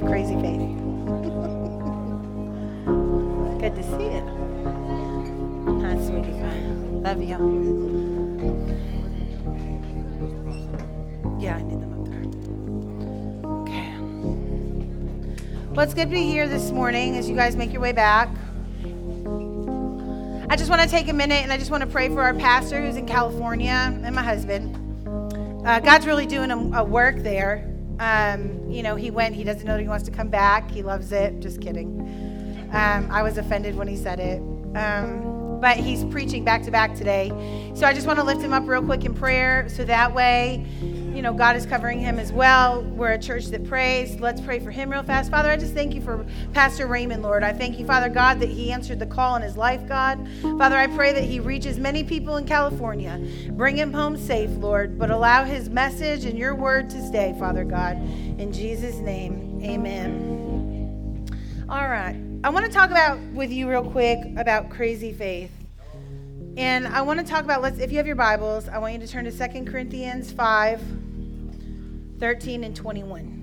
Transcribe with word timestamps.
Crazy 0.00 0.34
Faith. 0.34 0.60
Good 3.60 3.74
to 3.74 3.82
see 3.82 4.08
you. 4.14 4.22
Hi, 5.80 5.94
sweetie 6.04 6.32
pie. 6.40 6.60
Love 7.02 7.22
you. 7.22 7.36
Yeah, 11.40 11.56
I 11.56 11.62
need 11.62 11.80
them 11.80 11.92
up 12.00 12.06
there. 12.08 12.24
Okay. 13.62 13.90
Well, 15.72 15.84
it's 15.84 15.94
good 15.94 16.08
to 16.08 16.14
be 16.14 16.24
here 16.24 16.48
this 16.48 16.70
morning 16.70 17.16
as 17.16 17.28
you 17.28 17.34
guys 17.36 17.56
make 17.56 17.72
your 17.72 17.82
way 17.82 17.92
back. 17.92 18.28
I 20.48 20.56
just 20.56 20.70
want 20.70 20.82
to 20.82 20.88
take 20.88 21.08
a 21.08 21.12
minute 21.12 21.42
and 21.42 21.52
I 21.52 21.58
just 21.58 21.70
want 21.70 21.82
to 21.82 21.88
pray 21.88 22.08
for 22.08 22.22
our 22.22 22.34
pastor 22.34 22.80
who's 22.80 22.96
in 22.96 23.06
California 23.06 23.92
and 24.04 24.14
my 24.14 24.22
husband. 24.22 24.74
Uh, 25.66 25.80
God's 25.80 26.06
really 26.06 26.26
doing 26.26 26.50
a, 26.50 26.80
a 26.80 26.84
work 26.84 27.16
there. 27.16 27.75
Um, 27.98 28.70
you 28.70 28.82
know, 28.82 28.96
he 28.96 29.10
went, 29.10 29.34
he 29.34 29.44
doesn't 29.44 29.66
know 29.66 29.74
that 29.74 29.82
he 29.82 29.88
wants 29.88 30.04
to 30.04 30.10
come 30.10 30.28
back. 30.28 30.70
He 30.70 30.82
loves 30.82 31.12
it. 31.12 31.40
Just 31.40 31.60
kidding. 31.60 32.00
Um, 32.72 33.08
I 33.10 33.22
was 33.22 33.38
offended 33.38 33.76
when 33.76 33.88
he 33.88 33.96
said 33.96 34.20
it. 34.20 34.38
Um, 34.76 35.58
but 35.60 35.78
he's 35.78 36.04
preaching 36.04 36.44
back 36.44 36.62
to 36.64 36.70
back 36.70 36.94
today. 36.94 37.30
So 37.74 37.86
I 37.86 37.94
just 37.94 38.06
want 38.06 38.18
to 38.18 38.24
lift 38.24 38.42
him 38.42 38.52
up 38.52 38.66
real 38.66 38.82
quick 38.82 39.04
in 39.04 39.14
prayer 39.14 39.68
so 39.68 39.84
that 39.84 40.14
way 40.14 40.66
you 41.16 41.22
know, 41.22 41.32
God 41.32 41.56
is 41.56 41.64
covering 41.64 41.98
him 41.98 42.18
as 42.18 42.30
well. 42.30 42.82
We're 42.82 43.12
a 43.12 43.18
church 43.18 43.46
that 43.46 43.64
prays. 43.64 44.20
Let's 44.20 44.42
pray 44.42 44.60
for 44.60 44.70
him 44.70 44.90
real 44.90 45.02
fast. 45.02 45.30
Father, 45.30 45.50
I 45.50 45.56
just 45.56 45.72
thank 45.72 45.94
you 45.94 46.02
for 46.02 46.26
Pastor 46.52 46.86
Raymond, 46.86 47.22
Lord. 47.22 47.42
I 47.42 47.54
thank 47.54 47.78
you, 47.78 47.86
Father 47.86 48.10
God, 48.10 48.38
that 48.40 48.50
he 48.50 48.70
answered 48.70 48.98
the 48.98 49.06
call 49.06 49.34
in 49.36 49.40
his 49.40 49.56
life, 49.56 49.88
God. 49.88 50.28
Father, 50.42 50.76
I 50.76 50.88
pray 50.88 51.14
that 51.14 51.24
he 51.24 51.40
reaches 51.40 51.78
many 51.78 52.04
people 52.04 52.36
in 52.36 52.44
California. 52.44 53.18
Bring 53.52 53.78
him 53.78 53.94
home 53.94 54.18
safe, 54.18 54.50
Lord, 54.58 54.98
but 54.98 55.10
allow 55.10 55.44
his 55.44 55.70
message 55.70 56.26
and 56.26 56.38
your 56.38 56.54
word 56.54 56.90
to 56.90 57.02
stay, 57.06 57.34
Father 57.38 57.64
God. 57.64 57.96
In 57.96 58.52
Jesus' 58.52 58.96
name, 58.96 59.62
amen. 59.64 61.26
All 61.70 61.88
right. 61.88 62.14
I 62.44 62.50
want 62.50 62.66
to 62.66 62.70
talk 62.70 62.90
about 62.90 63.18
with 63.32 63.50
you 63.50 63.70
real 63.70 63.90
quick 63.90 64.18
about 64.36 64.68
crazy 64.68 65.14
faith. 65.14 65.50
And 66.58 66.86
I 66.86 67.00
want 67.00 67.20
to 67.20 67.26
talk 67.26 67.42
about 67.42 67.62
let's 67.62 67.78
if 67.78 67.90
you 67.90 67.96
have 67.96 68.06
your 68.06 68.16
Bibles, 68.16 68.68
I 68.68 68.76
want 68.76 68.92
you 68.92 68.98
to 69.00 69.08
turn 69.08 69.24
to 69.24 69.32
2 69.32 69.64
Corinthians 69.64 70.30
5 70.30 71.05
13 72.18 72.64
and 72.64 72.74
21. 72.74 73.36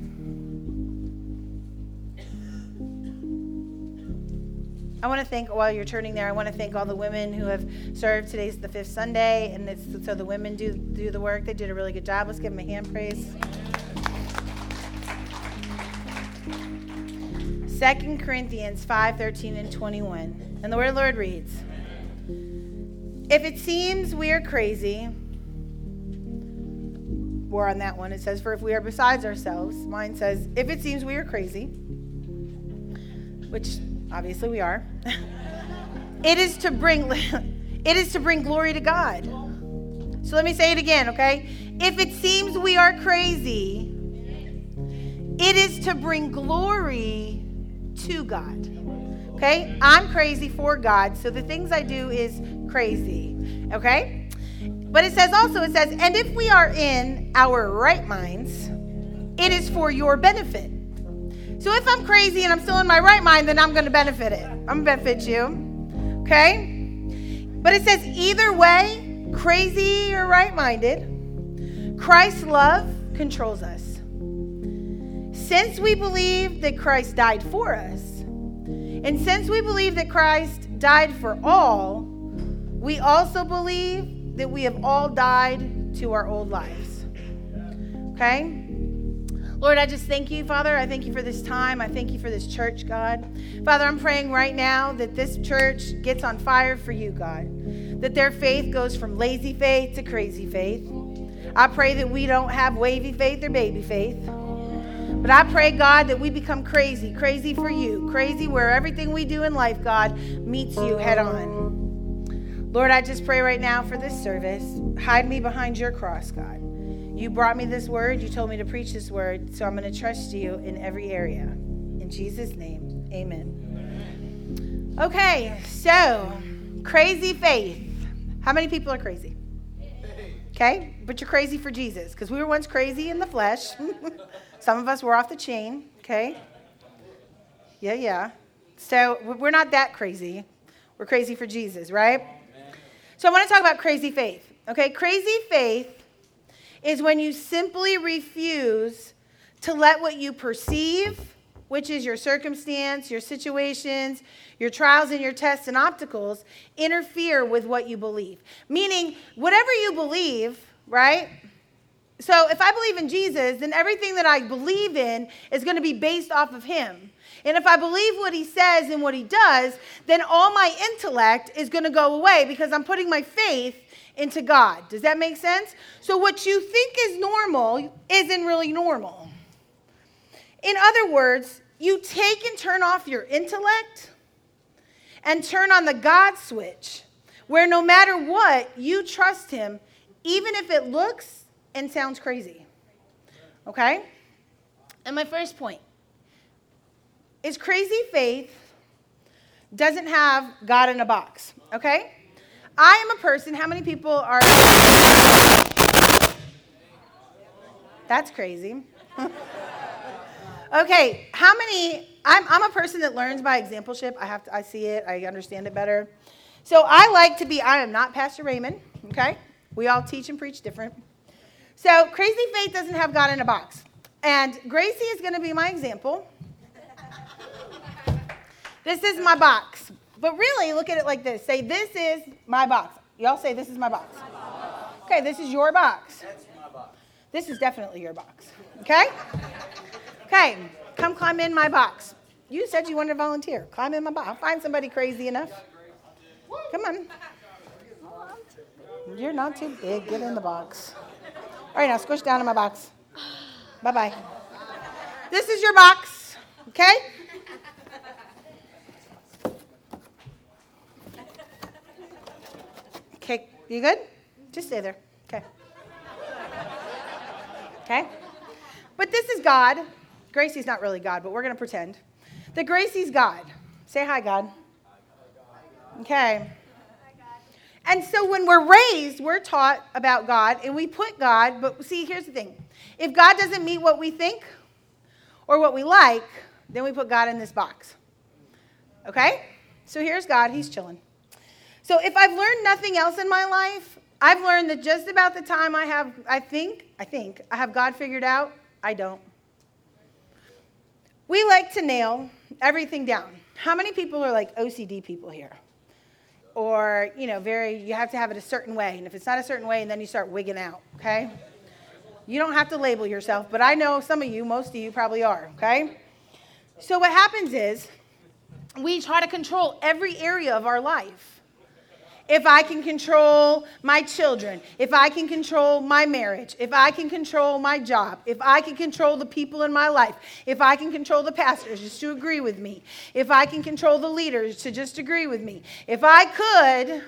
I 5.03 5.07
want 5.07 5.19
to 5.19 5.25
thank, 5.25 5.53
while 5.53 5.71
you're 5.71 5.83
turning 5.83 6.15
there, 6.15 6.27
I 6.29 6.31
want 6.31 6.47
to 6.47 6.53
thank 6.53 6.75
all 6.75 6.85
the 6.85 6.95
women 6.95 7.33
who 7.33 7.45
have 7.45 7.69
served. 7.93 8.29
Today's 8.29 8.57
the 8.57 8.69
fifth 8.69 8.87
Sunday, 8.87 9.51
and 9.53 9.67
it's, 9.67 9.83
so 10.05 10.15
the 10.15 10.23
women 10.23 10.55
do, 10.55 10.73
do 10.73 11.11
the 11.11 11.19
work. 11.19 11.43
They 11.43 11.53
did 11.53 11.69
a 11.69 11.75
really 11.75 11.91
good 11.91 12.05
job. 12.05 12.27
Let's 12.27 12.39
give 12.39 12.55
them 12.55 12.59
a 12.59 12.63
hand 12.63 12.89
praise. 12.91 13.33
2 17.79 18.17
Corinthians 18.17 18.85
5 18.85 19.17
13 19.17 19.57
and 19.57 19.69
21. 19.69 20.61
And 20.63 20.71
the 20.71 20.77
word 20.77 20.87
of 20.87 20.95
the 20.95 21.01
Lord 21.01 21.17
reads 21.17 21.53
If 23.29 23.43
it 23.43 23.59
seems 23.59 24.15
we 24.15 24.31
are 24.31 24.39
crazy, 24.39 25.09
more 27.53 27.69
on 27.69 27.77
that 27.77 27.95
one. 27.95 28.11
It 28.11 28.19
says, 28.19 28.41
For 28.41 28.51
if 28.53 28.61
we 28.61 28.73
are 28.73 28.81
besides 28.81 29.23
ourselves, 29.23 29.77
mine 29.85 30.15
says, 30.15 30.49
If 30.57 30.69
it 30.69 30.81
seems 30.81 31.05
we 31.05 31.15
are 31.15 31.23
crazy, 31.23 31.67
which 33.49 33.77
obviously 34.11 34.49
we 34.49 34.59
are, 34.59 34.83
it 36.23 36.39
is 36.39 36.57
to 36.57 36.71
bring 36.71 37.11
it 37.85 37.95
is 37.95 38.11
to 38.13 38.19
bring 38.19 38.41
glory 38.41 38.73
to 38.73 38.79
God. 38.79 39.25
So 40.23 40.35
let 40.35 40.45
me 40.45 40.53
say 40.53 40.71
it 40.71 40.79
again, 40.79 41.09
okay? 41.09 41.47
If 41.79 41.99
it 41.99 42.13
seems 42.13 42.57
we 42.57 42.75
are 42.75 42.99
crazy, 42.99 43.93
it 45.37 45.55
is 45.55 45.79
to 45.85 45.93
bring 45.93 46.31
glory 46.31 47.45
to 48.07 48.23
God. 48.23 48.67
Okay? 49.35 49.77
I'm 49.79 50.09
crazy 50.09 50.49
for 50.49 50.75
God, 50.77 51.17
so 51.17 51.29
the 51.29 51.41
things 51.41 51.71
I 51.71 51.81
do 51.83 52.09
is 52.09 52.41
crazy. 52.71 53.67
Okay? 53.73 54.22
But 54.93 55.03
it 55.05 55.13
says 55.13 55.33
also, 55.33 55.63
it 55.63 55.71
says, 55.71 55.91
and 55.91 56.15
if 56.15 56.29
we 56.35 56.51
are 56.51 56.69
in 56.69 57.31
our 57.33 57.71
right 57.71 58.07
minds, 58.07 58.69
it 59.41 59.51
is 59.51 59.67
for 59.71 59.89
your 59.89 60.17
benefit. 60.17 60.69
So 61.59 61.73
if 61.73 61.87
I'm 61.87 62.05
crazy 62.05 62.43
and 62.43 62.53
I'm 62.53 62.59
still 62.59 62.77
in 62.77 62.85
my 62.85 62.99
right 62.99 63.23
mind, 63.23 63.47
then 63.47 63.57
I'm 63.57 63.73
going 63.73 63.85
to 63.85 63.91
benefit 63.91 64.33
it. 64.33 64.45
I'm 64.45 64.83
going 64.83 64.99
to 64.99 65.03
benefit 65.03 65.27
you. 65.27 66.21
Okay? 66.21 66.69
But 67.63 67.73
it 67.73 67.81
says, 67.81 68.05
either 68.05 68.53
way, 68.53 69.31
crazy 69.33 70.13
or 70.13 70.27
right 70.27 70.53
minded, 70.53 71.97
Christ's 71.99 72.43
love 72.43 72.87
controls 73.15 73.63
us. 73.63 73.99
Since 75.35 75.79
we 75.79 75.95
believe 75.95 76.61
that 76.61 76.77
Christ 76.77 77.15
died 77.15 77.41
for 77.41 77.73
us, 77.73 78.19
and 78.19 79.19
since 79.19 79.49
we 79.49 79.59
believe 79.61 79.95
that 79.95 80.07
Christ 80.07 80.67
died 80.77 81.15
for 81.15 81.39
all, 81.43 82.01
we 82.79 82.99
also 82.99 83.43
believe 83.43 84.12
that 84.35 84.49
we 84.49 84.63
have 84.63 84.83
all 84.83 85.09
died 85.09 85.95
to 85.95 86.13
our 86.13 86.27
old 86.27 86.49
lives. 86.49 87.05
Okay? 88.13 88.63
Lord, 89.57 89.77
I 89.77 89.85
just 89.85 90.07
thank 90.07 90.29
you, 90.29 90.43
Father. 90.43 90.77
I 90.77 90.85
thank 90.85 91.05
you 91.05 91.13
for 91.13 91.21
this 91.21 91.41
time. 91.41 91.79
I 91.79 91.87
thank 91.87 92.11
you 92.11 92.19
for 92.19 92.29
this 92.29 92.47
church, 92.47 92.85
God. 92.85 93.25
Father, 93.63 93.85
I'm 93.85 93.97
praying 93.97 94.29
right 94.29 94.53
now 94.53 94.91
that 94.93 95.15
this 95.15 95.37
church 95.37 96.01
gets 96.01 96.23
on 96.23 96.37
fire 96.37 96.75
for 96.75 96.91
you, 96.91 97.11
God. 97.11 98.01
That 98.01 98.13
their 98.13 98.31
faith 98.31 98.73
goes 98.73 98.97
from 98.97 99.17
lazy 99.17 99.53
faith 99.53 99.95
to 99.95 100.03
crazy 100.03 100.45
faith. 100.45 100.85
I 101.55 101.67
pray 101.67 101.93
that 101.93 102.09
we 102.09 102.25
don't 102.25 102.49
have 102.49 102.75
wavy 102.75 103.13
faith 103.13 103.41
or 103.41 103.49
baby 103.49 103.81
faith. 103.81 104.17
But 104.25 105.31
I 105.31 105.45
pray, 105.45 105.71
God, 105.71 106.09
that 106.09 106.19
we 106.19 106.29
become 106.29 106.65
crazy, 106.65 107.13
crazy 107.13 107.53
for 107.53 107.69
you, 107.69 108.09
crazy 108.11 108.49
where 108.49 108.69
everything 108.69 109.13
we 109.13 109.23
do 109.23 109.43
in 109.43 109.53
life, 109.53 109.81
God, 109.81 110.17
meets 110.17 110.75
you 110.75 110.97
head 110.97 111.17
on. 111.19 111.82
Lord, 112.73 112.89
I 112.89 113.01
just 113.01 113.23
pray 113.23 113.39
right 113.41 113.61
now 113.61 113.83
for 113.83 113.97
this 113.97 114.23
service. 114.23 114.63
Hide 114.99 115.29
me 115.29 115.39
behind 115.39 115.77
your 115.77 115.91
cross, 115.91 116.31
God. 116.31 116.59
You 117.15 117.29
brought 117.29 117.55
me 117.55 117.65
this 117.65 117.87
word. 117.87 118.19
You 118.19 118.29
told 118.29 118.49
me 118.49 118.57
to 118.57 118.65
preach 118.65 118.93
this 118.93 119.11
word. 119.11 119.55
So 119.55 119.65
I'm 119.65 119.75
going 119.75 119.93
to 119.93 119.99
trust 119.99 120.33
you 120.33 120.55
in 120.55 120.81
every 120.81 121.11
area. 121.11 121.43
In 121.43 122.09
Jesus' 122.09 122.55
name, 122.55 123.07
amen. 123.13 124.97
Okay, 124.99 125.61
so 125.67 126.35
crazy 126.83 127.33
faith. 127.33 127.79
How 128.41 128.53
many 128.53 128.67
people 128.67 128.91
are 128.91 128.97
crazy? 128.97 129.37
Okay, 130.55 130.95
but 131.05 131.21
you're 131.21 131.29
crazy 131.29 131.59
for 131.59 131.69
Jesus 131.69 132.13
because 132.13 132.31
we 132.31 132.39
were 132.39 132.47
once 132.47 132.65
crazy 132.65 133.11
in 133.11 133.19
the 133.19 133.27
flesh. 133.27 133.67
Some 134.59 134.79
of 134.79 134.87
us 134.87 135.03
were 135.03 135.13
off 135.13 135.29
the 135.29 135.35
chain. 135.35 135.91
Okay. 135.99 136.37
Yeah, 137.81 137.93
yeah. 137.93 138.31
So 138.77 139.19
we're 139.37 139.51
not 139.51 139.69
that 139.69 139.93
crazy. 139.93 140.43
We're 140.97 141.05
crazy 141.05 141.35
for 141.35 141.45
Jesus, 141.45 141.91
right? 141.91 142.23
So 143.23 143.29
I 143.29 143.31
want 143.31 143.47
to 143.47 143.53
talk 143.53 143.61
about 143.61 143.77
crazy 143.77 144.11
faith. 144.11 144.51
Okay, 144.67 144.89
crazy 144.89 145.37
faith 145.49 146.03
is 146.83 147.01
when 147.01 147.19
you 147.19 147.31
simply 147.31 147.97
refuse 147.97 149.13
to 149.61 149.73
let 149.73 150.01
what 150.01 150.17
you 150.17 150.33
perceive, 150.33 151.17
which 151.69 151.89
is 151.89 152.03
your 152.03 152.17
circumstance, 152.17 153.09
your 153.09 153.21
situations, 153.21 154.23
your 154.59 154.69
trials 154.69 155.11
and 155.11 155.21
your 155.21 155.31
tests 155.31 155.69
and 155.69 155.77
obstacles, 155.77 156.43
interfere 156.75 157.45
with 157.45 157.63
what 157.63 157.87
you 157.87 157.95
believe. 157.95 158.43
Meaning, 158.67 159.15
whatever 159.35 159.71
you 159.71 159.93
believe, 159.93 160.59
right? 160.89 161.29
So 162.19 162.49
if 162.49 162.59
I 162.59 162.73
believe 162.73 162.97
in 162.97 163.07
Jesus, 163.07 163.61
then 163.61 163.71
everything 163.71 164.15
that 164.15 164.25
I 164.25 164.41
believe 164.41 164.97
in 164.97 165.29
is 165.49 165.63
going 165.63 165.77
to 165.77 165.81
be 165.81 165.93
based 165.93 166.29
off 166.29 166.53
of 166.53 166.65
him. 166.65 167.09
And 167.45 167.57
if 167.57 167.67
I 167.67 167.75
believe 167.75 168.15
what 168.15 168.33
he 168.33 168.45
says 168.45 168.89
and 168.89 169.01
what 169.01 169.13
he 169.13 169.23
does, 169.23 169.77
then 170.05 170.21
all 170.21 170.53
my 170.53 170.73
intellect 170.91 171.51
is 171.57 171.69
going 171.69 171.83
to 171.83 171.89
go 171.89 172.15
away 172.15 172.45
because 172.47 172.71
I'm 172.71 172.83
putting 172.83 173.09
my 173.09 173.21
faith 173.21 173.75
into 174.15 174.41
God. 174.41 174.87
Does 174.89 175.01
that 175.01 175.17
make 175.17 175.35
sense? 175.37 175.75
So 175.99 176.17
what 176.17 176.45
you 176.45 176.61
think 176.61 176.95
is 177.07 177.19
normal 177.19 177.93
isn't 178.09 178.45
really 178.45 178.71
normal. 178.71 179.27
In 180.63 180.75
other 180.77 181.11
words, 181.11 181.61
you 181.79 181.99
take 181.99 182.45
and 182.45 182.57
turn 182.57 182.81
off 182.81 183.07
your 183.07 183.23
intellect 183.23 184.11
and 185.25 185.43
turn 185.43 185.71
on 185.71 185.83
the 185.83 185.93
God 185.93 186.37
switch, 186.37 187.03
where 187.47 187.67
no 187.67 187.81
matter 187.81 188.17
what, 188.17 188.71
you 188.77 189.03
trust 189.03 189.51
him, 189.51 189.81
even 190.23 190.55
if 190.55 190.69
it 190.69 190.87
looks 190.87 191.43
and 191.75 191.91
sounds 191.91 192.19
crazy. 192.19 192.65
Okay? 193.67 194.03
And 195.05 195.15
my 195.15 195.25
first 195.25 195.57
point 195.57 195.81
is 197.43 197.57
crazy 197.57 197.99
faith 198.11 198.49
doesn't 199.75 200.07
have 200.07 200.53
God 200.65 200.89
in 200.89 201.01
a 201.01 201.05
box, 201.05 201.53
okay? 201.73 202.11
I 202.77 202.95
am 202.95 203.17
a 203.17 203.21
person, 203.21 203.53
how 203.53 203.67
many 203.67 203.81
people 203.81 204.11
are. 204.11 204.39
That's 208.07 208.31
crazy. 208.31 208.83
okay, 210.73 211.27
how 211.33 211.53
many. 211.57 212.09
I'm, 212.25 212.45
I'm 212.47 212.63
a 212.63 212.69
person 212.69 213.01
that 213.01 213.15
learns 213.15 213.41
by 213.41 213.61
exampleship. 213.61 214.13
I 214.17 214.25
have 214.25 214.45
to, 214.45 214.55
I 214.55 214.61
see 214.61 214.85
it, 214.85 215.03
I 215.07 215.25
understand 215.25 215.67
it 215.67 215.73
better. 215.73 216.09
So 216.63 216.83
I 216.87 217.11
like 217.11 217.37
to 217.39 217.45
be, 217.45 217.61
I 217.61 217.83
am 217.83 217.91
not 217.91 218.13
Pastor 218.13 218.43
Raymond, 218.43 218.79
okay? 219.07 219.37
We 219.75 219.87
all 219.87 220.01
teach 220.01 220.29
and 220.29 220.39
preach 220.39 220.61
different. 220.61 220.93
So 221.75 222.05
crazy 222.13 222.39
faith 222.53 222.71
doesn't 222.71 222.93
have 222.93 223.13
God 223.13 223.31
in 223.31 223.41
a 223.41 223.45
box. 223.45 223.83
And 224.23 224.57
Gracie 224.69 225.03
is 225.03 225.19
going 225.19 225.33
to 225.33 225.41
be 225.41 225.51
my 225.51 225.69
example 225.69 226.25
This 228.83 229.03
is 229.03 229.19
my 229.19 229.35
box. 229.35 229.91
But 230.19 230.37
really, 230.37 230.73
look 230.73 230.89
at 230.89 230.97
it 230.97 231.05
like 231.05 231.23
this. 231.23 231.45
Say, 231.45 231.61
this 231.61 231.89
is 231.95 232.23
my 232.47 232.65
box. 232.65 232.99
Y'all 233.17 233.37
say, 233.37 233.53
this 233.53 233.69
is 233.69 233.77
my 233.77 233.89
box. 233.89 234.17
Okay, 235.05 235.21
this 235.21 235.39
is 235.39 235.49
your 235.49 235.71
box. 235.71 236.19
That's 236.19 236.45
my 236.55 236.69
box. 236.69 236.97
This 237.31 237.49
is 237.49 237.59
definitely 237.59 238.01
your 238.01 238.13
box. 238.13 238.47
Okay? 238.81 239.05
Okay, 240.25 240.57
come 240.95 241.15
climb 241.15 241.39
in 241.39 241.53
my 241.53 241.67
box. 241.67 242.15
You 242.49 242.67
said 242.67 242.87
you 242.87 242.95
wanted 242.95 243.09
to 243.09 243.15
volunteer. 243.15 243.67
Climb 243.71 243.93
in 243.93 244.03
my 244.03 244.11
box. 244.11 244.27
I'll 244.27 244.35
find 244.35 244.61
somebody 244.61 244.89
crazy 244.89 245.27
enough. 245.27 245.51
Come 246.71 246.81
on. 246.85 247.07
You're 249.17 249.33
not 249.33 249.55
too 249.55 249.75
big. 249.81 250.07
Get 250.07 250.21
in 250.21 250.35
the 250.35 250.41
box. 250.41 250.93
All 251.73 251.81
right, 251.81 251.87
now 251.87 251.97
squish 251.97 252.21
down 252.21 252.39
in 252.39 252.45
my 252.45 252.53
box. 252.53 252.91
Bye 253.81 253.91
bye. 253.91 254.13
This 255.31 255.49
is 255.49 255.61
your 255.61 255.73
box. 255.73 256.37
Okay? 256.69 256.93
Okay, 263.15 263.47
you 263.69 263.81
good? 263.81 263.99
Just 264.51 264.67
stay 264.67 264.81
there. 264.81 264.95
Okay. 265.27 265.43
Okay? 267.83 268.07
But 268.97 269.11
this 269.11 269.27
is 269.29 269.41
God. 269.41 269.77
Gracie's 270.31 270.65
not 270.65 270.81
really 270.81 270.99
God, 270.99 271.23
but 271.23 271.31
we're 271.31 271.41
going 271.41 271.53
to 271.53 271.57
pretend. 271.57 271.97
That 272.55 272.65
Gracie's 272.65 273.11
God. 273.11 273.43
Say 273.85 274.05
hi, 274.05 274.21
God. 274.21 274.49
Okay. 276.01 276.49
And 277.85 278.03
so 278.03 278.29
when 278.29 278.45
we're 278.45 278.65
raised, 278.65 279.19
we're 279.19 279.39
taught 279.39 279.85
about 279.93 280.25
God 280.25 280.57
and 280.63 280.73
we 280.73 280.87
put 280.87 281.19
God, 281.19 281.61
but 281.61 281.83
see, 281.83 282.05
here's 282.05 282.25
the 282.25 282.31
thing. 282.31 282.55
If 282.97 283.13
God 283.13 283.37
doesn't 283.37 283.63
meet 283.63 283.79
what 283.79 283.99
we 283.99 284.09
think 284.09 284.45
or 285.47 285.59
what 285.59 285.73
we 285.73 285.83
like, 285.83 286.23
then 286.69 286.83
we 286.83 286.91
put 286.91 287.09
God 287.09 287.27
in 287.27 287.39
this 287.39 287.51
box. 287.51 287.95
Okay? 289.05 289.45
So 289.85 289.99
here's 289.99 290.25
God, 290.25 290.51
he's 290.51 290.69
chilling. 290.69 290.99
So 291.83 291.99
if 291.99 292.15
I've 292.15 292.31
learned 292.31 292.63
nothing 292.63 292.97
else 292.97 293.17
in 293.17 293.27
my 293.27 293.43
life, 293.43 293.99
I've 294.21 294.41
learned 294.41 294.69
that 294.69 294.81
just 294.81 295.09
about 295.09 295.35
the 295.35 295.41
time 295.41 295.75
I 295.75 295.83
have, 295.83 296.13
I 296.29 296.39
think, 296.39 296.85
I 296.97 297.03
think, 297.03 297.41
I 297.51 297.57
have 297.57 297.73
God 297.73 297.93
figured 297.93 298.23
out, 298.23 298.53
I 298.81 298.93
don't. 298.93 299.19
We 301.27 301.43
like 301.43 301.73
to 301.73 301.81
nail 301.81 302.29
everything 302.61 303.03
down. 303.03 303.35
How 303.55 303.75
many 303.75 303.91
people 303.91 304.23
are 304.23 304.31
like 304.31 304.55
OCD 304.55 305.03
people 305.03 305.29
here? 305.29 305.51
Or, 306.55 307.09
you 307.17 307.27
know, 307.27 307.41
very, 307.41 307.75
you 307.75 307.95
have 307.95 308.11
to 308.11 308.17
have 308.17 308.31
it 308.31 308.37
a 308.37 308.41
certain 308.41 308.75
way. 308.75 308.97
And 308.97 309.05
if 309.05 309.13
it's 309.13 309.25
not 309.25 309.39
a 309.39 309.43
certain 309.43 309.67
way, 309.67 309.81
and 309.81 309.91
then 309.91 309.99
you 309.99 310.07
start 310.07 310.29
wigging 310.29 310.57
out, 310.57 310.79
okay? 310.95 311.29
You 312.27 312.39
don't 312.39 312.53
have 312.53 312.69
to 312.69 312.77
label 312.77 313.05
yourself, 313.05 313.47
but 313.51 313.59
I 313.59 313.73
know 313.73 313.99
some 313.99 314.21
of 314.21 314.29
you, 314.29 314.45
most 314.45 314.69
of 314.69 314.75
you 314.75 314.91
probably 314.91 315.23
are, 315.23 315.51
okay? 315.57 315.97
So 316.79 316.97
what 316.97 317.11
happens 317.11 317.51
is 317.51 317.89
we 318.79 319.01
try 319.01 319.19
to 319.19 319.27
control 319.27 319.79
every 319.81 320.17
area 320.17 320.55
of 320.55 320.65
our 320.65 320.79
life 320.79 321.41
if 322.29 322.45
I 322.45 322.63
can 322.63 322.81
control 322.81 323.65
my 323.81 324.01
children, 324.01 324.61
if 324.79 324.93
I 324.93 325.09
can 325.09 325.27
control 325.27 325.81
my 325.81 326.05
marriage, 326.05 326.55
if 326.57 326.71
I 326.71 326.89
can 326.91 327.09
control 327.09 327.59
my 327.59 327.79
job, 327.79 328.19
if 328.25 328.37
I 328.41 328.61
can 328.61 328.75
control 328.75 329.17
the 329.17 329.25
people 329.25 329.63
in 329.63 329.73
my 329.73 329.89
life, 329.89 330.15
if 330.45 330.61
I 330.61 330.75
can 330.75 330.91
control 330.91 331.21
the 331.21 331.31
pastors 331.31 331.81
just 331.81 331.99
to 331.99 332.11
agree 332.11 332.39
with 332.39 332.57
me, 332.57 332.81
if 333.13 333.29
I 333.29 333.45
can 333.45 333.61
control 333.61 333.99
the 333.99 334.09
leaders 334.09 334.57
to 334.63 334.71
just 334.71 334.97
agree 334.97 335.27
with 335.27 335.41
me, 335.41 335.63
if 335.85 336.03
I 336.03 336.25
could 336.25 337.03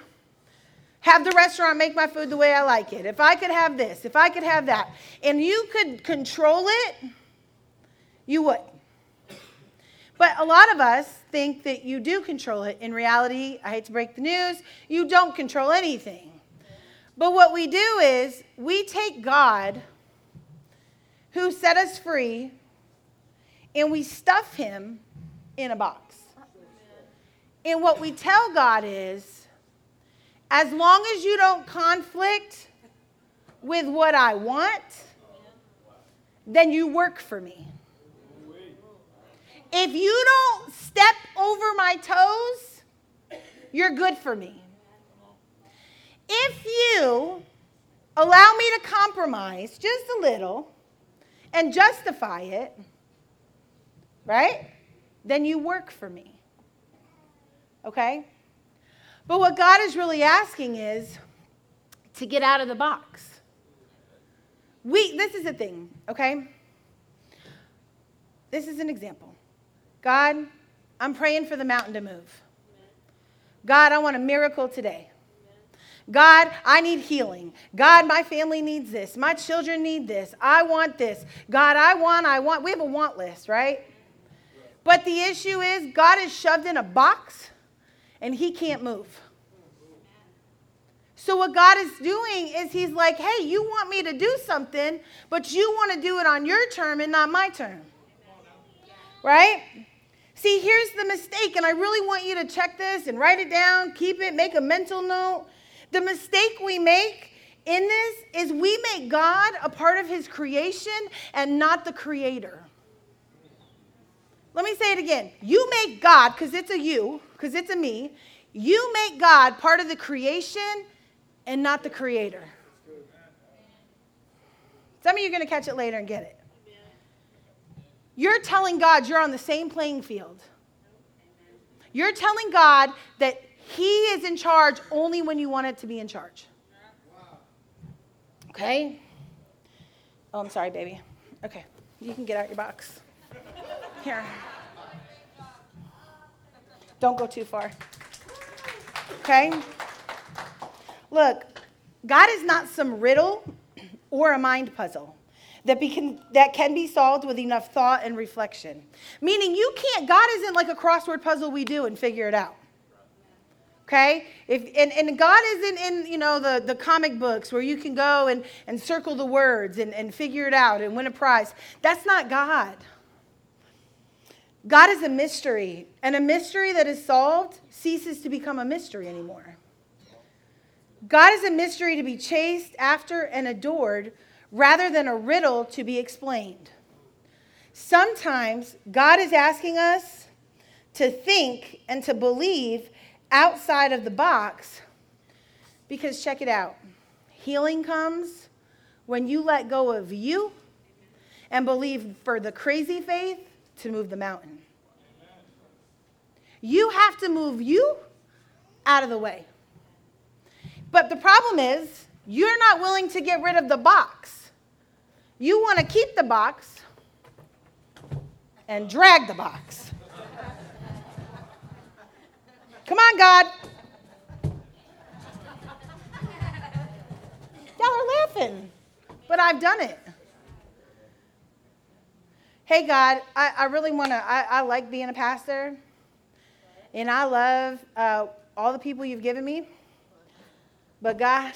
have 0.99 1.23
the 1.23 1.31
restaurant 1.31 1.77
make 1.77 1.95
my 1.95 2.07
food 2.07 2.29
the 2.29 2.37
way 2.37 2.53
I 2.53 2.63
like 2.63 2.91
it, 2.91 3.05
if 3.05 3.19
I 3.19 3.35
could 3.35 3.51
have 3.51 3.77
this, 3.77 4.05
if 4.05 4.15
I 4.15 4.27
could 4.27 4.43
have 4.43 4.65
that, 4.65 4.89
and 5.23 5.41
you 5.41 5.65
could 5.71 6.03
control 6.03 6.65
it, 6.67 6.95
you 8.25 8.41
would. 8.43 8.59
But 10.17 10.31
a 10.39 10.45
lot 10.45 10.73
of 10.73 10.79
us 10.79 11.19
think 11.35 11.63
that 11.63 11.83
you 11.83 11.99
do 11.99 12.21
control 12.21 12.63
it. 12.63 12.77
In 12.79 12.93
reality, 12.93 13.59
I 13.61 13.71
hate 13.71 13.83
to 13.85 13.91
break 13.91 14.15
the 14.15 14.21
news, 14.21 14.63
you 14.87 15.05
don't 15.05 15.35
control 15.35 15.69
anything. 15.69 16.31
But 17.17 17.33
what 17.33 17.51
we 17.51 17.67
do 17.67 17.99
is 18.01 18.41
we 18.55 18.85
take 18.85 19.21
God, 19.21 19.81
who 21.31 21.51
set 21.51 21.75
us 21.75 21.99
free, 21.99 22.53
and 23.75 23.91
we 23.91 24.01
stuff 24.01 24.55
him 24.55 25.01
in 25.57 25.71
a 25.71 25.75
box. 25.75 26.15
And 27.65 27.81
what 27.81 27.99
we 27.99 28.13
tell 28.13 28.53
God 28.53 28.85
is 28.85 29.45
as 30.49 30.71
long 30.71 31.05
as 31.17 31.25
you 31.25 31.35
don't 31.35 31.67
conflict 31.67 32.69
with 33.61 33.87
what 33.87 34.15
I 34.15 34.35
want, 34.35 35.03
then 36.47 36.71
you 36.71 36.87
work 36.87 37.19
for 37.19 37.41
me. 37.41 37.67
If 39.77 39.93
you 39.93 40.23
don't 40.25 40.73
step 40.73 41.15
over 41.35 41.65
my 41.75 41.97
toes, 41.97 43.41
you're 43.73 43.89
good 43.89 44.17
for 44.17 44.33
me. 44.33 44.63
If 46.29 46.65
you 46.65 47.43
allow 48.15 48.53
me 48.57 48.65
to 48.75 48.79
compromise 48.87 49.77
just 49.77 50.05
a 50.17 50.21
little 50.21 50.71
and 51.51 51.73
justify 51.73 52.43
it, 52.43 52.79
right? 54.25 54.69
Then 55.25 55.43
you 55.43 55.59
work 55.59 55.91
for 55.91 56.09
me. 56.09 56.39
Okay? 57.83 58.25
But 59.27 59.41
what 59.41 59.57
God 59.57 59.81
is 59.81 59.97
really 59.97 60.23
asking 60.23 60.77
is 60.77 61.17
to 62.13 62.25
get 62.25 62.43
out 62.43 62.61
of 62.61 62.69
the 62.69 62.75
box. 62.75 63.41
We 64.85 65.17
this 65.17 65.35
is 65.35 65.45
a 65.45 65.53
thing, 65.53 65.89
okay? 66.07 66.47
This 68.51 68.69
is 68.69 68.79
an 68.79 68.89
example. 68.89 69.34
God, 70.05 70.45
I'm 70.99 71.15
praying 71.15 71.47
for 71.47 71.55
the 71.55 71.65
mountain 71.65 71.95
to 71.95 72.01
move. 72.01 72.43
God, 73.65 73.91
I 73.91 73.97
want 73.97 74.15
a 74.15 74.19
miracle 74.19 74.69
today. 74.69 75.09
God, 76.11 76.51
I 76.63 76.79
need 76.81 76.99
healing. 76.99 77.51
God, 77.75 78.07
my 78.07 78.21
family 78.21 78.61
needs 78.61 78.91
this. 78.91 79.17
My 79.17 79.33
children 79.33 79.81
need 79.81 80.07
this. 80.07 80.35
I 80.39 80.61
want 80.61 80.99
this. 80.99 81.25
God, 81.49 81.75
I 81.75 81.95
want, 81.95 82.27
I 82.27 82.39
want. 82.39 82.61
We 82.61 82.69
have 82.69 82.81
a 82.81 82.85
want 82.85 83.17
list, 83.17 83.49
right? 83.49 83.83
But 84.83 85.03
the 85.05 85.21
issue 85.21 85.61
is, 85.61 85.91
God 85.91 86.19
is 86.19 86.31
shoved 86.31 86.67
in 86.67 86.77
a 86.77 86.83
box 86.83 87.49
and 88.21 88.35
he 88.35 88.51
can't 88.51 88.83
move. 88.83 89.07
So, 91.15 91.35
what 91.37 91.55
God 91.55 91.79
is 91.79 91.91
doing 91.97 92.49
is 92.49 92.71
He's 92.71 92.91
like, 92.91 93.17
hey, 93.17 93.43
you 93.43 93.63
want 93.63 93.89
me 93.89 94.03
to 94.03 94.13
do 94.13 94.37
something, 94.45 94.99
but 95.31 95.51
you 95.51 95.71
want 95.71 95.93
to 95.93 95.99
do 95.99 96.19
it 96.19 96.27
on 96.27 96.45
your 96.45 96.69
term 96.69 97.01
and 97.01 97.11
not 97.11 97.31
my 97.31 97.49
term. 97.49 97.81
Right? 99.23 99.63
See, 100.35 100.59
here's 100.59 100.91
the 100.91 101.05
mistake, 101.05 101.55
and 101.55 101.65
I 101.65 101.71
really 101.71 102.05
want 102.05 102.25
you 102.25 102.35
to 102.35 102.45
check 102.45 102.77
this 102.77 103.07
and 103.07 103.17
write 103.17 103.39
it 103.39 103.49
down, 103.49 103.93
keep 103.93 104.21
it, 104.21 104.35
make 104.35 104.55
a 104.55 104.61
mental 104.61 105.01
note. 105.01 105.47
The 105.91 106.01
mistake 106.01 106.59
we 106.63 106.77
make 106.77 107.31
in 107.65 107.87
this 107.87 108.15
is 108.33 108.51
we 108.51 108.77
make 108.93 109.09
God 109.09 109.53
a 109.63 109.69
part 109.69 109.97
of 109.97 110.07
his 110.07 110.27
creation 110.27 110.91
and 111.33 111.57
not 111.57 111.85
the 111.85 111.93
creator. 111.93 112.63
Let 114.53 114.65
me 114.65 114.75
say 114.75 114.91
it 114.91 114.99
again. 114.99 115.31
You 115.41 115.69
make 115.69 116.01
God, 116.01 116.29
because 116.29 116.53
it's 116.53 116.69
a 116.69 116.79
you, 116.79 117.21
because 117.33 117.55
it's 117.55 117.69
a 117.69 117.75
me, 117.75 118.11
you 118.51 118.93
make 118.93 119.19
God 119.19 119.57
part 119.57 119.79
of 119.79 119.87
the 119.87 119.95
creation 119.95 120.85
and 121.47 121.63
not 121.63 121.81
the 121.81 121.89
creator. 121.89 122.43
Some 125.01 125.15
of 125.15 125.21
you 125.21 125.27
are 125.27 125.31
going 125.31 125.41
to 125.41 125.47
catch 125.47 125.67
it 125.67 125.75
later 125.75 125.97
and 125.97 126.07
get 126.07 126.23
it. 126.23 126.34
You're 128.15 128.39
telling 128.41 128.77
God 128.77 129.07
you're 129.07 129.19
on 129.19 129.31
the 129.31 129.37
same 129.37 129.69
playing 129.69 130.01
field. 130.01 130.41
You're 131.91 132.13
telling 132.13 132.49
God 132.49 132.91
that 133.19 133.41
He 133.57 133.89
is 134.13 134.23
in 134.23 134.37
charge 134.37 134.79
only 134.91 135.21
when 135.21 135.37
you 135.37 135.49
want 135.49 135.67
it 135.67 135.77
to 135.79 135.87
be 135.87 135.99
in 135.99 136.07
charge. 136.07 136.47
Okay? 138.49 138.99
Oh, 140.33 140.39
I'm 140.39 140.49
sorry, 140.49 140.69
baby. 140.69 140.99
Okay, 141.43 141.65
you 141.99 142.13
can 142.13 142.25
get 142.25 142.37
out 142.37 142.47
your 142.47 142.55
box. 142.55 143.01
Here. 144.03 144.23
Don't 146.99 147.17
go 147.17 147.27
too 147.27 147.43
far. 147.43 147.71
Okay? 149.21 149.51
Look, 151.11 151.45
God 152.05 152.29
is 152.31 152.43
not 152.43 152.67
some 152.67 152.99
riddle 152.99 153.43
or 154.09 154.33
a 154.33 154.39
mind 154.39 154.75
puzzle 154.75 155.14
that, 155.65 155.79
be, 155.79 156.19
that 156.33 156.53
can 156.53 156.73
be 156.73 156.87
solved 156.87 157.25
with 157.25 157.37
enough 157.37 157.73
thought 157.73 158.01
and 158.03 158.15
reflection. 158.15 158.83
Meaning, 159.21 159.55
you 159.55 159.73
can't, 159.75 160.07
God 160.07 160.27
isn't 160.37 160.53
like 160.53 160.69
a 160.69 160.75
crossword 160.75 161.21
puzzle 161.21 161.51
we 161.51 161.65
do 161.65 161.85
and 161.85 161.97
figure 161.97 162.27
it 162.27 162.33
out. 162.33 162.55
Okay? 163.83 164.27
If, 164.47 164.63
and, 164.75 164.91
and 164.91 165.17
God 165.17 165.43
isn't 165.45 165.77
in, 165.79 166.11
you 166.11 166.17
know, 166.17 166.39
the, 166.39 166.63
the 166.65 166.73
comic 166.73 167.19
books 167.19 167.51
where 167.51 167.61
you 167.61 167.77
can 167.77 167.93
go 167.93 168.27
and, 168.27 168.43
and 168.65 168.79
circle 168.79 169.15
the 169.15 169.25
words 169.25 169.77
and, 169.77 169.93
and 169.93 170.13
figure 170.13 170.47
it 170.47 170.53
out 170.53 170.81
and 170.81 170.95
win 170.95 171.05
a 171.05 171.11
prize. 171.11 171.53
That's 171.81 172.05
not 172.05 172.29
God. 172.29 172.77
God 174.67 174.89
is 174.89 175.03
a 175.03 175.09
mystery, 175.09 175.85
and 176.01 176.15
a 176.15 176.19
mystery 176.19 176.73
that 176.73 176.87
is 176.87 177.05
solved 177.05 177.59
ceases 177.69 178.21
to 178.21 178.29
become 178.29 178.57
a 178.57 178.65
mystery 178.65 179.07
anymore. 179.07 179.57
God 181.07 181.33
is 181.33 181.43
a 181.43 181.51
mystery 181.51 181.95
to 181.95 182.03
be 182.03 182.17
chased 182.17 182.75
after 182.79 183.21
and 183.21 183.47
adored 183.47 184.13
rather 184.55 184.89
than 184.89 185.07
a 185.07 185.15
riddle 185.15 185.65
to 185.65 185.83
be 185.83 185.97
explained. 185.97 186.69
Sometimes 187.73 188.77
God 188.89 189.19
is 189.19 189.33
asking 189.33 189.77
us 189.77 190.27
to 190.93 191.11
think 191.11 191.81
and 191.89 192.01
to 192.05 192.13
believe 192.13 192.89
outside 193.31 193.91
of 193.91 194.05
the 194.05 194.09
box 194.09 194.81
because 195.89 196.23
check 196.23 196.41
it 196.41 196.47
out 196.47 196.77
healing 197.27 197.83
comes 197.83 198.47
when 199.05 199.27
you 199.27 199.43
let 199.43 199.69
go 199.69 199.91
of 199.91 200.11
you 200.11 200.51
and 201.51 201.65
believe 201.65 202.15
for 202.23 202.39
the 202.39 202.51
crazy 202.51 203.01
faith 203.01 203.37
to 203.77 203.91
move 203.91 204.09
the 204.09 204.17
mountain. 204.17 204.57
You 206.61 206.89
have 206.89 207.17
to 207.19 207.29
move 207.29 207.61
you 207.61 207.97
out 208.85 209.03
of 209.03 209.09
the 209.09 209.17
way. 209.17 209.45
But 210.89 211.09
the 211.09 211.17
problem 211.17 211.59
is, 211.59 212.05
you're 212.25 212.57
not 212.57 212.79
willing 212.79 213.09
to 213.09 213.21
get 213.21 213.43
rid 213.43 213.57
of 213.57 213.69
the 213.69 213.77
box. 213.77 214.44
You 215.37 215.61
want 215.61 215.79
to 215.79 215.85
keep 215.85 216.15
the 216.15 216.23
box 216.23 216.81
and 218.67 218.89
drag 218.89 219.27
the 219.27 219.33
box. 219.33 219.91
Come 222.85 222.97
on, 222.97 223.17
God. 223.17 223.47
Y'all 227.77 227.89
are 227.89 228.07
laughing, 228.21 228.71
but 229.27 229.39
I've 229.39 229.59
done 229.59 229.81
it. 229.81 229.99
Hey, 232.63 232.87
God, 232.87 233.21
I, 233.35 233.51
I 233.57 233.65
really 233.65 233.91
want 233.91 234.11
to, 234.11 234.15
I, 234.15 234.41
I, 234.49 234.61
like 234.61 234.89
being 234.89 235.09
a 235.09 235.13
pastor, 235.13 235.75
and 236.93 237.11
I 237.11 237.25
love 237.25 237.85
uh, 237.97 238.27
all 238.55 238.71
the 238.71 238.79
people 238.79 239.03
you've 239.05 239.21
given 239.21 239.43
me, 239.43 239.67
but 241.01 241.19
God, 241.19 241.53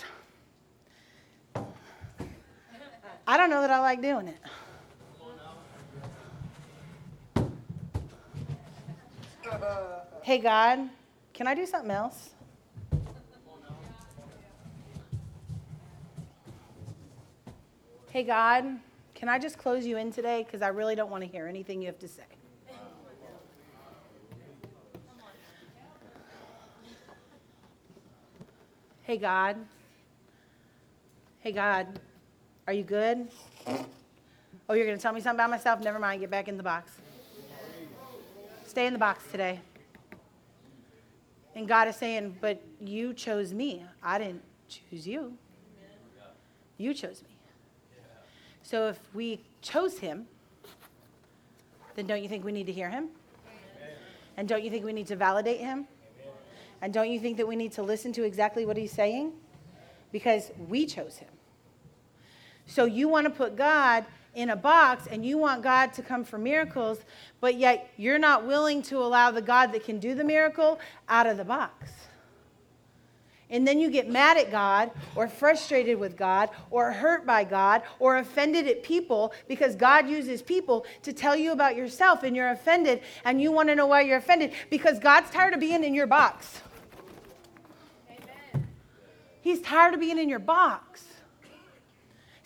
I 3.30 3.38
don't 3.38 3.52
know 3.52 3.62
that 3.62 3.70
I 3.70 3.80
like 3.80 4.02
doing 4.02 4.28
it. 4.28 4.40
Hey, 10.24 10.40
God, 10.40 10.90
can 11.32 11.46
I 11.46 11.54
do 11.54 11.68
something 11.68 11.92
else? 11.92 12.32
Hey, 18.10 18.24
God, 18.24 18.66
can 19.14 19.30
I 19.30 19.38
just 19.38 19.60
close 19.60 19.86
you 19.86 19.98
in 19.98 20.12
today? 20.12 20.42
Because 20.44 20.64
I 20.64 20.70
really 20.70 20.96
don't 20.96 21.12
want 21.12 21.24
to 21.24 21.30
hear 21.30 21.46
anything 21.46 21.82
you 21.82 21.86
have 21.86 22.00
to 22.00 22.08
say. 22.08 22.24
Hey, 29.04 29.18
God. 29.18 29.56
Hey, 31.42 31.52
God, 31.52 32.00
are 32.70 32.74
you 32.74 32.84
good? 32.84 33.28
Oh, 34.70 34.76
you're 34.76 34.86
going 34.86 34.96
to 34.96 35.02
tell 35.02 35.12
me 35.12 35.22
something 35.22 35.38
about 35.38 35.50
myself? 35.50 35.82
Never 35.82 35.98
mind, 35.98 36.22
get 36.22 36.30
back 36.30 36.48
in 36.48 36.56
the 36.56 36.62
box. 36.62 36.92
Stay 38.68 38.86
in 38.86 38.94
the 38.94 39.00
box 39.00 39.24
today. 39.32 39.60
And 41.56 41.68
God 41.68 41.88
is 41.88 41.96
saying, 41.96 42.38
But 42.40 42.62
you 42.80 43.16
chose 43.16 43.56
me. 43.56 43.84
I 44.04 44.20
didn't 44.20 44.44
choose 44.68 45.08
you. 45.08 45.34
You 46.78 46.94
chose 46.94 47.24
me. 47.24 47.30
So 48.62 48.90
if 48.90 49.00
we 49.16 49.42
chose 49.64 49.98
him, 49.98 50.28
then 51.96 52.06
don't 52.06 52.22
you 52.22 52.30
think 52.30 52.46
we 52.46 52.52
need 52.52 52.68
to 52.68 52.72
hear 52.72 52.92
him? 52.92 53.08
And 54.38 54.48
don't 54.48 54.64
you 54.64 54.70
think 54.70 54.86
we 54.86 54.94
need 54.94 55.08
to 55.08 55.16
validate 55.16 55.60
him? 55.60 55.88
And 56.84 56.94
don't 56.94 57.10
you 57.10 57.20
think 57.20 57.38
that 57.38 57.48
we 57.48 57.56
need 57.56 57.72
to 57.72 57.82
listen 57.82 58.14
to 58.14 58.24
exactly 58.26 58.64
what 58.64 58.78
he's 58.78 58.92
saying? 58.92 59.32
Because 60.12 60.52
we 60.68 60.86
chose 60.86 61.18
him. 61.18 61.30
So 62.70 62.86
you 62.86 63.10
want 63.10 63.26
to 63.26 63.32
put 63.32 63.56
God 63.56 64.06
in 64.36 64.52
a 64.52 64.56
box 64.56 65.08
and 65.08 65.26
you 65.26 65.40
want 65.40 65.64
God 65.64 65.92
to 65.94 66.04
come 66.04 66.24
for 66.24 66.38
miracles, 66.38 67.00
but 67.42 67.56
yet 67.56 67.92
you're 67.98 68.20
not 68.20 68.46
willing 68.46 68.84
to 68.84 69.00
allow 69.00 69.32
the 69.32 69.42
God 69.42 69.74
that 69.74 69.84
can 69.84 70.00
do 70.00 70.14
the 70.14 70.24
miracle 70.24 70.80
out 71.10 71.26
of 71.26 71.38
the 71.38 71.44
box. 71.44 71.92
And 73.50 73.68
then 73.68 73.80
you 73.80 73.90
get 73.90 74.08
mad 74.08 74.38
at 74.38 74.52
God 74.52 74.92
or 75.16 75.28
frustrated 75.28 75.98
with 75.98 76.16
God 76.16 76.52
or 76.70 76.92
hurt 76.92 77.26
by 77.26 77.44
God 77.44 77.82
or 77.98 78.18
offended 78.18 78.68
at 78.68 78.84
people 78.84 79.34
because 79.48 79.76
God 79.76 80.08
uses 80.08 80.44
people 80.44 80.86
to 81.02 81.12
tell 81.12 81.36
you 81.36 81.52
about 81.52 81.76
yourself 81.76 82.22
and 82.22 82.36
you're 82.36 82.52
offended 82.52 83.02
and 83.26 83.42
you 83.42 83.52
want 83.52 83.70
to 83.70 83.76
know 83.76 83.88
why 83.88 84.02
you're 84.02 84.18
offended 84.18 84.54
because 84.70 85.00
God's 85.00 85.32
tired 85.32 85.56
of 85.56 85.60
being 85.60 85.84
in 85.84 85.96
your 85.96 86.06
box. 86.06 86.62
Amen. 88.12 88.68
He's 89.42 89.60
tired 89.62 89.96
of 89.96 90.00
being 90.00 90.20
in 90.20 90.30
your 90.30 90.38
box. 90.38 91.09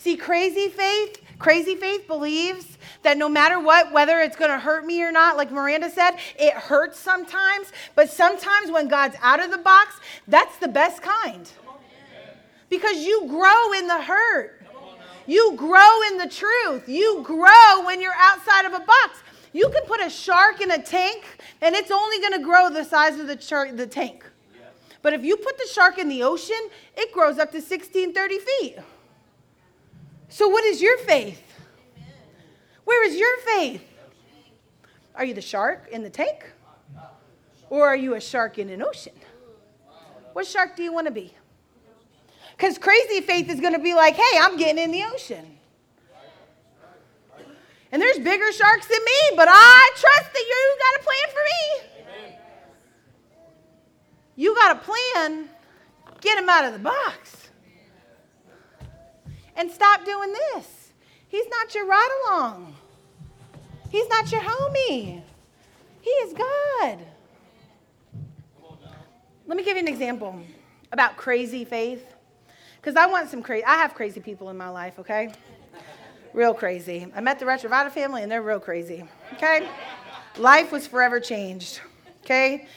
See, 0.04 0.18
crazy 0.18 0.68
faith 0.70 1.24
Crazy 1.44 1.76
faith 1.76 2.08
believes 2.08 2.78
that 3.02 3.18
no 3.18 3.28
matter 3.28 3.60
what, 3.60 3.92
whether 3.92 4.22
it's 4.22 4.38
going 4.38 4.50
to 4.50 4.60
hurt 4.60 4.86
me 4.86 5.04
or 5.04 5.12
not, 5.12 5.36
like 5.36 5.52
Miranda 5.52 5.90
said, 5.90 6.12
it 6.40 6.54
hurts 6.54 6.98
sometimes, 6.98 7.74
but 7.96 8.10
sometimes 8.10 8.72
when 8.72 8.88
God's 8.88 9.18
out 9.22 9.44
of 9.44 9.52
the 9.52 9.58
box, 9.58 10.00
that's 10.26 10.56
the 10.60 10.70
best 10.70 11.02
kind. 11.02 11.52
Because 12.70 13.00
you 13.00 13.28
grow 13.28 13.74
in 13.74 13.88
the 13.88 14.02
hurt. 14.02 14.62
You 15.28 15.54
grow 15.58 16.02
in 16.12 16.18
the 16.18 16.30
truth. 16.30 16.88
You 16.88 17.22
grow 17.24 17.86
when 17.86 18.00
you're 18.00 18.16
outside 18.18 18.66
of 18.66 18.72
a 18.72 18.80
box. 18.80 19.20
You 19.52 19.70
can 19.70 19.84
put 19.84 20.00
a 20.00 20.10
shark 20.10 20.62
in 20.62 20.72
a 20.72 20.82
tank 20.82 21.26
and 21.62 21.76
it's 21.76 21.92
only 21.92 22.20
going 22.20 22.40
to 22.40 22.44
grow 22.44 22.70
the 22.70 22.86
size 22.86 23.20
of 23.20 23.28
the, 23.28 23.36
char- 23.36 23.74
the 23.74 23.86
tank. 23.86 24.24
But 25.02 25.12
if 25.12 25.26
you 25.26 25.36
put 25.36 25.58
the 25.58 25.68
shark 25.74 25.98
in 25.98 26.08
the 26.08 26.24
ocean, 26.24 26.70
it 26.96 27.12
grows 27.12 27.38
up 27.38 27.52
to 27.52 27.62
16, 27.62 28.14
30 28.14 28.40
feet. 28.40 28.78
So, 30.34 30.48
what 30.48 30.64
is 30.64 30.82
your 30.82 30.98
faith? 30.98 31.44
Where 32.86 33.06
is 33.06 33.16
your 33.16 33.38
faith? 33.42 33.84
Are 35.14 35.24
you 35.24 35.36
the 35.36 35.42
shark 35.42 35.90
in 35.92 36.02
the 36.02 36.10
tank? 36.10 36.52
Or 37.70 37.86
are 37.86 37.96
you 37.96 38.16
a 38.16 38.20
shark 38.20 38.58
in 38.58 38.70
an 38.70 38.82
ocean? 38.82 39.14
What 40.34 40.48
shark 40.48 40.76
do 40.76 40.82
you 40.82 40.92
want 40.92 41.06
to 41.06 41.14
be? 41.14 41.36
Because 42.58 42.80
crazy 42.80 43.22
faith 43.22 43.48
is 43.48 43.60
going 43.60 43.74
to 43.74 43.80
be 43.80 43.94
like, 43.94 44.16
hey, 44.16 44.40
I'm 44.42 44.58
getting 44.58 44.84
in 44.84 44.90
the 44.90 45.04
ocean. 45.04 45.46
And 47.92 48.02
there's 48.02 48.18
bigger 48.18 48.52
sharks 48.52 48.88
than 48.88 49.06
me, 49.06 49.36
but 49.38 49.48
I 49.52 49.92
trust 49.96 50.34
that 50.34 50.46
you 50.50 50.78
got 50.80 51.00
a 51.00 51.04
plan 51.04 51.28
for 51.30 51.44
me. 52.32 52.38
You 54.36 54.56
got 54.56 54.78
a 54.78 54.80
plan, 54.80 55.48
get 56.22 56.40
him 56.40 56.50
out 56.50 56.66
of 56.66 56.74
the 56.74 56.80
box 56.80 57.43
and 59.56 59.72
stop 59.72 60.06
doing 60.06 60.34
this. 60.34 60.94
He's 61.28 61.48
not 61.50 61.74
your 61.74 61.86
ride 61.86 62.24
along, 62.28 62.76
He's 63.90 64.08
not 64.10 64.32
your 64.32 64.42
homie. 64.42 65.22
He 66.02 66.10
is 66.10 66.34
God. 66.34 67.00
Let 69.48 69.58
me 69.58 69.64
give 69.64 69.78
you 69.78 69.84
an 69.84 69.88
example 69.88 70.40
about 70.92 71.16
crazy 71.16 71.64
faith. 71.64 72.14
Because 72.78 72.98
I 72.98 73.06
want 73.06 73.30
some 73.30 73.42
crazy, 73.42 73.64
I 73.64 73.76
have 73.76 73.94
crazy 73.94 74.20
people 74.20 74.50
in 74.50 74.58
my 74.58 74.68
life, 74.68 75.00
okay? 75.00 75.32
Real 76.34 76.54
crazy. 76.54 77.08
I 77.16 77.22
met 77.22 77.40
the 77.40 77.46
Retrovada 77.46 77.90
family 77.90 78.24
and 78.24 78.32
they're 78.32 78.42
real 78.42 78.60
crazy, 78.60 79.06
okay? 79.34 79.70
Life 80.38 80.72
was 80.72 80.88
forever 80.88 81.20
changed, 81.20 81.80
okay? 82.24 82.68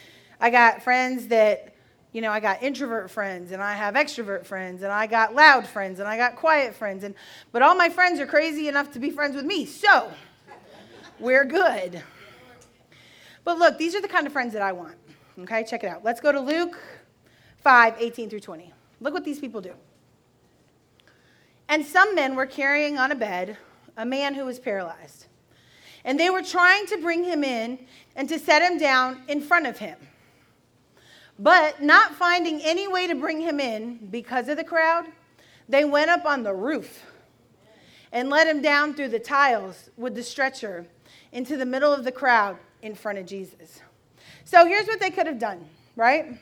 I 0.41 0.51
got 0.51 0.83
friends 0.83 1.29
that 1.29 1.75
you 2.17 2.23
know, 2.23 2.31
I 2.31 2.41
got 2.41 2.63
introvert 2.63 3.11
friends 3.11 3.53
and 3.53 3.63
I 3.63 3.75
have 3.75 3.93
extrovert 3.93 4.47
friends 4.47 4.83
and 4.83 4.91
I 4.91 5.07
got 5.07 5.35
loud 5.35 5.67
friends 5.67 6.01
and 6.01 6.09
I 6.09 6.17
got 6.17 6.35
quiet 6.35 6.75
friends 6.75 7.05
and 7.05 7.15
but 7.53 7.61
all 7.61 7.75
my 7.75 7.91
friends 7.91 8.21
are 8.21 8.27
crazy 8.27 8.69
enough 8.69 8.91
to 8.93 8.99
be 8.99 9.11
friends 9.11 9.37
with 9.37 9.45
me. 9.45 9.67
So, 9.67 10.11
we're 11.21 11.45
good. 11.45 12.03
But 13.45 13.59
look, 13.59 13.77
these 13.77 13.95
are 13.95 14.01
the 14.01 14.09
kind 14.09 14.27
of 14.27 14.33
friends 14.33 14.55
that 14.55 14.63
I 14.63 14.73
want. 14.73 14.95
Okay? 15.41 15.63
Check 15.65 15.85
it 15.85 15.89
out. 15.89 16.05
Let's 16.05 16.23
go 16.23 16.33
to 16.33 16.41
Luke 16.41 16.79
5, 17.59 17.97
18 17.99 18.31
through 18.31 18.41
20. 18.41 18.73
Look 19.03 19.13
what 19.13 19.27
these 19.27 19.39
people 19.39 19.61
do. 19.61 19.75
And 21.69 21.85
some 21.85 22.15
men 22.15 22.35
were 22.35 22.47
carrying 22.47 22.97
on 22.97 23.13
a 23.13 23.15
bed 23.15 23.59
a 23.95 24.07
man 24.07 24.33
who 24.33 24.47
was 24.47 24.59
paralyzed. 24.59 25.27
And 26.03 26.19
they 26.19 26.31
were 26.31 26.43
trying 26.43 26.87
to 26.87 26.97
bring 26.97 27.25
him 27.25 27.45
in 27.45 27.79
and 28.15 28.27
to 28.31 28.39
set 28.39 28.63
him 28.63 28.79
down 28.79 29.21
in 29.29 29.43
front 29.43 29.67
of 29.67 29.77
him. 29.77 29.99
But 31.39 31.83
not 31.83 32.15
finding 32.15 32.61
any 32.63 32.89
way 32.89 33.07
to 33.07 33.15
bring 33.15 33.41
him 33.41 33.61
in 33.61 34.09
because 34.11 34.49
of 34.49 34.57
the 34.57 34.65
crowd, 34.65 35.07
they 35.69 35.85
went 35.85 36.11
up 36.11 36.25
on 36.25 36.43
the 36.43 36.55
roof 36.55 37.03
and 38.13 38.31
let 38.31 38.47
him 38.47 38.63
down 38.63 38.95
through 38.95 39.09
the 39.09 39.19
tiles 39.19 39.91
with 39.97 40.15
the 40.15 40.23
stretcher 40.23 40.87
into 41.33 41.57
the 41.57 41.67
middle 41.67 41.93
of 41.93 42.05
the 42.05 42.13
crowd 42.13 42.57
in 42.83 42.95
front 42.95 43.19
of 43.19 43.27
Jesus. 43.27 43.81
So 44.45 44.65
here's 44.65 44.87
what 44.87 45.01
they 45.01 45.11
could 45.11 45.27
have 45.27 45.39
done, 45.39 45.67
right? 45.97 46.39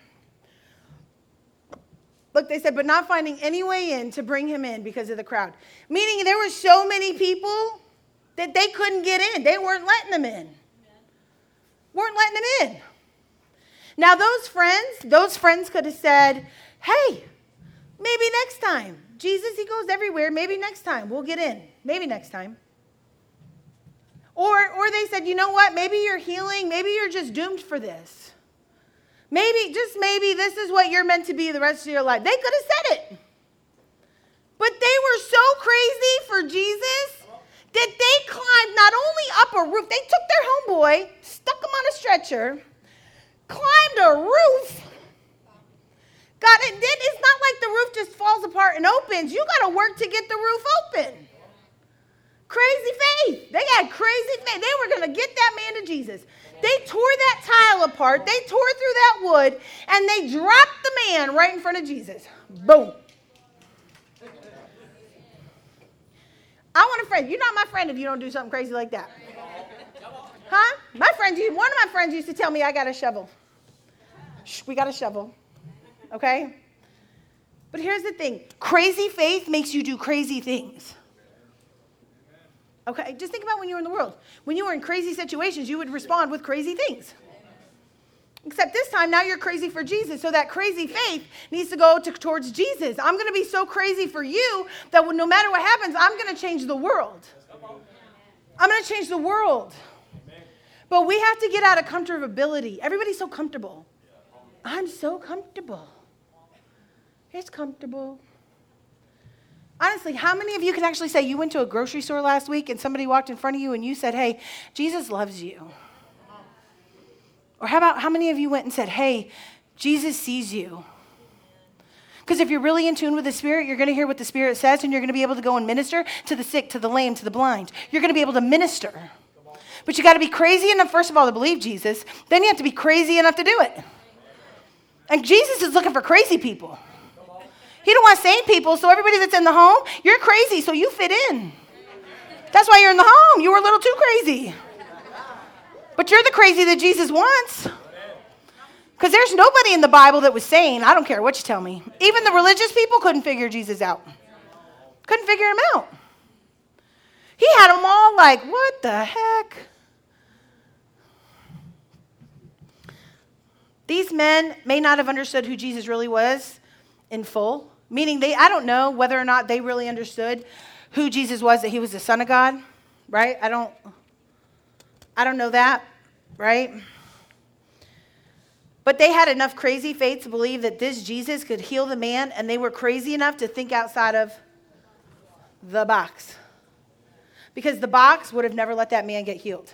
Look, 2.34 2.48
they 2.48 2.58
said, 2.58 2.74
but 2.74 2.84
not 2.84 3.08
finding 3.08 3.38
any 3.40 3.62
way 3.62 3.92
in 3.92 4.10
to 4.12 4.22
bring 4.22 4.48
him 4.48 4.64
in 4.64 4.82
because 4.82 5.08
of 5.08 5.16
the 5.16 5.24
crowd. 5.24 5.52
Meaning 5.88 6.24
there 6.24 6.36
were 6.36 6.50
so 6.50 6.86
many 6.86 7.14
people 7.14 7.80
that 8.36 8.52
they 8.54 8.68
couldn't 8.68 9.02
get 9.02 9.20
in. 9.34 9.44
They 9.44 9.56
weren't 9.56 9.86
letting 9.86 10.10
them 10.10 10.24
in. 10.24 10.48
Weren't 11.92 12.16
letting 12.16 12.34
them 12.34 12.44
in. 12.60 12.80
Now, 13.96 14.14
those 14.14 14.48
friends, 14.48 14.98
those 15.04 15.36
friends 15.36 15.70
could 15.70 15.84
have 15.84 15.94
said, 15.94 16.46
hey, 16.80 17.24
maybe 17.98 18.24
next 18.44 18.60
time. 18.60 18.98
Jesus, 19.16 19.56
he 19.56 19.64
goes 19.64 19.88
everywhere. 19.88 20.30
Maybe 20.30 20.56
next 20.56 20.82
time 20.82 21.08
we'll 21.08 21.22
get 21.22 21.38
in. 21.38 21.62
Maybe 21.84 22.06
next 22.06 22.30
time. 22.30 22.56
Or, 24.34 24.68
or 24.72 24.90
they 24.90 25.06
said, 25.06 25.26
you 25.28 25.34
know 25.34 25.52
what? 25.52 25.74
Maybe 25.74 25.98
you're 25.98 26.18
healing. 26.18 26.68
Maybe 26.68 26.90
you're 26.90 27.10
just 27.10 27.32
doomed 27.32 27.60
for 27.60 27.78
this. 27.78 28.32
Maybe, 29.30 29.72
just 29.72 29.96
maybe, 29.98 30.34
this 30.34 30.56
is 30.56 30.70
what 30.70 30.90
you're 30.90 31.04
meant 31.04 31.26
to 31.26 31.34
be 31.34 31.52
the 31.52 31.60
rest 31.60 31.86
of 31.86 31.92
your 31.92 32.02
life. 32.02 32.22
They 32.24 32.36
could 32.36 32.52
have 32.52 32.70
said 32.72 32.96
it. 32.96 33.18
But 34.58 34.70
they 34.80 34.96
were 35.04 35.20
so 35.28 35.60
crazy 35.60 36.16
for 36.28 36.42
Jesus 36.42 37.26
that 37.72 37.90
they 37.98 38.32
climbed 38.32 38.76
not 38.76 38.92
only 38.94 39.24
up 39.38 39.52
a 39.52 39.72
roof, 39.72 39.88
they 39.88 39.96
took 39.96 40.22
their 40.28 40.44
homeboy, 40.50 41.08
stuck 41.22 41.56
him 41.56 41.70
on 41.70 41.84
a 41.90 41.96
stretcher, 41.96 42.62
climbed 43.48 43.98
a 44.00 44.16
roof. 44.20 44.80
God, 46.40 46.58
it, 46.62 46.74
it's 46.76 47.20
not 47.20 47.40
like 47.40 47.60
the 47.60 47.68
roof 47.68 47.94
just 47.94 48.10
falls 48.12 48.44
apart 48.44 48.76
and 48.76 48.86
opens. 48.86 49.32
You 49.32 49.44
got 49.58 49.68
to 49.68 49.74
work 49.74 49.96
to 49.96 50.06
get 50.08 50.28
the 50.28 50.36
roof 50.36 50.64
open. 50.84 51.14
Crazy 52.48 52.90
faith. 53.26 53.50
They 53.50 53.64
had 53.76 53.90
crazy 53.90 54.36
faith. 54.44 54.60
They 54.60 54.74
were 54.82 54.96
going 54.96 55.12
to 55.12 55.18
get 55.18 55.34
that 55.34 55.56
man 55.56 55.80
to 55.80 55.86
Jesus. 55.86 56.22
They 56.62 56.84
tore 56.86 57.00
that 57.00 57.40
tile 57.44 57.84
apart, 57.84 58.24
they 58.24 58.38
tore 58.46 58.70
through 58.72 58.94
that 58.94 59.18
wood, 59.22 59.60
and 59.88 60.08
they 60.08 60.30
dropped 60.32 60.82
the 60.82 60.90
man 61.08 61.34
right 61.34 61.52
in 61.52 61.60
front 61.60 61.76
of 61.76 61.84
Jesus. 61.84 62.26
Boom. 62.48 62.92
I 66.74 66.80
want 66.80 67.02
a 67.02 67.06
friend. 67.06 67.28
You're 67.28 67.38
not 67.38 67.54
my 67.54 67.64
friend 67.70 67.90
if 67.90 67.98
you 67.98 68.04
don't 68.04 68.18
do 68.18 68.30
something 68.30 68.50
crazy 68.50 68.72
like 68.72 68.90
that. 68.92 69.10
Huh? 70.48 70.76
My 70.94 71.10
friend, 71.16 71.36
one 71.56 71.70
of 71.70 71.76
my 71.84 71.92
friends 71.92 72.14
used 72.14 72.28
to 72.28 72.34
tell 72.34 72.50
me 72.50 72.62
I 72.62 72.72
got 72.72 72.86
a 72.86 72.92
shovel. 72.92 73.28
Shh, 74.44 74.62
we 74.66 74.74
got 74.74 74.88
a 74.88 74.92
shovel. 74.92 75.34
Okay? 76.12 76.54
But 77.72 77.80
here's 77.80 78.02
the 78.02 78.12
thing 78.12 78.40
crazy 78.60 79.08
faith 79.08 79.48
makes 79.48 79.74
you 79.74 79.82
do 79.82 79.96
crazy 79.96 80.40
things. 80.40 80.94
Okay? 82.86 83.16
Just 83.18 83.32
think 83.32 83.44
about 83.44 83.58
when 83.58 83.68
you 83.68 83.74
were 83.74 83.78
in 83.78 83.84
the 83.84 83.90
world. 83.90 84.12
When 84.44 84.56
you 84.56 84.66
were 84.66 84.72
in 84.72 84.80
crazy 84.80 85.14
situations, 85.14 85.68
you 85.68 85.78
would 85.78 85.90
respond 85.90 86.30
with 86.30 86.42
crazy 86.42 86.74
things. 86.74 87.14
Except 88.46 88.74
this 88.74 88.90
time, 88.90 89.10
now 89.10 89.22
you're 89.22 89.38
crazy 89.38 89.70
for 89.70 89.82
Jesus. 89.82 90.20
So 90.20 90.30
that 90.30 90.50
crazy 90.50 90.86
faith 90.86 91.26
needs 91.50 91.70
to 91.70 91.76
go 91.76 91.98
to, 91.98 92.12
towards 92.12 92.52
Jesus. 92.52 92.98
I'm 93.02 93.14
going 93.14 93.26
to 93.26 93.32
be 93.32 93.44
so 93.44 93.64
crazy 93.64 94.06
for 94.06 94.22
you 94.22 94.66
that 94.90 95.02
no 95.14 95.26
matter 95.26 95.50
what 95.50 95.62
happens, 95.62 95.96
I'm 95.98 96.18
going 96.18 96.34
to 96.34 96.38
change 96.40 96.66
the 96.66 96.76
world. 96.76 97.26
I'm 98.58 98.68
going 98.68 98.82
to 98.82 98.88
change 98.88 99.08
the 99.08 99.18
world. 99.18 99.72
But 100.88 101.06
we 101.06 101.18
have 101.18 101.38
to 101.40 101.48
get 101.48 101.62
out 101.62 101.78
of 101.78 101.86
comfortability. 101.86 102.78
Everybody's 102.78 103.18
so 103.18 103.28
comfortable. 103.28 103.86
I'm 104.64 104.88
so 104.88 105.18
comfortable. 105.18 105.88
It's 107.32 107.50
comfortable. 107.50 108.20
Honestly, 109.80 110.12
how 110.12 110.34
many 110.34 110.54
of 110.54 110.62
you 110.62 110.72
can 110.72 110.84
actually 110.84 111.08
say 111.08 111.22
you 111.22 111.36
went 111.36 111.52
to 111.52 111.60
a 111.60 111.66
grocery 111.66 112.00
store 112.00 112.20
last 112.20 112.48
week 112.48 112.68
and 112.68 112.78
somebody 112.78 113.06
walked 113.06 113.28
in 113.28 113.36
front 113.36 113.56
of 113.56 113.62
you 113.62 113.72
and 113.72 113.84
you 113.84 113.94
said, 113.94 114.14
Hey, 114.14 114.40
Jesus 114.72 115.10
loves 115.10 115.42
you? 115.42 115.70
Or 117.60 117.66
how 117.66 117.78
about 117.78 118.00
how 118.00 118.08
many 118.08 118.30
of 118.30 118.38
you 118.38 118.48
went 118.48 118.64
and 118.64 118.72
said, 118.72 118.88
Hey, 118.88 119.30
Jesus 119.76 120.18
sees 120.18 120.54
you? 120.54 120.84
Because 122.20 122.40
if 122.40 122.48
you're 122.48 122.60
really 122.60 122.88
in 122.88 122.94
tune 122.94 123.14
with 123.14 123.24
the 123.24 123.32
Spirit, 123.32 123.66
you're 123.66 123.76
going 123.76 123.88
to 123.88 123.94
hear 123.94 124.06
what 124.06 124.16
the 124.16 124.24
Spirit 124.24 124.56
says 124.56 124.82
and 124.82 124.92
you're 124.92 125.00
going 125.00 125.08
to 125.08 125.14
be 125.14 125.22
able 125.22 125.34
to 125.34 125.42
go 125.42 125.58
and 125.58 125.66
minister 125.66 126.04
to 126.26 126.34
the 126.34 126.44
sick, 126.44 126.70
to 126.70 126.78
the 126.78 126.88
lame, 126.88 127.14
to 127.16 127.24
the 127.24 127.30
blind. 127.30 127.70
You're 127.90 128.00
going 128.00 128.10
to 128.10 128.14
be 128.14 128.22
able 128.22 128.32
to 128.34 128.40
minister. 128.40 129.10
But 129.84 129.98
you 129.98 130.04
got 130.04 130.14
to 130.14 130.18
be 130.18 130.28
crazy 130.28 130.70
enough, 130.70 130.90
first 130.90 131.10
of 131.10 131.16
all, 131.16 131.26
to 131.26 131.32
believe 131.32 131.60
Jesus. 131.60 132.04
Then 132.28 132.42
you 132.42 132.48
have 132.48 132.56
to 132.58 132.62
be 132.62 132.70
crazy 132.70 133.18
enough 133.18 133.36
to 133.36 133.44
do 133.44 133.60
it. 133.60 133.84
And 135.08 135.24
Jesus 135.24 135.62
is 135.62 135.74
looking 135.74 135.92
for 135.92 136.00
crazy 136.00 136.38
people. 136.38 136.78
He 137.84 137.92
don't 137.92 138.02
want 138.02 138.18
sane 138.18 138.44
people, 138.46 138.76
so 138.78 138.88
everybody 138.88 139.18
that's 139.18 139.34
in 139.34 139.44
the 139.44 139.52
home, 139.52 139.86
you're 140.02 140.18
crazy, 140.18 140.62
so 140.62 140.72
you 140.72 140.90
fit 140.90 141.12
in. 141.30 141.52
That's 142.50 142.68
why 142.68 142.78
you're 142.78 142.92
in 142.92 142.96
the 142.96 143.04
home. 143.06 143.42
You 143.42 143.50
were 143.50 143.58
a 143.58 143.62
little 143.62 143.78
too 143.78 143.94
crazy. 143.96 144.54
But 145.96 146.10
you're 146.10 146.22
the 146.22 146.30
crazy 146.30 146.64
that 146.64 146.78
Jesus 146.78 147.10
wants. 147.10 147.68
Because 148.92 149.12
there's 149.12 149.34
nobody 149.34 149.74
in 149.74 149.80
the 149.80 149.88
Bible 149.88 150.22
that 150.22 150.32
was 150.32 150.44
sane. 150.44 150.82
I 150.82 150.94
don't 150.94 151.04
care 151.04 151.20
what 151.20 151.36
you 151.36 151.42
tell 151.42 151.60
me. 151.60 151.82
Even 152.00 152.24
the 152.24 152.32
religious 152.32 152.72
people 152.72 153.00
couldn't 153.00 153.22
figure 153.22 153.48
Jesus 153.48 153.82
out. 153.82 154.06
Couldn't 155.06 155.26
figure 155.26 155.46
him 155.46 155.58
out. 155.74 155.88
He 157.44 157.54
had 157.58 157.76
them 157.76 157.84
all 157.84 158.16
like, 158.16 158.42
what 158.44 158.80
the 158.80 159.04
heck? 159.04 159.56
These 163.86 164.14
men 164.14 164.56
may 164.64 164.80
not 164.80 164.96
have 164.96 165.10
understood 165.10 165.44
who 165.44 165.54
Jesus 165.54 165.86
really 165.86 166.08
was 166.08 166.58
in 167.10 167.22
full, 167.22 167.70
meaning 167.90 168.18
they 168.18 168.34
I 168.34 168.48
don't 168.48 168.64
know 168.64 168.90
whether 168.90 169.18
or 169.18 169.26
not 169.26 169.46
they 169.46 169.60
really 169.60 169.90
understood 169.90 170.46
who 170.92 171.10
Jesus 171.10 171.42
was 171.42 171.60
that 171.60 171.68
he 171.68 171.78
was 171.78 171.92
the 171.92 172.00
son 172.00 172.22
of 172.22 172.28
God, 172.28 172.62
right? 173.10 173.36
I 173.42 173.50
don't 173.50 173.70
I 175.14 175.24
don't 175.24 175.36
know 175.36 175.50
that, 175.50 175.84
right? 176.38 176.72
But 178.84 178.96
they 178.96 179.12
had 179.12 179.28
enough 179.28 179.54
crazy 179.54 179.92
faith 179.92 180.22
to 180.22 180.30
believe 180.30 180.62
that 180.62 180.78
this 180.78 181.02
Jesus 181.02 181.44
could 181.44 181.60
heal 181.60 181.84
the 181.84 181.96
man, 181.96 182.32
and 182.32 182.48
they 182.48 182.56
were 182.56 182.70
crazy 182.70 183.12
enough 183.12 183.36
to 183.38 183.48
think 183.48 183.70
outside 183.70 184.14
of 184.14 184.32
the 185.62 185.84
box. 185.84 186.36
Because 187.54 187.78
the 187.78 187.88
box 187.88 188.32
would 188.32 188.44
have 188.44 188.54
never 188.54 188.74
let 188.74 188.90
that 188.90 189.06
man 189.06 189.24
get 189.24 189.38
healed. 189.38 189.72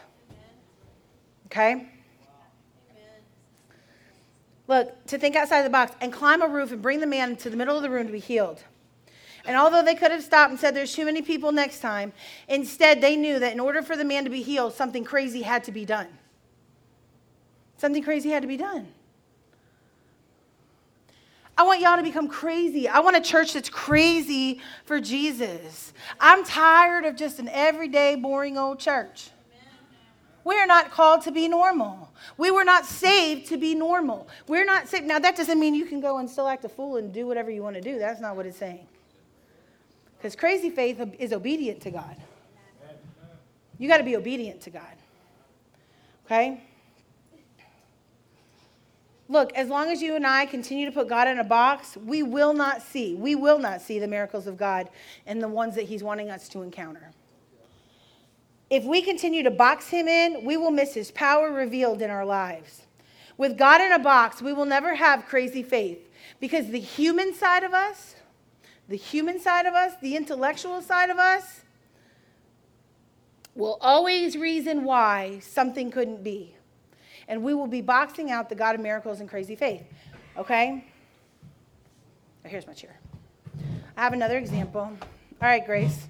Okay? 1.47 1.88
Look, 4.69 5.05
to 5.07 5.19
think 5.19 5.35
outside 5.35 5.62
the 5.62 5.71
box 5.71 5.93
and 6.01 6.12
climb 6.12 6.43
a 6.43 6.49
roof 6.49 6.71
and 6.71 6.81
bring 6.81 7.01
the 7.01 7.07
man 7.07 7.37
to 7.37 7.51
the 7.51 7.57
middle 7.57 7.77
of 7.77 7.83
the 7.83 7.90
room 7.90 8.07
to 8.07 8.12
be 8.12 8.21
healed. 8.21 8.62
And 9.45 9.57
although 9.57 9.83
they 9.83 9.95
could 9.95 10.12
have 10.12 10.23
stopped 10.23 10.51
and 10.51 10.61
said, 10.61 10.77
There's 10.77 10.95
too 10.95 11.05
many 11.05 11.23
people 11.23 11.51
next 11.51 11.81
time, 11.81 12.12
instead 12.47 13.01
they 13.01 13.16
knew 13.16 13.38
that 13.38 13.53
in 13.53 13.59
order 13.59 13.83
for 13.83 13.97
the 13.97 14.05
man 14.05 14.25
to 14.25 14.31
be 14.31 14.43
healed, 14.43 14.75
something 14.75 15.03
crazy 15.03 15.43
had 15.43 15.64
to 15.64 15.73
be 15.73 15.85
done. 15.85 16.07
Something 17.79 18.03
crazy 18.03 18.31
had 18.31 18.43
to 18.43 18.49
be 18.49 18.59
done. 18.59 18.88
I 21.61 21.62
want 21.62 21.83
y'all 21.83 21.99
to 21.99 22.03
become 22.03 22.27
crazy. 22.27 22.88
I 22.88 23.01
want 23.01 23.18
a 23.18 23.20
church 23.20 23.53
that's 23.53 23.68
crazy 23.68 24.62
for 24.87 24.99
Jesus. 24.99 25.92
I'm 26.18 26.42
tired 26.42 27.05
of 27.05 27.16
just 27.16 27.38
an 27.38 27.51
everyday, 27.51 28.14
boring 28.14 28.57
old 28.57 28.79
church. 28.79 29.29
We 30.42 30.57
are 30.57 30.66
not 30.66 30.90
called 30.90 31.20
to 31.25 31.31
be 31.31 31.49
normal. 31.49 32.11
We 32.38 32.51
were 32.51 32.64
not 32.64 32.87
saved 32.87 33.49
to 33.49 33.59
be 33.59 33.75
normal. 33.75 34.27
We're 34.46 34.64
not 34.64 34.88
saved. 34.88 35.05
Now, 35.05 35.18
that 35.18 35.37
doesn't 35.37 35.61
mean 35.61 35.75
you 35.75 35.85
can 35.85 36.01
go 36.01 36.16
and 36.16 36.31
still 36.31 36.49
act 36.49 36.64
a 36.64 36.68
fool 36.70 36.96
and 36.96 37.12
do 37.12 37.27
whatever 37.27 37.51
you 37.51 37.62
want 37.62 37.77
to 37.77 37.83
do. 37.83 37.99
That's 37.99 38.23
not 38.23 38.37
what 38.37 38.46
it's 38.46 38.57
saying. 38.57 38.87
Because 40.16 40.35
crazy 40.35 40.70
faith 40.70 40.99
is 41.18 41.35
obedient 41.35 41.83
to 41.83 41.90
God. 41.90 42.16
You 43.77 43.87
got 43.87 43.99
to 43.99 44.05
be 44.05 44.16
obedient 44.16 44.62
to 44.62 44.70
God. 44.70 44.96
Okay? 46.25 46.62
Look, 49.31 49.53
as 49.53 49.69
long 49.69 49.93
as 49.93 50.03
you 50.03 50.16
and 50.16 50.27
I 50.27 50.45
continue 50.45 50.87
to 50.87 50.93
put 50.93 51.09
God 51.09 51.29
in 51.29 51.38
a 51.38 51.45
box, 51.45 51.97
we 51.97 52.25
will 52.25 52.53
not 52.53 52.83
see, 52.83 53.14
we 53.14 53.37
will 53.37 53.61
not 53.61 53.81
see 53.81 54.01
the 54.01 54.09
miracles 54.09 54.49
of 54.49 54.57
God 54.57 54.90
and 55.25 55.40
the 55.40 55.47
ones 55.47 55.77
that 55.77 55.85
He's 55.85 56.03
wanting 56.03 56.31
us 56.31 56.49
to 56.49 56.62
encounter. 56.62 57.12
If 58.71 58.83
we 58.83 59.03
continue 59.03 59.45
to 59.45 59.51
box 59.51 59.88
him 59.88 60.09
in, 60.09 60.45
we 60.45 60.57
will 60.57 60.71
miss 60.73 60.95
his 60.95 61.11
power 61.11 61.53
revealed 61.53 62.03
in 62.03 62.11
our 62.11 62.25
lives. 62.25 62.83
With 63.37 63.57
God 63.57 63.81
in 63.81 63.93
a 63.93 63.99
box, 63.99 64.43
we 64.43 64.53
will 64.53 64.64
never 64.64 64.95
have 64.95 65.27
crazy 65.27 65.62
faith 65.62 66.09
because 66.40 66.69
the 66.69 66.81
human 66.81 67.33
side 67.33 67.64
of 67.64 67.73
us, 67.73 68.16
the 68.88 68.97
human 68.97 69.40
side 69.40 69.66
of 69.66 69.75
us, 69.75 69.95
the 70.01 70.16
intellectual 70.16 70.83
side 70.83 71.11
of 71.11 71.19
us, 71.19 71.62
will 73.57 73.79
always 73.81 74.37
reason 74.37 74.85
why 74.85 75.40
something 75.40 75.90
couldn't 75.90 76.23
be. 76.23 76.57
And 77.31 77.45
we 77.45 77.55
will 77.55 77.69
be 77.69 77.81
boxing 77.81 78.33
out 78.33 78.49
the 78.49 78.57
God 78.57 78.75
of 78.75 78.81
miracles 78.81 79.21
and 79.21 79.29
crazy 79.29 79.55
faith. 79.55 79.85
Okay? 80.37 80.85
Here's 82.45 82.66
my 82.66 82.73
chair. 82.73 82.99
I 83.97 84.03
have 84.03 84.12
another 84.12 84.37
example. 84.37 84.81
All 84.81 84.99
right, 85.40 85.64
Grace. 85.64 86.09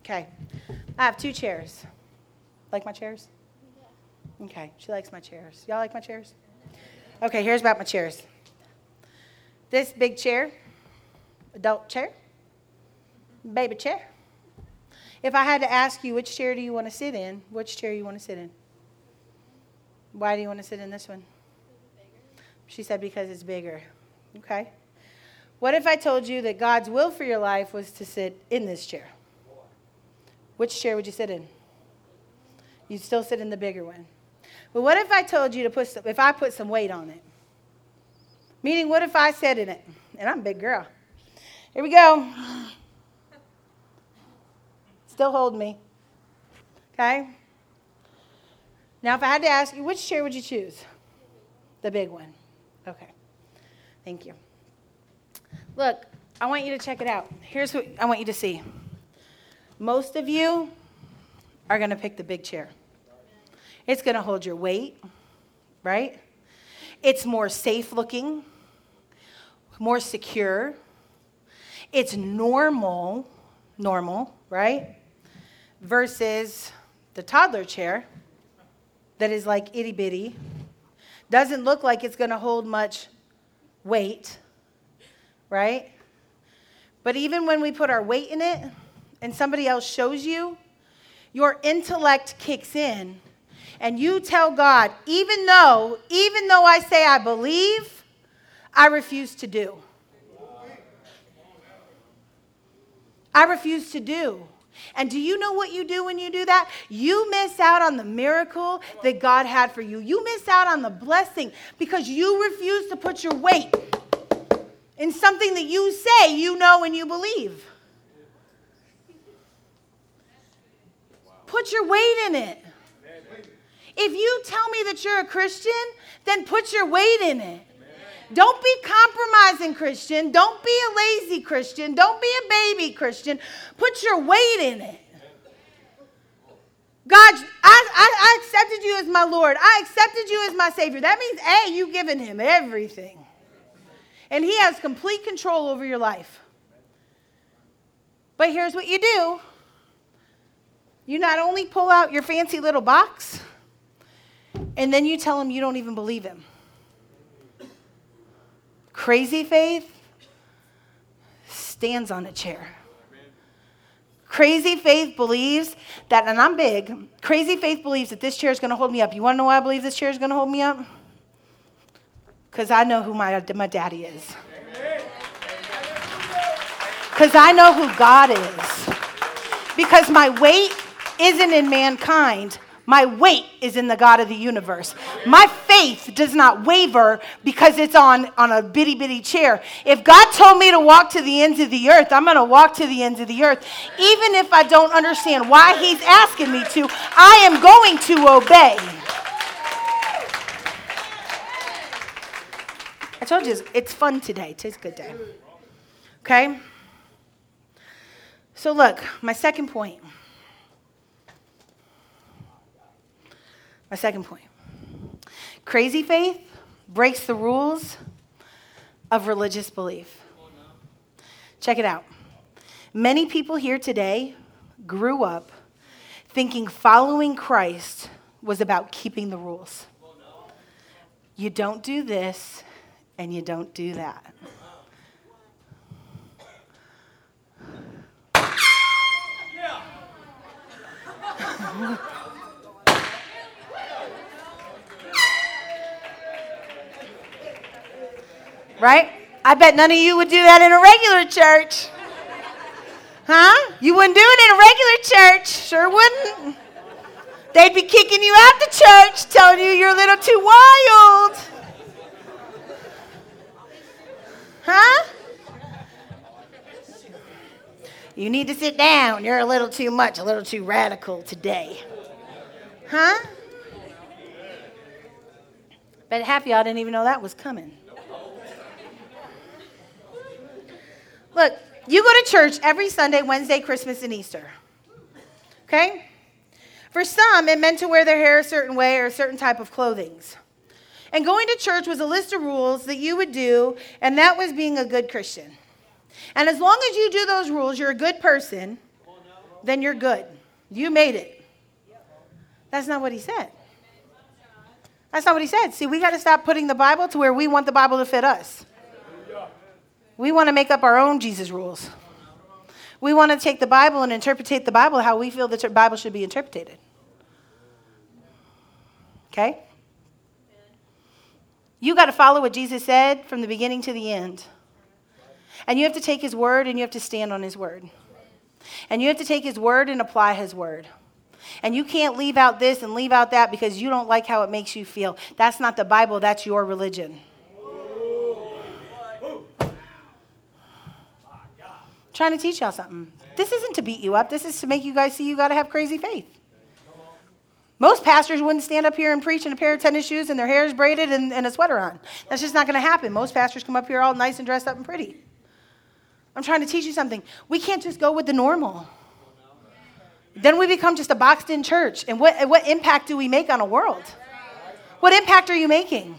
Okay. 0.00 0.26
I 0.98 1.04
have 1.04 1.16
two 1.16 1.32
chairs. 1.32 1.84
Like 2.72 2.84
my 2.84 2.92
chairs? 2.92 3.28
Okay. 4.42 4.72
She 4.78 4.90
likes 4.90 5.12
my 5.12 5.20
chairs. 5.20 5.64
Y'all 5.68 5.78
like 5.78 5.94
my 5.94 6.00
chairs? 6.00 6.34
Okay, 7.22 7.44
here's 7.44 7.60
about 7.60 7.78
my 7.78 7.84
chairs. 7.84 8.22
This 9.70 9.92
big 9.92 10.16
chair, 10.16 10.50
adult 11.54 11.88
chair, 11.88 12.10
baby 13.52 13.76
chair. 13.76 14.08
If 15.22 15.34
I 15.34 15.44
had 15.44 15.60
to 15.62 15.70
ask 15.70 16.04
you 16.04 16.14
which 16.14 16.36
chair 16.36 16.54
do 16.54 16.60
you 16.60 16.72
want 16.72 16.86
to 16.86 16.90
sit 16.90 17.14
in, 17.14 17.42
which 17.50 17.76
chair 17.76 17.92
you 17.92 18.04
want 18.04 18.18
to 18.18 18.24
sit 18.24 18.38
in? 18.38 18.50
Why 20.12 20.36
do 20.36 20.42
you 20.42 20.48
want 20.48 20.60
to 20.60 20.64
sit 20.64 20.80
in 20.80 20.90
this 20.90 21.08
one? 21.08 21.22
She 22.66 22.82
said 22.82 23.00
because 23.00 23.28
it's 23.30 23.42
bigger. 23.42 23.82
Okay. 24.36 24.70
What 25.58 25.74
if 25.74 25.86
I 25.86 25.96
told 25.96 26.28
you 26.28 26.42
that 26.42 26.58
God's 26.58 26.88
will 26.88 27.10
for 27.10 27.24
your 27.24 27.38
life 27.38 27.72
was 27.72 27.90
to 27.92 28.04
sit 28.04 28.40
in 28.50 28.66
this 28.66 28.86
chair? 28.86 29.08
Which 30.56 30.80
chair 30.80 30.94
would 30.94 31.06
you 31.06 31.12
sit 31.12 31.30
in? 31.30 31.48
You'd 32.88 33.02
still 33.02 33.22
sit 33.22 33.40
in 33.40 33.50
the 33.50 33.56
bigger 33.56 33.84
one. 33.84 34.06
But 34.72 34.82
what 34.82 34.98
if 34.98 35.10
I 35.10 35.22
told 35.22 35.54
you 35.54 35.64
to 35.64 35.70
put 35.70 35.88
some, 35.88 36.02
if 36.06 36.18
I 36.18 36.32
put 36.32 36.52
some 36.52 36.68
weight 36.68 36.90
on 36.90 37.10
it? 37.10 37.22
Meaning, 38.62 38.88
what 38.88 39.02
if 39.02 39.14
I 39.14 39.30
sat 39.30 39.58
in 39.58 39.68
it? 39.68 39.84
And 40.18 40.28
I'm 40.28 40.40
a 40.40 40.42
big 40.42 40.60
girl. 40.60 40.86
Here 41.74 41.82
we 41.82 41.90
go. 41.90 42.32
Still 45.18 45.32
hold 45.32 45.58
me. 45.58 45.76
Okay? 46.94 47.28
Now, 49.02 49.16
if 49.16 49.22
I 49.24 49.26
had 49.26 49.42
to 49.42 49.48
ask 49.48 49.74
you, 49.74 49.82
which 49.82 50.06
chair 50.06 50.22
would 50.22 50.32
you 50.32 50.40
choose? 50.40 50.84
The 51.82 51.90
big 51.90 52.08
one. 52.08 52.32
Okay. 52.86 53.08
Thank 54.04 54.26
you. 54.26 54.34
Look, 55.74 56.04
I 56.40 56.46
want 56.46 56.64
you 56.64 56.78
to 56.78 56.78
check 56.78 57.00
it 57.00 57.08
out. 57.08 57.28
Here's 57.40 57.74
what 57.74 57.84
I 57.98 58.04
want 58.04 58.20
you 58.20 58.26
to 58.26 58.32
see. 58.32 58.62
Most 59.80 60.14
of 60.14 60.28
you 60.28 60.70
are 61.68 61.78
going 61.78 61.90
to 61.90 61.96
pick 61.96 62.16
the 62.16 62.22
big 62.22 62.44
chair. 62.44 62.68
It's 63.88 64.02
going 64.02 64.14
to 64.14 64.22
hold 64.22 64.46
your 64.46 64.54
weight, 64.54 65.02
right? 65.82 66.20
It's 67.02 67.26
more 67.26 67.48
safe 67.48 67.92
looking, 67.92 68.44
more 69.80 69.98
secure. 69.98 70.74
It's 71.92 72.14
normal, 72.14 73.28
normal, 73.78 74.32
right? 74.48 74.94
Versus 75.80 76.72
the 77.14 77.22
toddler 77.22 77.64
chair 77.64 78.06
that 79.18 79.30
is 79.30 79.46
like 79.46 79.68
itty 79.74 79.92
bitty, 79.92 80.34
doesn't 81.30 81.64
look 81.64 81.82
like 81.82 82.04
it's 82.04 82.16
going 82.16 82.30
to 82.30 82.38
hold 82.38 82.66
much 82.66 83.08
weight, 83.84 84.38
right? 85.50 85.90
But 87.02 87.16
even 87.16 87.46
when 87.46 87.60
we 87.60 87.72
put 87.72 87.90
our 87.90 88.02
weight 88.02 88.30
in 88.30 88.40
it 88.40 88.70
and 89.22 89.34
somebody 89.34 89.66
else 89.66 89.86
shows 89.86 90.24
you, 90.24 90.56
your 91.32 91.58
intellect 91.62 92.34
kicks 92.38 92.74
in 92.74 93.20
and 93.80 93.98
you 93.98 94.20
tell 94.20 94.50
God, 94.50 94.90
even 95.06 95.46
though, 95.46 95.98
even 96.08 96.48
though 96.48 96.64
I 96.64 96.80
say 96.80 97.06
I 97.06 97.18
believe, 97.18 98.04
I 98.74 98.86
refuse 98.86 99.34
to 99.36 99.46
do. 99.46 99.78
I 103.34 103.44
refuse 103.44 103.92
to 103.92 104.00
do. 104.00 104.48
And 104.94 105.10
do 105.10 105.18
you 105.18 105.38
know 105.38 105.52
what 105.52 105.72
you 105.72 105.84
do 105.84 106.04
when 106.04 106.18
you 106.18 106.30
do 106.30 106.44
that? 106.44 106.68
You 106.88 107.30
miss 107.30 107.58
out 107.60 107.82
on 107.82 107.96
the 107.96 108.04
miracle 108.04 108.82
that 109.02 109.20
God 109.20 109.46
had 109.46 109.72
for 109.72 109.82
you. 109.82 109.98
You 109.98 110.22
miss 110.24 110.48
out 110.48 110.68
on 110.68 110.82
the 110.82 110.90
blessing 110.90 111.52
because 111.78 112.08
you 112.08 112.42
refuse 112.42 112.88
to 112.88 112.96
put 112.96 113.22
your 113.22 113.34
weight 113.34 113.74
in 114.98 115.12
something 115.12 115.54
that 115.54 115.64
you 115.64 115.92
say 115.92 116.36
you 116.36 116.56
know 116.58 116.84
and 116.84 116.94
you 116.94 117.06
believe. 117.06 117.64
Put 121.46 121.72
your 121.72 121.86
weight 121.86 122.26
in 122.26 122.34
it. 122.34 122.64
If 123.96 124.12
you 124.12 124.42
tell 124.44 124.68
me 124.70 124.82
that 124.84 125.04
you're 125.04 125.20
a 125.20 125.24
Christian, 125.24 125.72
then 126.24 126.44
put 126.44 126.72
your 126.72 126.86
weight 126.86 127.20
in 127.22 127.40
it. 127.40 127.67
Don't 128.32 128.62
be 128.62 128.74
compromising 128.82 129.74
Christian. 129.74 130.30
Don't 130.30 130.62
be 130.62 130.80
a 130.90 130.96
lazy 130.96 131.40
Christian. 131.40 131.94
Don't 131.94 132.20
be 132.20 132.30
a 132.44 132.48
baby 132.48 132.92
Christian. 132.92 133.38
Put 133.76 134.02
your 134.02 134.20
weight 134.20 134.58
in 134.60 134.80
it. 134.80 135.00
God, 137.06 137.34
I, 137.36 137.88
I, 137.94 138.14
I, 138.20 138.38
accepted 138.42 138.84
you 138.84 138.98
as 138.98 139.06
my 139.06 139.24
Lord. 139.24 139.56
I 139.58 139.80
accepted 139.82 140.28
you 140.28 140.46
as 140.46 140.54
my 140.54 140.68
Savior. 140.68 141.00
That 141.00 141.18
means, 141.18 141.40
A, 141.40 141.72
you've 141.74 141.90
given 141.90 142.18
Him 142.18 142.38
everything. 142.38 143.18
And 144.30 144.44
He 144.44 144.58
has 144.58 144.78
complete 144.78 145.24
control 145.24 145.68
over 145.68 145.86
your 145.86 145.96
life. 145.96 146.40
But 148.36 148.50
here's 148.50 148.74
what 148.74 148.86
you 148.86 148.98
do 148.98 149.40
you 151.06 151.18
not 151.18 151.38
only 151.38 151.64
pull 151.64 151.88
out 151.88 152.12
your 152.12 152.20
fancy 152.20 152.60
little 152.60 152.82
box, 152.82 153.40
and 154.76 154.92
then 154.92 155.06
you 155.06 155.16
tell 155.16 155.40
Him 155.40 155.50
you 155.50 155.62
don't 155.62 155.76
even 155.76 155.94
believe 155.94 156.24
Him. 156.24 156.44
Crazy 158.98 159.44
faith 159.44 159.88
stands 161.46 162.10
on 162.10 162.26
a 162.26 162.32
chair. 162.32 162.74
Crazy 164.26 164.74
faith 164.74 165.14
believes 165.14 165.76
that, 166.08 166.26
and 166.26 166.40
I'm 166.40 166.56
big, 166.56 167.06
crazy 167.22 167.54
faith 167.54 167.84
believes 167.84 168.10
that 168.10 168.18
this 168.18 168.36
chair 168.36 168.50
is 168.50 168.58
going 168.58 168.70
to 168.70 168.76
hold 168.76 168.90
me 168.90 169.00
up. 169.00 169.14
You 169.14 169.22
want 169.22 169.34
to 169.34 169.38
know 169.38 169.44
why 169.44 169.58
I 169.58 169.60
believe 169.60 169.84
this 169.84 169.94
chair 169.94 170.10
is 170.10 170.18
going 170.18 170.30
to 170.30 170.34
hold 170.34 170.50
me 170.50 170.62
up? 170.62 170.84
Because 172.50 172.72
I 172.72 172.82
know 172.82 173.00
who 173.04 173.14
my, 173.14 173.40
my 173.54 173.68
daddy 173.68 174.04
is. 174.04 174.34
Because 177.10 177.36
I 177.36 177.52
know 177.52 177.72
who 177.72 177.96
God 177.96 178.30
is. 178.30 179.76
Because 179.76 180.10
my 180.10 180.28
weight 180.40 180.74
isn't 181.20 181.52
in 181.52 181.70
mankind, 181.70 182.58
my 182.88 183.04
weight 183.04 183.44
is 183.60 183.76
in 183.76 183.86
the 183.86 183.96
God 183.96 184.18
of 184.18 184.30
the 184.30 184.34
universe. 184.34 184.94
My 185.26 185.46
faith 185.46 186.10
does 186.14 186.34
not 186.34 186.64
waver 186.64 187.20
because 187.44 187.76
it's 187.76 187.94
on, 187.94 188.30
on 188.38 188.50
a 188.50 188.62
bitty 188.62 188.94
bitty 188.94 189.20
chair. 189.20 189.62
If 189.84 190.02
God 190.02 190.32
told 190.32 190.58
me 190.58 190.70
to 190.70 190.80
walk 190.80 191.10
to 191.10 191.20
the 191.20 191.42
ends 191.42 191.60
of 191.60 191.68
the 191.68 191.90
earth, 191.90 192.08
I'm 192.12 192.24
going 192.24 192.38
to 192.38 192.44
walk 192.44 192.72
to 192.76 192.86
the 192.86 193.02
ends 193.02 193.20
of 193.20 193.28
the 193.28 193.44
earth. 193.44 193.62
Even 193.98 194.34
if 194.36 194.50
I 194.54 194.62
don't 194.62 194.90
understand 194.90 195.50
why 195.50 195.76
He's 195.78 196.00
asking 196.00 196.50
me 196.50 196.64
to, 196.70 196.88
I 197.14 197.40
am 197.42 197.60
going 197.60 197.98
to 197.98 198.36
obey. 198.36 198.78
I 203.20 203.24
told 203.26 203.44
you 203.44 203.62
it's 203.74 203.92
fun 203.92 204.22
today. 204.22 204.54
Today's 204.54 204.76
a 204.76 204.80
good 204.80 204.94
day. 204.94 205.14
Okay? 206.22 206.58
So, 208.54 208.72
look, 208.72 209.04
my 209.20 209.34
second 209.34 209.68
point. 209.68 210.00
My 213.90 213.96
second 213.96 214.24
point 214.24 214.42
crazy 215.64 216.02
faith 216.02 216.40
breaks 216.88 217.26
the 217.26 217.34
rules 217.34 217.96
of 219.10 219.26
religious 219.26 219.70
belief. 219.70 220.22
Check 221.60 221.78
it 221.78 221.84
out. 221.84 222.04
Many 222.94 223.26
people 223.26 223.56
here 223.56 223.78
today 223.78 224.34
grew 224.86 225.24
up 225.24 225.52
thinking 226.28 226.66
following 226.66 227.36
Christ 227.36 228.10
was 228.42 228.60
about 228.60 228.92
keeping 228.92 229.30
the 229.30 229.38
rules. 229.38 229.86
You 231.36 231.50
don't 231.50 231.82
do 231.82 232.02
this 232.02 232.62
and 233.18 233.34
you 233.34 233.42
don't 233.42 233.72
do 233.74 233.94
that. 233.94 234.34
Yeah. 239.54 239.82
Right? 248.80 249.10
I 249.44 249.54
bet 249.54 249.74
none 249.74 249.90
of 249.90 249.96
you 249.96 250.16
would 250.16 250.28
do 250.28 250.42
that 250.42 250.62
in 250.62 250.72
a 250.72 250.80
regular 250.80 251.24
church. 251.24 251.88
Huh? 253.26 253.72
You 253.80 253.94
wouldn't 253.94 254.14
do 254.14 254.22
it 254.24 254.40
in 254.44 254.54
a 254.54 254.58
regular 254.58 255.38
church. 255.38 255.48
Sure 255.48 255.90
wouldn't. 255.90 256.56
They'd 257.54 257.74
be 257.74 257.82
kicking 257.82 258.22
you 258.22 258.34
out 258.36 258.60
the 258.60 258.70
church, 258.70 259.30
telling 259.30 259.58
you 259.58 259.72
you're 259.72 259.90
a 259.90 259.94
little 259.94 260.16
too 260.16 260.38
wild. 260.38 261.38
Huh? 264.64 265.04
You 268.14 268.28
need 268.28 268.48
to 268.48 268.54
sit 268.54 268.76
down. 268.76 269.24
You're 269.24 269.38
a 269.38 269.46
little 269.46 269.68
too 269.68 269.90
much, 269.90 270.18
a 270.18 270.24
little 270.24 270.42
too 270.42 270.62
radical 270.64 271.22
today. 271.22 271.80
Huh? 272.90 273.18
But 276.10 276.22
half 276.22 276.46
y'all 276.46 276.64
didn't 276.64 276.78
even 276.78 276.92
know 276.92 277.04
that 277.04 277.22
was 277.22 277.32
coming. 277.32 277.77
Look, 281.38 281.56
you 281.86 282.02
go 282.02 282.08
to 282.08 282.24
church 282.28 282.58
every 282.64 282.88
Sunday, 282.88 283.22
Wednesday, 283.22 283.60
Christmas, 283.60 284.02
and 284.02 284.12
Easter. 284.12 284.50
Okay? 285.68 286.04
For 286.90 287.04
some, 287.04 287.48
it 287.48 287.60
meant 287.60 287.78
to 287.78 287.86
wear 287.86 288.04
their 288.04 288.16
hair 288.16 288.40
a 288.40 288.44
certain 288.44 288.74
way 288.74 288.98
or 288.98 289.06
a 289.06 289.10
certain 289.12 289.36
type 289.36 289.60
of 289.60 289.70
clothing. 289.70 290.18
And 291.12 291.24
going 291.24 291.46
to 291.46 291.56
church 291.60 291.86
was 291.86 292.00
a 292.00 292.06
list 292.06 292.32
of 292.32 292.42
rules 292.42 292.86
that 292.86 292.96
you 292.96 293.16
would 293.16 293.30
do, 293.30 293.76
and 294.00 294.18
that 294.18 294.36
was 294.36 294.52
being 294.52 294.78
a 294.78 294.84
good 294.84 295.08
Christian. 295.08 295.52
And 296.34 296.48
as 296.48 296.58
long 296.58 296.76
as 296.90 296.96
you 296.96 297.08
do 297.12 297.24
those 297.26 297.50
rules, 297.50 297.78
you're 297.78 297.90
a 297.90 297.94
good 297.94 298.18
person, 298.18 298.78
then 299.62 299.80
you're 299.80 299.94
good. 299.94 300.26
You 300.72 300.90
made 300.90 301.14
it. 301.14 301.44
That's 302.72 302.88
not 302.88 303.00
what 303.00 303.12
he 303.12 303.20
said. 303.20 303.52
That's 305.12 305.24
not 305.24 305.36
what 305.36 305.42
he 305.42 305.46
said. 305.46 305.68
See, 305.68 305.86
we 305.86 306.00
got 306.00 306.10
to 306.10 306.18
stop 306.18 306.44
putting 306.44 306.66
the 306.66 306.74
Bible 306.74 307.06
to 307.06 307.16
where 307.16 307.32
we 307.32 307.46
want 307.46 307.66
the 307.66 307.72
Bible 307.72 307.98
to 307.98 308.04
fit 308.04 308.24
us. 308.24 308.66
We 310.18 310.32
want 310.32 310.48
to 310.48 310.52
make 310.52 310.70
up 310.70 310.82
our 310.82 310.98
own 310.98 311.20
Jesus 311.20 311.50
rules. 311.50 311.88
We 313.00 313.14
want 313.14 313.30
to 313.30 313.38
take 313.38 313.60
the 313.60 313.66
Bible 313.66 314.02
and 314.02 314.12
interpretate 314.12 314.66
the 314.66 314.72
Bible 314.72 314.98
how 315.00 315.16
we 315.16 315.30
feel 315.30 315.46
the 315.46 315.70
Bible 315.70 315.96
should 315.96 316.12
be 316.12 316.24
interpreted. 316.24 316.76
Okay? 319.32 319.60
You 321.78 321.94
got 321.94 322.06
to 322.06 322.12
follow 322.12 322.40
what 322.40 322.52
Jesus 322.52 322.84
said 322.84 323.24
from 323.26 323.40
the 323.40 323.46
beginning 323.46 323.80
to 323.82 323.92
the 323.92 324.12
end. 324.12 324.44
And 325.68 325.78
you 325.78 325.84
have 325.84 325.94
to 325.94 326.00
take 326.00 326.20
his 326.20 326.34
word 326.34 326.66
and 326.66 326.76
you 326.76 326.82
have 326.82 326.90
to 326.90 327.00
stand 327.00 327.32
on 327.32 327.42
his 327.42 327.56
word. 327.56 327.88
And 328.90 329.00
you 329.00 329.06
have 329.08 329.18
to 329.18 329.24
take 329.24 329.44
his 329.44 329.58
word 329.58 329.88
and 329.88 330.00
apply 330.00 330.34
his 330.34 330.52
word. 330.52 330.88
And 331.62 331.76
you 331.76 331.84
can't 331.84 332.16
leave 332.16 332.36
out 332.36 332.58
this 332.58 332.82
and 332.82 332.94
leave 332.94 333.12
out 333.12 333.30
that 333.30 333.52
because 333.52 333.80
you 333.80 333.88
don't 333.88 334.08
like 334.08 334.26
how 334.26 334.42
it 334.42 334.50
makes 334.50 334.74
you 334.74 334.84
feel. 334.84 335.16
That's 335.36 335.60
not 335.60 335.76
the 335.76 335.84
Bible, 335.84 336.18
that's 336.18 336.44
your 336.44 336.64
religion. 336.64 337.20
Trying 342.18 342.32
to 342.32 342.38
teach 342.38 342.60
y'all 342.60 342.72
something. 342.72 343.10
This 343.36 343.52
isn't 343.52 343.74
to 343.76 343.82
beat 343.82 344.00
you 344.00 344.16
up. 344.16 344.28
This 344.28 344.44
is 344.44 344.60
to 344.60 344.66
make 344.66 344.84
you 344.84 344.92
guys 344.92 345.14
see 345.14 345.28
you 345.28 345.36
got 345.36 345.48
to 345.48 345.54
have 345.54 345.70
crazy 345.70 345.98
faith. 345.98 346.26
Most 347.78 348.02
pastors 348.02 348.42
wouldn't 348.42 348.64
stand 348.64 348.86
up 348.86 348.96
here 348.96 349.12
and 349.12 349.22
preach 349.22 349.46
in 349.46 349.52
a 349.52 349.56
pair 349.56 349.72
of 349.72 349.80
tennis 349.80 350.04
shoes 350.04 350.28
and 350.28 350.36
their 350.36 350.48
hair 350.48 350.64
is 350.64 350.74
braided 350.74 351.12
and, 351.12 351.32
and 351.32 351.46
a 351.46 351.50
sweater 351.52 351.78
on. 351.78 352.00
That's 352.28 352.42
just 352.42 352.54
not 352.54 352.66
going 352.66 352.74
to 352.74 352.80
happen. 352.80 353.12
Most 353.12 353.34
pastors 353.34 353.62
come 353.62 353.76
up 353.76 353.86
here 353.86 354.00
all 354.00 354.14
nice 354.14 354.40
and 354.40 354.46
dressed 354.46 354.66
up 354.66 354.74
and 354.74 354.84
pretty. 354.84 355.16
I'm 356.34 356.42
trying 356.42 356.60
to 356.60 356.66
teach 356.66 356.86
you 356.86 356.92
something. 356.92 357.22
We 357.48 357.60
can't 357.60 357.80
just 357.80 358.00
go 358.00 358.10
with 358.10 358.26
the 358.26 358.32
normal. 358.32 358.88
Then 360.34 360.58
we 360.58 360.66
become 360.66 360.96
just 360.96 361.12
a 361.12 361.14
boxed 361.14 361.50
in 361.50 361.62
church. 361.62 362.04
And 362.08 362.18
what, 362.18 362.48
what 362.48 362.66
impact 362.66 363.06
do 363.06 363.16
we 363.16 363.28
make 363.28 363.48
on 363.48 363.60
a 363.60 363.64
world? 363.64 364.02
What 364.98 365.12
impact 365.12 365.50
are 365.50 365.56
you 365.56 365.68
making? 365.68 366.18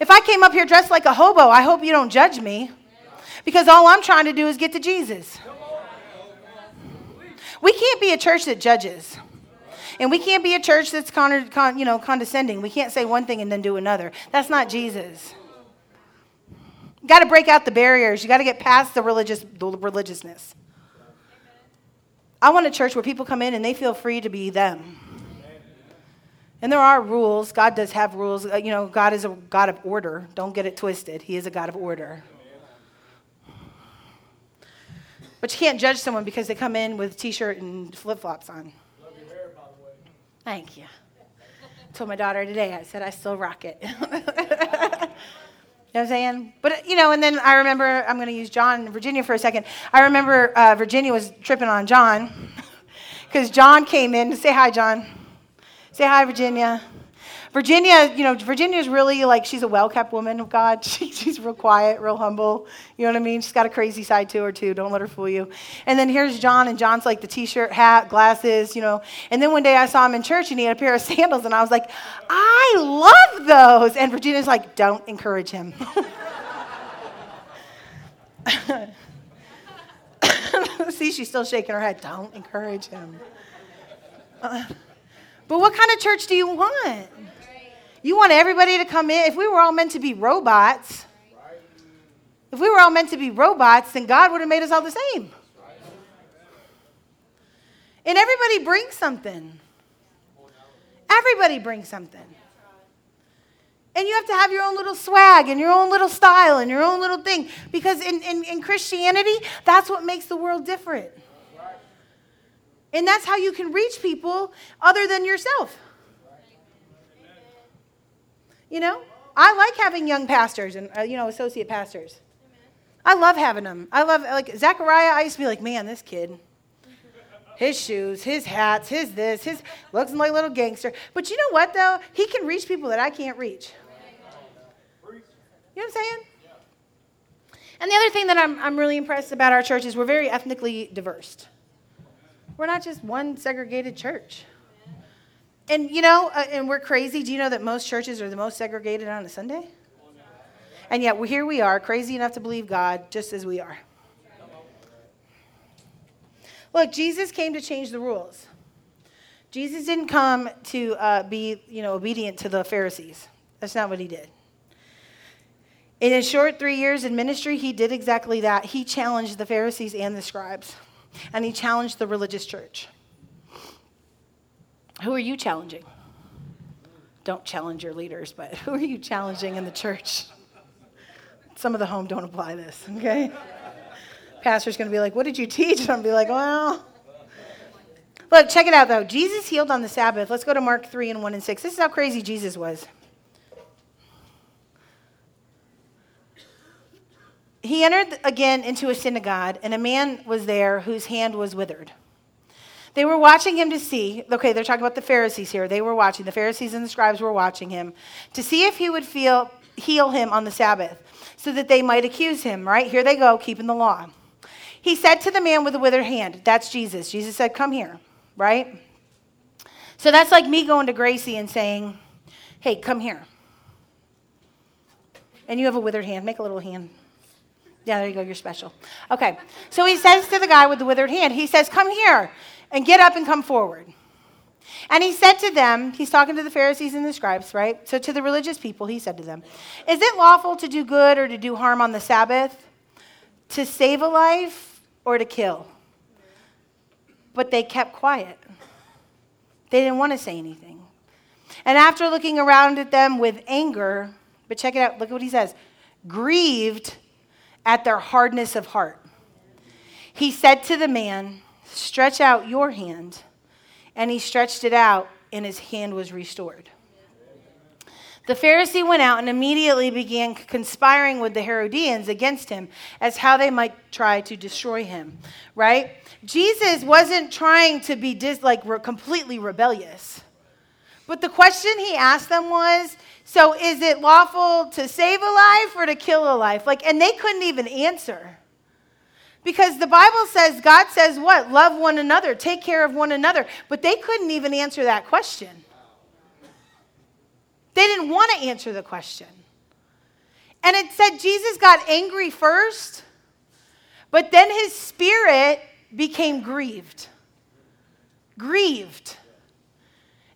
If 0.00 0.10
I 0.10 0.20
came 0.20 0.42
up 0.42 0.52
here 0.52 0.64
dressed 0.64 0.90
like 0.90 1.04
a 1.04 1.12
hobo, 1.12 1.50
I 1.50 1.60
hope 1.60 1.84
you 1.84 1.92
don't 1.92 2.08
judge 2.08 2.40
me 2.40 2.70
because 3.44 3.68
all 3.68 3.86
I'm 3.86 4.02
trying 4.02 4.24
to 4.26 4.32
do 4.32 4.46
is 4.48 4.56
get 4.56 4.72
to 4.72 4.80
Jesus. 4.80 5.38
We 7.60 7.72
can't 7.72 8.00
be 8.00 8.12
a 8.12 8.18
church 8.18 8.44
that 8.44 8.60
judges. 8.60 9.16
And 10.00 10.10
we 10.10 10.18
can't 10.18 10.44
be 10.44 10.54
a 10.54 10.60
church 10.60 10.90
that's 10.90 11.10
con- 11.10 11.48
con- 11.48 11.78
you 11.78 11.84
know, 11.84 11.98
condescending. 11.98 12.62
We 12.62 12.70
can't 12.70 12.92
say 12.92 13.04
one 13.04 13.26
thing 13.26 13.40
and 13.40 13.50
then 13.50 13.62
do 13.62 13.76
another. 13.76 14.12
That's 14.30 14.48
not 14.48 14.68
Jesus. 14.68 15.34
You 17.02 17.08
got 17.08 17.20
to 17.20 17.26
break 17.26 17.48
out 17.48 17.64
the 17.64 17.70
barriers. 17.70 18.22
You 18.22 18.28
got 18.28 18.38
to 18.38 18.44
get 18.44 18.60
past 18.60 18.94
the 18.94 19.02
religious 19.02 19.44
the 19.58 19.70
religiousness. 19.70 20.54
I 22.40 22.50
want 22.50 22.66
a 22.66 22.70
church 22.70 22.94
where 22.94 23.02
people 23.02 23.24
come 23.24 23.42
in 23.42 23.54
and 23.54 23.64
they 23.64 23.74
feel 23.74 23.94
free 23.94 24.20
to 24.20 24.28
be 24.28 24.50
them. 24.50 25.00
And 26.62 26.72
there 26.72 26.80
are 26.80 27.00
rules. 27.00 27.52
God 27.52 27.74
does 27.74 27.92
have 27.92 28.14
rules. 28.14 28.46
Uh, 28.46 28.56
you 28.56 28.70
know, 28.70 28.86
God 28.86 29.12
is 29.12 29.24
a 29.24 29.28
God 29.28 29.68
of 29.68 29.78
order. 29.84 30.28
Don't 30.34 30.54
get 30.54 30.66
it 30.66 30.76
twisted. 30.76 31.22
He 31.22 31.36
is 31.36 31.46
a 31.46 31.50
God 31.50 31.68
of 31.68 31.76
order. 31.76 32.24
But 35.40 35.52
you 35.52 35.58
can't 35.58 35.80
judge 35.80 35.98
someone 35.98 36.24
because 36.24 36.48
they 36.48 36.54
come 36.54 36.74
in 36.74 36.96
with 36.96 37.12
a 37.12 37.16
t-shirt 37.16 37.58
and 37.58 37.96
flip-flops 37.96 38.50
on. 38.50 38.64
Hair, 38.64 38.72
by 39.54 39.62
the 39.76 39.84
way. 39.84 39.92
Thank 40.44 40.76
you. 40.76 40.84
Told 41.94 42.08
my 42.08 42.16
daughter 42.16 42.44
today, 42.44 42.74
I 42.74 42.82
said, 42.82 43.02
I 43.02 43.10
still 43.10 43.36
rock 43.36 43.64
it. 43.64 43.78
you 43.82 43.88
know 43.88 43.98
what 44.10 45.10
I'm 45.94 46.06
saying? 46.06 46.52
But, 46.60 46.88
you 46.88 46.96
know, 46.96 47.12
and 47.12 47.22
then 47.22 47.38
I 47.38 47.54
remember, 47.54 48.04
I'm 48.08 48.16
going 48.16 48.28
to 48.28 48.34
use 48.34 48.50
John 48.50 48.80
and 48.80 48.92
Virginia 48.92 49.22
for 49.22 49.34
a 49.34 49.38
second. 49.38 49.64
I 49.92 50.02
remember 50.02 50.48
uh, 50.56 50.74
Virginia 50.74 51.12
was 51.12 51.32
tripping 51.42 51.68
on 51.68 51.86
John 51.86 52.52
because 53.26 53.50
John 53.50 53.84
came 53.84 54.14
in 54.14 54.30
to 54.30 54.36
say 54.36 54.52
hi, 54.52 54.70
John. 54.70 55.06
Say 55.92 56.04
hi, 56.04 56.24
Virginia. 56.24 56.82
Virginia, 57.58 58.14
you 58.14 58.22
know, 58.22 58.36
Virginia's 58.36 58.88
really 58.88 59.24
like, 59.24 59.44
she's 59.44 59.64
a 59.64 59.68
well 59.68 59.88
kept 59.88 60.12
woman 60.12 60.38
of 60.38 60.48
God. 60.48 60.84
She, 60.84 61.10
she's 61.10 61.40
real 61.40 61.54
quiet, 61.54 62.00
real 62.00 62.16
humble. 62.16 62.68
You 62.96 63.04
know 63.04 63.12
what 63.12 63.20
I 63.20 63.24
mean? 63.24 63.40
She's 63.40 63.52
got 63.52 63.66
a 63.66 63.68
crazy 63.68 64.04
side 64.04 64.28
to 64.28 64.44
her, 64.44 64.52
too. 64.52 64.74
Don't 64.74 64.92
let 64.92 65.00
her 65.00 65.08
fool 65.08 65.28
you. 65.28 65.50
And 65.84 65.98
then 65.98 66.08
here's 66.08 66.38
John, 66.38 66.68
and 66.68 66.78
John's 66.78 67.04
like 67.04 67.20
the 67.20 67.26
t 67.26 67.46
shirt, 67.46 67.72
hat, 67.72 68.10
glasses, 68.10 68.76
you 68.76 68.82
know. 68.82 69.02
And 69.32 69.42
then 69.42 69.50
one 69.50 69.64
day 69.64 69.76
I 69.76 69.86
saw 69.86 70.06
him 70.06 70.14
in 70.14 70.22
church, 70.22 70.52
and 70.52 70.60
he 70.60 70.66
had 70.66 70.76
a 70.76 70.78
pair 70.78 70.94
of 70.94 71.00
sandals, 71.10 71.44
and 71.44 71.52
I 71.52 71.60
was 71.60 71.72
like, 71.72 71.90
I 72.30 72.76
love 72.78 73.46
those. 73.48 73.96
And 73.96 74.12
Virginia's 74.12 74.46
like, 74.46 74.76
don't 74.76 75.02
encourage 75.08 75.50
him. 75.50 75.74
See, 80.90 81.10
she's 81.10 81.28
still 81.28 81.44
shaking 81.44 81.74
her 81.74 81.80
head. 81.80 82.00
Don't 82.00 82.32
encourage 82.36 82.86
him. 82.86 83.18
Uh, 84.40 84.64
but 85.48 85.58
what 85.58 85.74
kind 85.74 85.90
of 85.90 85.98
church 85.98 86.28
do 86.28 86.36
you 86.36 86.46
want? 86.46 87.08
You 88.08 88.16
want 88.16 88.32
everybody 88.32 88.78
to 88.78 88.86
come 88.86 89.10
in. 89.10 89.26
If 89.26 89.36
we 89.36 89.46
were 89.46 89.60
all 89.60 89.70
meant 89.70 89.90
to 89.90 89.98
be 89.98 90.14
robots, 90.14 91.04
if 92.50 92.58
we 92.58 92.70
were 92.70 92.80
all 92.80 92.88
meant 92.88 93.10
to 93.10 93.18
be 93.18 93.30
robots, 93.30 93.92
then 93.92 94.06
God 94.06 94.32
would 94.32 94.40
have 94.40 94.48
made 94.48 94.62
us 94.62 94.70
all 94.70 94.80
the 94.80 94.96
same. 95.12 95.30
And 98.06 98.16
everybody 98.16 98.64
brings 98.64 98.94
something. 98.94 99.60
Everybody 101.10 101.58
brings 101.58 101.88
something. 101.88 102.24
And 103.94 104.08
you 104.08 104.14
have 104.14 104.26
to 104.28 104.32
have 104.32 104.52
your 104.52 104.62
own 104.62 104.74
little 104.74 104.94
swag 104.94 105.50
and 105.50 105.60
your 105.60 105.70
own 105.70 105.90
little 105.90 106.08
style 106.08 106.56
and 106.56 106.70
your 106.70 106.82
own 106.82 107.00
little 107.02 107.20
thing. 107.20 107.50
Because 107.70 108.00
in, 108.00 108.22
in, 108.22 108.42
in 108.42 108.62
Christianity, 108.62 109.36
that's 109.66 109.90
what 109.90 110.02
makes 110.02 110.24
the 110.24 110.36
world 110.36 110.64
different. 110.64 111.10
And 112.94 113.06
that's 113.06 113.26
how 113.26 113.36
you 113.36 113.52
can 113.52 113.70
reach 113.70 114.00
people 114.00 114.54
other 114.80 115.06
than 115.06 115.26
yourself. 115.26 115.78
You 118.70 118.80
know, 118.80 119.02
I 119.36 119.54
like 119.54 119.76
having 119.76 120.06
young 120.06 120.26
pastors 120.26 120.76
and, 120.76 120.90
uh, 120.96 121.02
you 121.02 121.16
know, 121.16 121.28
associate 121.28 121.68
pastors. 121.68 122.20
I 123.04 123.14
love 123.14 123.36
having 123.36 123.64
them. 123.64 123.88
I 123.90 124.02
love, 124.02 124.22
like, 124.22 124.56
Zechariah, 124.56 125.12
I 125.14 125.22
used 125.22 125.36
to 125.36 125.42
be 125.42 125.46
like, 125.46 125.62
man, 125.62 125.86
this 125.86 126.02
kid, 126.02 126.38
his 127.56 127.80
shoes, 127.80 128.22
his 128.22 128.44
hats, 128.44 128.88
his 128.88 129.14
this, 129.14 129.42
his 129.42 129.62
looks 129.92 130.12
like 130.12 130.30
a 130.30 130.34
little 130.34 130.50
gangster. 130.50 130.92
But 131.14 131.30
you 131.30 131.36
know 131.36 131.50
what, 131.50 131.72
though? 131.72 131.98
He 132.12 132.26
can 132.26 132.46
reach 132.46 132.68
people 132.68 132.88
that 132.90 132.98
I 132.98 133.10
can't 133.10 133.38
reach. 133.38 133.72
You 135.04 135.12
know 135.14 135.20
what 135.74 135.84
I'm 135.84 135.90
saying? 135.90 136.18
And 137.80 137.90
the 137.90 137.94
other 137.94 138.10
thing 138.10 138.26
that 138.26 138.36
I'm, 138.36 138.58
I'm 138.58 138.76
really 138.76 138.96
impressed 138.96 139.30
about 139.30 139.52
our 139.52 139.62
church 139.62 139.84
is 139.84 139.96
we're 139.96 140.04
very 140.04 140.28
ethnically 140.28 140.90
diverse. 140.92 141.46
We're 142.56 142.66
not 142.66 142.82
just 142.82 143.04
one 143.04 143.36
segregated 143.36 143.96
church. 143.96 144.44
And 145.70 145.90
you 145.90 146.02
know, 146.02 146.30
uh, 146.34 146.44
and 146.50 146.68
we're 146.68 146.80
crazy. 146.80 147.22
Do 147.22 147.32
you 147.32 147.38
know 147.38 147.50
that 147.50 147.62
most 147.62 147.86
churches 147.86 148.22
are 148.22 148.30
the 148.30 148.36
most 148.36 148.56
segregated 148.56 149.08
on 149.08 149.24
a 149.24 149.28
Sunday? 149.28 149.68
And 150.90 151.02
yet, 151.02 151.22
here 151.26 151.44
we 151.44 151.60
are, 151.60 151.78
crazy 151.78 152.16
enough 152.16 152.32
to 152.32 152.40
believe 152.40 152.66
God 152.66 153.10
just 153.10 153.32
as 153.34 153.44
we 153.44 153.60
are. 153.60 153.78
Look, 156.72 156.92
Jesus 156.92 157.30
came 157.30 157.52
to 157.54 157.60
change 157.60 157.90
the 157.90 157.98
rules. 157.98 158.46
Jesus 159.50 159.86
didn't 159.86 160.08
come 160.08 160.48
to 160.64 160.94
uh, 160.94 161.22
be, 161.22 161.62
you 161.68 161.82
know, 161.82 161.94
obedient 161.94 162.38
to 162.38 162.48
the 162.48 162.64
Pharisees. 162.64 163.28
That's 163.60 163.74
not 163.74 163.88
what 163.88 163.98
he 163.98 164.06
did. 164.06 164.28
In 166.00 166.12
his 166.12 166.28
short 166.28 166.58
three 166.58 166.76
years 166.76 167.04
in 167.04 167.16
ministry, 167.16 167.56
he 167.56 167.72
did 167.72 167.90
exactly 167.90 168.42
that. 168.42 168.66
He 168.66 168.84
challenged 168.84 169.38
the 169.38 169.46
Pharisees 169.46 169.94
and 169.94 170.16
the 170.16 170.22
scribes 170.22 170.76
and 171.32 171.44
he 171.44 171.52
challenged 171.52 171.98
the 171.98 172.06
religious 172.06 172.46
church. 172.46 172.88
Who 175.02 175.12
are 175.14 175.18
you 175.18 175.36
challenging? 175.36 175.84
Don't 177.24 177.44
challenge 177.44 177.84
your 177.84 177.94
leaders, 177.94 178.32
but 178.32 178.54
who 178.54 178.72
are 178.72 178.80
you 178.80 178.98
challenging 178.98 179.56
in 179.56 179.64
the 179.64 179.70
church? 179.70 180.26
Some 181.56 181.74
of 181.74 181.78
the 181.78 181.86
home 181.86 182.06
don't 182.06 182.24
apply 182.24 182.54
this, 182.54 182.84
okay? 182.96 183.30
Pastor's 184.42 184.76
gonna 184.76 184.90
be 184.90 185.00
like, 185.00 185.14
What 185.14 185.24
did 185.24 185.36
you 185.38 185.46
teach? 185.46 185.88
I'll 185.88 186.02
be 186.02 186.12
like, 186.12 186.28
Well, 186.28 186.84
look, 188.30 188.48
check 188.48 188.66
it 188.66 188.74
out 188.74 188.88
though. 188.88 189.04
Jesus 189.04 189.48
healed 189.48 189.70
on 189.70 189.82
the 189.82 189.88
Sabbath. 189.88 190.30
Let's 190.30 190.44
go 190.44 190.54
to 190.54 190.60
Mark 190.60 190.86
3 190.86 191.10
and 191.10 191.22
1 191.22 191.34
and 191.34 191.42
6. 191.42 191.62
This 191.62 191.72
is 191.72 191.78
how 191.78 191.88
crazy 191.88 192.22
Jesus 192.22 192.56
was. 192.56 192.86
he 197.68 197.84
entered 197.84 198.18
again 198.24 198.64
into 198.64 198.88
a 198.88 198.94
synagogue, 198.94 199.58
and 199.62 199.74
a 199.74 199.78
man 199.78 200.22
was 200.24 200.46
there 200.46 200.80
whose 200.80 201.06
hand 201.06 201.34
was 201.34 201.54
withered. 201.54 201.92
They 202.98 203.04
were 203.04 203.16
watching 203.16 203.56
him 203.56 203.70
to 203.70 203.78
see, 203.78 204.24
okay, 204.28 204.52
they're 204.52 204.64
talking 204.64 204.82
about 204.82 204.96
the 204.96 205.00
Pharisees 205.02 205.52
here. 205.52 205.68
They 205.68 205.80
were 205.80 205.94
watching, 205.94 206.26
the 206.26 206.32
Pharisees 206.32 206.74
and 206.74 206.84
the 206.84 206.88
scribes 206.88 207.20
were 207.20 207.32
watching 207.32 207.70
him 207.70 207.92
to 208.32 208.42
see 208.42 208.64
if 208.64 208.76
he 208.76 208.90
would 208.90 209.04
feel, 209.04 209.52
heal 209.76 210.10
him 210.10 210.32
on 210.32 210.42
the 210.42 210.50
Sabbath 210.50 211.00
so 211.36 211.52
that 211.52 211.68
they 211.68 211.80
might 211.80 212.04
accuse 212.04 212.42
him, 212.42 212.66
right? 212.66 212.88
Here 212.88 213.04
they 213.04 213.14
go, 213.14 213.38
keeping 213.38 213.68
the 213.68 213.74
law. 213.76 214.06
He 214.82 214.96
said 214.96 215.20
to 215.20 215.30
the 215.30 215.40
man 215.40 215.62
with 215.62 215.74
the 215.74 215.78
withered 215.78 216.06
hand, 216.06 216.40
That's 216.42 216.72
Jesus. 216.72 217.12
Jesus 217.12 217.36
said, 217.36 217.54
Come 217.54 217.70
here, 217.70 218.00
right? 218.36 218.82
So 219.96 220.10
that's 220.10 220.32
like 220.32 220.48
me 220.48 220.66
going 220.66 220.88
to 220.88 220.92
Gracie 220.92 221.36
and 221.36 221.48
saying, 221.48 221.96
Hey, 222.58 222.74
come 222.74 222.98
here. 222.98 223.22
And 225.46 225.60
you 225.60 225.66
have 225.66 225.76
a 225.76 225.80
withered 225.80 226.04
hand. 226.04 226.26
Make 226.26 226.40
a 226.40 226.42
little 226.42 226.58
hand. 226.58 226.90
Yeah, 227.84 228.00
there 228.00 228.08
you 228.08 228.14
go. 228.14 228.22
You're 228.22 228.34
special. 228.34 228.74
Okay. 229.08 229.38
So 229.70 229.86
he 229.86 229.96
says 229.96 230.26
to 230.30 230.40
the 230.40 230.48
guy 230.48 230.66
with 230.66 230.80
the 230.80 230.84
withered 230.84 231.10
hand, 231.10 231.32
he 231.32 231.46
says, 231.46 231.68
Come 231.68 231.88
here 231.92 232.32
and 232.70 232.84
get 232.84 233.00
up 233.00 233.16
and 233.16 233.24
come 233.26 233.42
forward. 233.42 233.86
And 234.90 235.02
he 235.02 235.12
said 235.12 235.34
to 235.34 235.50
them, 235.50 235.92
he's 235.92 236.10
talking 236.10 236.36
to 236.36 236.42
the 236.42 236.50
Pharisees 236.50 236.94
and 236.94 237.04
the 237.04 237.12
scribes, 237.12 237.54
right? 237.54 237.86
So 237.88 237.98
to 237.98 238.12
the 238.12 238.22
religious 238.22 238.58
people, 238.58 238.86
he 238.86 238.98
said 238.98 239.16
to 239.18 239.22
them, 239.22 239.42
Is 239.88 240.00
it 240.00 240.16
lawful 240.16 240.56
to 240.56 240.68
do 240.68 240.84
good 240.84 241.18
or 241.18 241.28
to 241.28 241.38
do 241.38 241.56
harm 241.56 241.80
on 241.80 241.92
the 241.92 242.00
Sabbath? 242.00 242.66
To 243.50 243.64
save 243.64 244.02
a 244.02 244.08
life 244.08 244.80
or 245.04 245.18
to 245.18 245.24
kill? 245.24 245.66
But 247.34 247.50
they 247.50 247.62
kept 247.62 247.92
quiet. 247.92 248.38
They 249.70 249.80
didn't 249.80 249.98
want 249.98 250.12
to 250.12 250.18
say 250.18 250.38
anything. 250.38 250.82
And 251.64 251.76
after 251.76 252.08
looking 252.08 252.38
around 252.38 252.78
at 252.78 252.90
them 252.90 253.18
with 253.18 253.42
anger, 253.46 254.10
but 254.48 254.58
check 254.58 254.76
it 254.76 254.80
out, 254.80 254.98
look 254.98 255.10
at 255.10 255.12
what 255.12 255.22
he 255.22 255.30
says 255.30 255.54
grieved 256.06 256.96
at 257.66 257.84
their 257.84 257.98
hardness 257.98 258.56
of 258.56 258.66
heart. 258.66 258.98
He 260.12 260.30
said 260.30 260.62
to 260.64 260.76
the 260.76 260.88
man, 260.88 261.42
Stretch 261.72 262.20
out 262.20 262.48
your 262.48 262.70
hand. 262.70 263.22
And 263.94 264.10
he 264.10 264.18
stretched 264.18 264.64
it 264.64 264.72
out, 264.72 265.08
and 265.32 265.44
his 265.44 265.58
hand 265.58 265.94
was 265.94 266.12
restored. 266.12 266.70
The 268.28 268.34
Pharisee 268.34 268.86
went 268.86 269.00
out 269.00 269.20
and 269.20 269.28
immediately 269.28 269.90
began 269.90 270.34
conspiring 270.34 271.18
with 271.18 271.32
the 271.32 271.40
Herodians 271.40 272.08
against 272.08 272.50
him 272.50 272.68
as 273.00 273.16
how 273.16 273.38
they 273.38 273.48
might 273.48 273.90
try 273.90 274.20
to 274.20 274.36
destroy 274.36 274.84
him, 274.84 275.16
right? 275.54 275.92
Jesus 276.26 276.84
wasn't 276.84 277.32
trying 277.32 277.80
to 277.82 277.96
be 277.96 278.12
dis- 278.12 278.42
like 278.42 278.60
re- 278.66 278.80
completely 278.80 279.38
rebellious. 279.38 280.20
But 281.06 281.22
the 281.22 281.30
question 281.30 281.72
he 281.78 281.96
asked 281.96 282.28
them 282.28 282.50
was, 282.50 282.98
so 283.24 283.54
is 283.54 283.80
it 283.80 284.00
lawful 284.00 284.70
to 284.72 284.86
save 284.88 285.22
a 285.22 285.24
life 285.24 285.74
or 285.74 285.86
to 285.86 285.94
kill 285.94 286.30
a 286.30 286.36
life? 286.36 286.66
Like 286.66 286.84
and 286.86 287.00
they 287.00 287.12
couldn't 287.12 287.44
even 287.44 287.66
answer. 287.66 288.37
Because 289.48 289.78
the 289.78 289.86
Bible 289.86 290.26
says 290.26 290.60
God 290.60 290.88
says 290.90 291.18
what? 291.18 291.50
Love 291.50 291.80
one 291.80 291.96
another, 291.96 292.34
take 292.34 292.60
care 292.60 292.84
of 292.84 292.92
one 292.92 293.12
another, 293.12 293.46
but 293.70 293.80
they 293.80 293.96
couldn't 293.96 294.30
even 294.30 294.52
answer 294.52 294.84
that 294.84 295.06
question. 295.06 295.64
They 297.72 297.86
didn't 297.86 298.10
want 298.10 298.30
to 298.32 298.46
answer 298.46 298.74
the 298.74 298.82
question. 298.82 299.28
And 300.62 300.76
it 300.76 300.92
said 300.92 301.16
Jesus 301.16 301.56
got 301.56 301.88
angry 301.88 302.28
first, 302.28 303.02
but 304.10 304.30
then 304.30 304.50
his 304.50 304.74
spirit 304.74 305.60
became 305.96 306.42
grieved. 306.42 307.06
Grieved. 308.36 309.16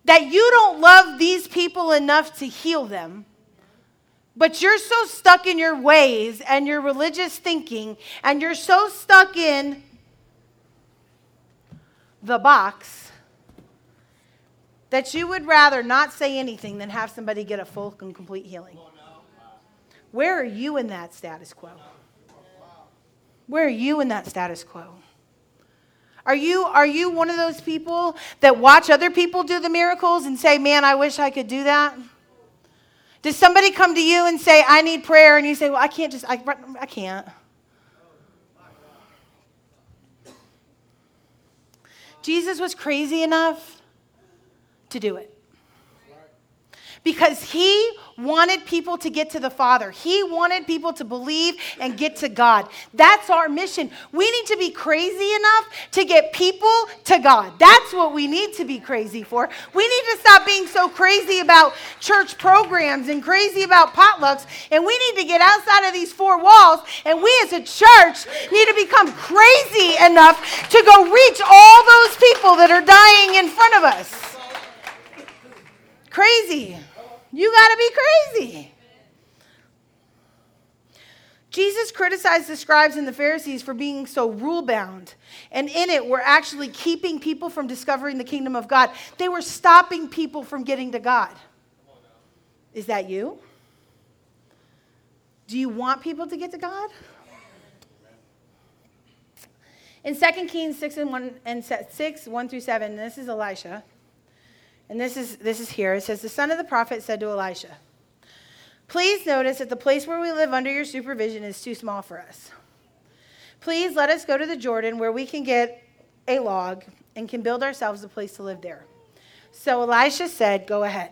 That 0.05 0.23
you 0.23 0.49
don't 0.53 0.81
love 0.81 1.19
these 1.19 1.47
people 1.47 1.91
enough 1.91 2.39
to 2.39 2.47
heal 2.47 2.85
them, 2.85 3.25
but 4.35 4.61
you're 4.61 4.79
so 4.79 5.05
stuck 5.05 5.45
in 5.45 5.59
your 5.59 5.79
ways 5.79 6.41
and 6.41 6.67
your 6.67 6.81
religious 6.81 7.37
thinking, 7.37 7.97
and 8.23 8.41
you're 8.41 8.55
so 8.55 8.89
stuck 8.89 9.37
in 9.37 9.83
the 12.21 12.39
box 12.39 13.11
that 14.89 15.13
you 15.13 15.27
would 15.27 15.45
rather 15.45 15.83
not 15.83 16.13
say 16.13 16.37
anything 16.37 16.77
than 16.77 16.89
have 16.89 17.09
somebody 17.09 17.43
get 17.43 17.59
a 17.59 17.65
full 17.65 17.95
and 18.01 18.15
complete 18.15 18.45
healing? 18.45 18.77
Where 20.11 20.39
are 20.39 20.45
you 20.45 20.77
in 20.77 20.87
that 20.87 21.13
status 21.13 21.53
quo? 21.53 21.71
Where 23.47 23.65
are 23.65 23.69
you 23.69 24.01
in 24.01 24.07
that 24.09 24.27
status 24.27 24.63
quo? 24.63 24.85
Are 26.25 26.35
you, 26.35 26.63
are 26.63 26.85
you 26.85 27.09
one 27.09 27.29
of 27.29 27.35
those 27.35 27.59
people 27.59 28.15
that 28.39 28.57
watch 28.57 28.89
other 28.89 29.09
people 29.11 29.43
do 29.43 29.59
the 29.59 29.69
miracles 29.69 30.25
and 30.25 30.39
say, 30.39 30.57
Man, 30.57 30.85
I 30.85 30.95
wish 30.95 31.19
I 31.19 31.29
could 31.29 31.47
do 31.47 31.63
that? 31.65 31.97
Does 33.23 33.37
somebody 33.37 33.71
come 33.71 33.95
to 33.95 34.03
you 34.03 34.27
and 34.27 34.39
say, 34.39 34.63
I 34.67 34.81
need 34.81 35.05
prayer? 35.05 35.37
And 35.37 35.47
you 35.47 35.55
say, 35.55 35.69
Well, 35.69 35.81
I 35.81 35.87
can't 35.87 36.11
just, 36.11 36.25
I, 36.27 36.43
I 36.79 36.85
can't. 36.85 37.27
Jesus 42.21 42.59
was 42.59 42.75
crazy 42.75 43.23
enough 43.23 43.81
to 44.89 44.99
do 44.99 45.15
it. 45.15 45.32
Because 47.03 47.43
he 47.43 47.91
wanted 48.17 48.65
people 48.65 48.97
to 48.97 49.09
get 49.09 49.29
to 49.31 49.39
the 49.39 49.49
Father. 49.49 49.91
He 49.91 50.23
wanted 50.23 50.67
people 50.67 50.93
to 50.93 51.03
believe 51.03 51.55
and 51.79 51.97
get 51.97 52.15
to 52.17 52.29
God. 52.29 52.69
That's 52.93 53.29
our 53.29 53.49
mission. 53.49 53.89
We 54.11 54.29
need 54.29 54.45
to 54.47 54.57
be 54.57 54.69
crazy 54.69 55.33
enough 55.33 55.69
to 55.91 56.05
get 56.05 56.31
people 56.33 56.73
to 57.05 57.19
God. 57.19 57.53
That's 57.59 57.93
what 57.93 58.13
we 58.13 58.27
need 58.27 58.53
to 58.53 58.65
be 58.65 58.79
crazy 58.79 59.23
for. 59.23 59.49
We 59.73 59.87
need 59.87 60.03
to 60.13 60.17
stop 60.19 60.45
being 60.45 60.67
so 60.67 60.89
crazy 60.89 61.39
about 61.39 61.73
church 61.99 62.37
programs 62.37 63.09
and 63.09 63.23
crazy 63.23 63.63
about 63.63 63.93
potlucks. 63.93 64.45
And 64.71 64.85
we 64.85 64.97
need 64.97 65.21
to 65.21 65.27
get 65.27 65.41
outside 65.41 65.87
of 65.87 65.93
these 65.93 66.13
four 66.13 66.41
walls. 66.41 66.81
And 67.05 67.21
we 67.21 67.37
as 67.43 67.53
a 67.53 67.61
church 67.61 68.27
need 68.51 68.67
to 68.67 68.73
become 68.75 69.11
crazy 69.13 69.95
enough 70.03 70.69
to 70.69 70.83
go 70.85 71.11
reach 71.11 71.41
all 71.45 71.85
those 71.85 72.15
people 72.17 72.55
that 72.57 72.71
are 72.71 72.81
dying 72.81 73.43
in 73.43 73.49
front 73.49 73.75
of 73.75 73.83
us. 73.83 74.37
Crazy. 76.09 76.77
You 77.33 77.51
got 77.51 77.67
to 77.69 77.77
be 77.77 77.89
crazy. 77.91 78.71
Jesus 81.49 81.91
criticized 81.91 82.47
the 82.47 82.55
scribes 82.55 82.95
and 82.95 83.07
the 83.07 83.13
Pharisees 83.13 83.61
for 83.61 83.73
being 83.73 84.05
so 84.05 84.29
rule 84.29 84.61
bound. 84.61 85.15
And 85.51 85.67
in 85.67 85.89
it, 85.89 86.05
were 86.05 86.21
actually 86.21 86.67
keeping 86.67 87.19
people 87.19 87.49
from 87.49 87.67
discovering 87.67 88.17
the 88.17 88.23
kingdom 88.23 88.55
of 88.55 88.67
God. 88.67 88.91
They 89.17 89.29
were 89.29 89.41
stopping 89.41 90.07
people 90.07 90.43
from 90.43 90.63
getting 90.63 90.91
to 90.93 90.99
God. 90.99 91.31
Is 92.73 92.85
that 92.85 93.09
you? 93.09 93.39
Do 95.47 95.57
you 95.57 95.69
want 95.69 96.01
people 96.01 96.27
to 96.27 96.37
get 96.37 96.51
to 96.51 96.57
God? 96.57 96.89
In 100.03 100.19
2 100.19 100.47
Kings 100.47 100.77
6 100.79 100.97
and 100.97 101.11
1 101.11 101.31
and 101.45 101.63
6, 101.63 102.27
1 102.27 102.49
through 102.49 102.59
7, 102.59 102.95
this 102.95 103.17
is 103.17 103.27
Elisha. 103.29 103.83
And 104.93 105.01
this 105.01 105.17
is, 105.17 105.37
this 105.37 105.59
is 105.59 105.71
here. 105.71 105.95
It 105.95 106.03
says, 106.03 106.21
The 106.21 106.29
son 106.29 106.51
of 106.51 106.59
the 106.59 106.63
prophet 106.63 107.01
said 107.01 107.19
to 107.21 107.25
Elisha, 107.25 107.77
Please 108.87 109.25
notice 109.25 109.57
that 109.57 109.69
the 109.69 109.75
place 109.75 110.05
where 110.05 110.21
we 110.21 110.31
live 110.31 110.53
under 110.53 110.71
your 110.71 110.85
supervision 110.85 111.43
is 111.43 111.63
too 111.63 111.73
small 111.73 112.03
for 112.03 112.19
us. 112.19 112.51
Please 113.59 113.95
let 113.95 114.11
us 114.11 114.23
go 114.23 114.37
to 114.37 114.45
the 114.45 114.55
Jordan 114.55 114.99
where 114.99 115.11
we 115.11 115.25
can 115.25 115.43
get 115.43 115.81
a 116.27 116.37
log 116.37 116.83
and 117.15 117.27
can 117.27 117.41
build 117.41 117.63
ourselves 117.63 118.03
a 118.03 118.07
place 118.07 118.33
to 118.33 118.43
live 118.43 118.61
there. 118.61 118.85
So 119.51 119.81
Elisha 119.81 120.27
said, 120.27 120.67
Go 120.67 120.83
ahead. 120.83 121.09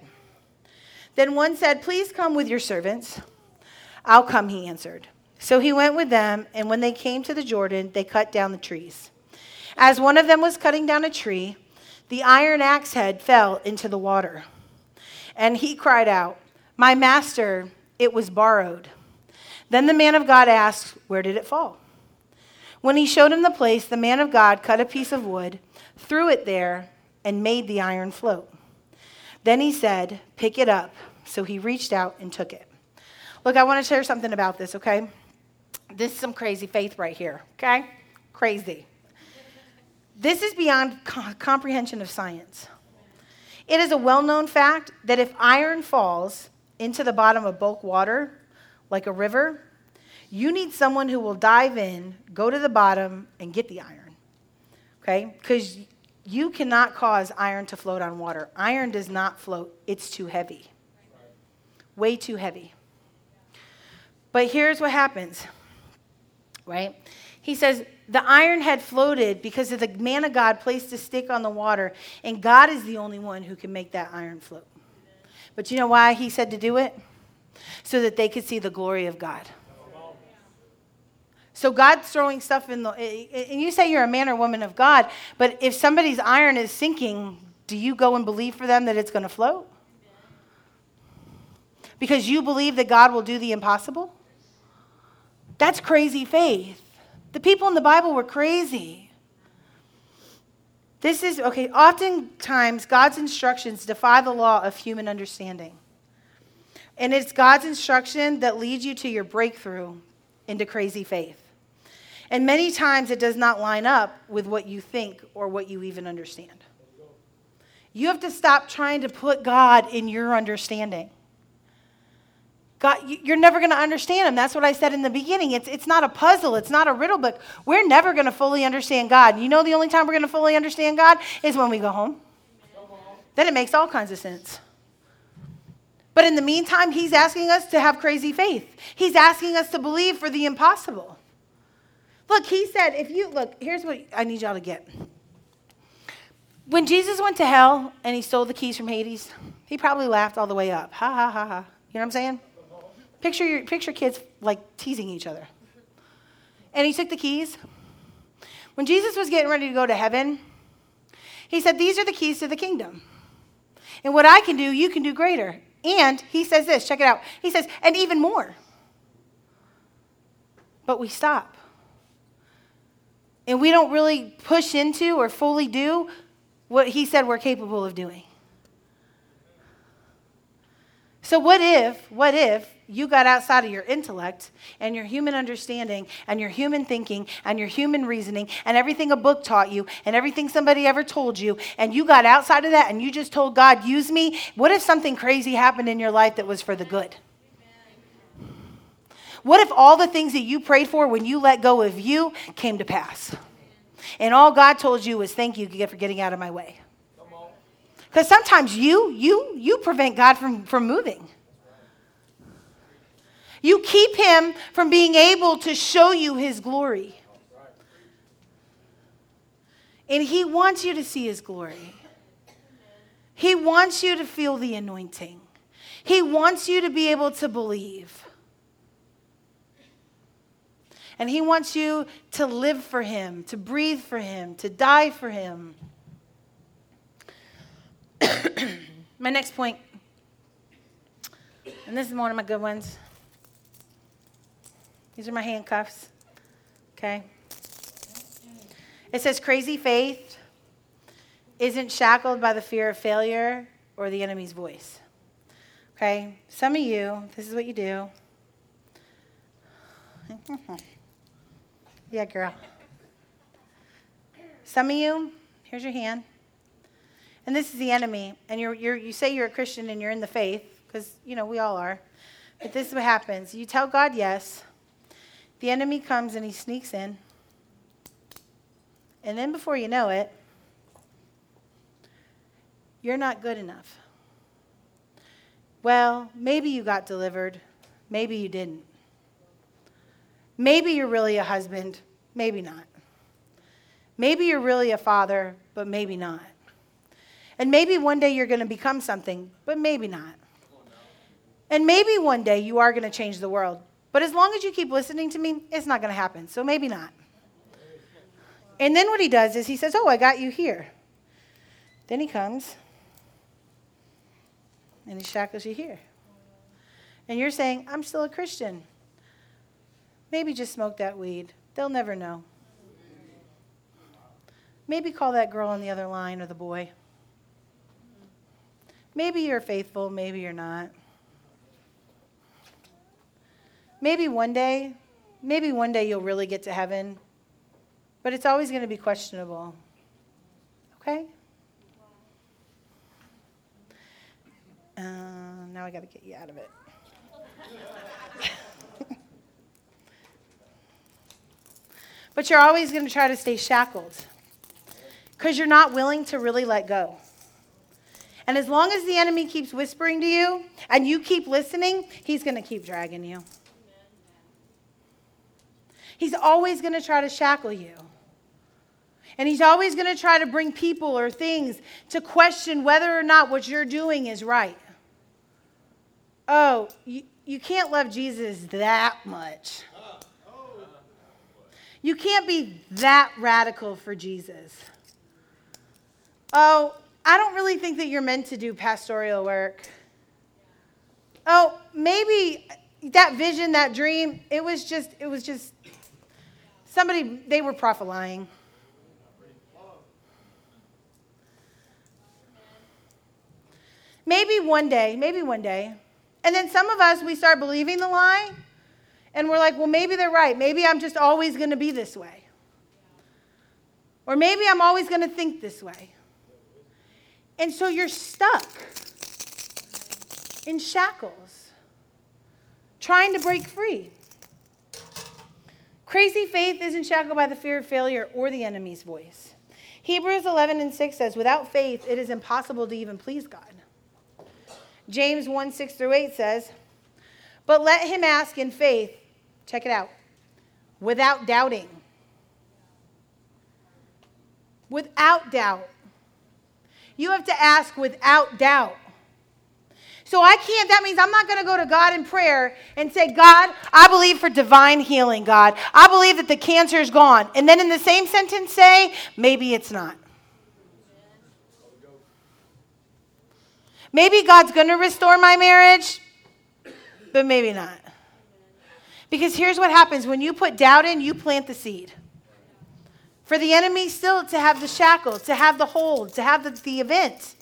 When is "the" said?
7.34-7.44, 8.52-8.60, 12.12-12.24, 13.88-13.98, 19.86-19.94, 23.44-23.50, 23.86-23.96, 27.70-27.80, 47.04-47.12, 52.60-52.70, 53.68-53.82, 68.08-68.24, 69.80-69.88, 71.42-71.50, 72.84-72.98, 78.60-78.70, 82.82-82.90, 93.38-93.52, 97.32-97.40, 97.74-97.82, 104.22-104.32, 125.04-125.10, 129.62-129.76, 136.36-136.42, 140.32-140.46, 148.46-148.56, 150.48-150.56, 157.10-157.18, 162.06-162.14, 162.48-162.56, 196.76-196.84, 199.96-200.08, 224.58-224.76, 252.54-252.62, 254.10-254.24, 267.80-267.92, 270.22-270.28, 275.60-275.70, 303.38-303.50, 325.80-325.92, 326.48-326.56, 359.06-359.18, 408.00-408.08, 427.48-427.56, 428.52-428.64, 456.48-456.56, 457.90-458.00, 471.68-471.74, 473.58-473.74, 474.80-474.88, 475.78-475.88, 476.64-476.72, 476.72-477.02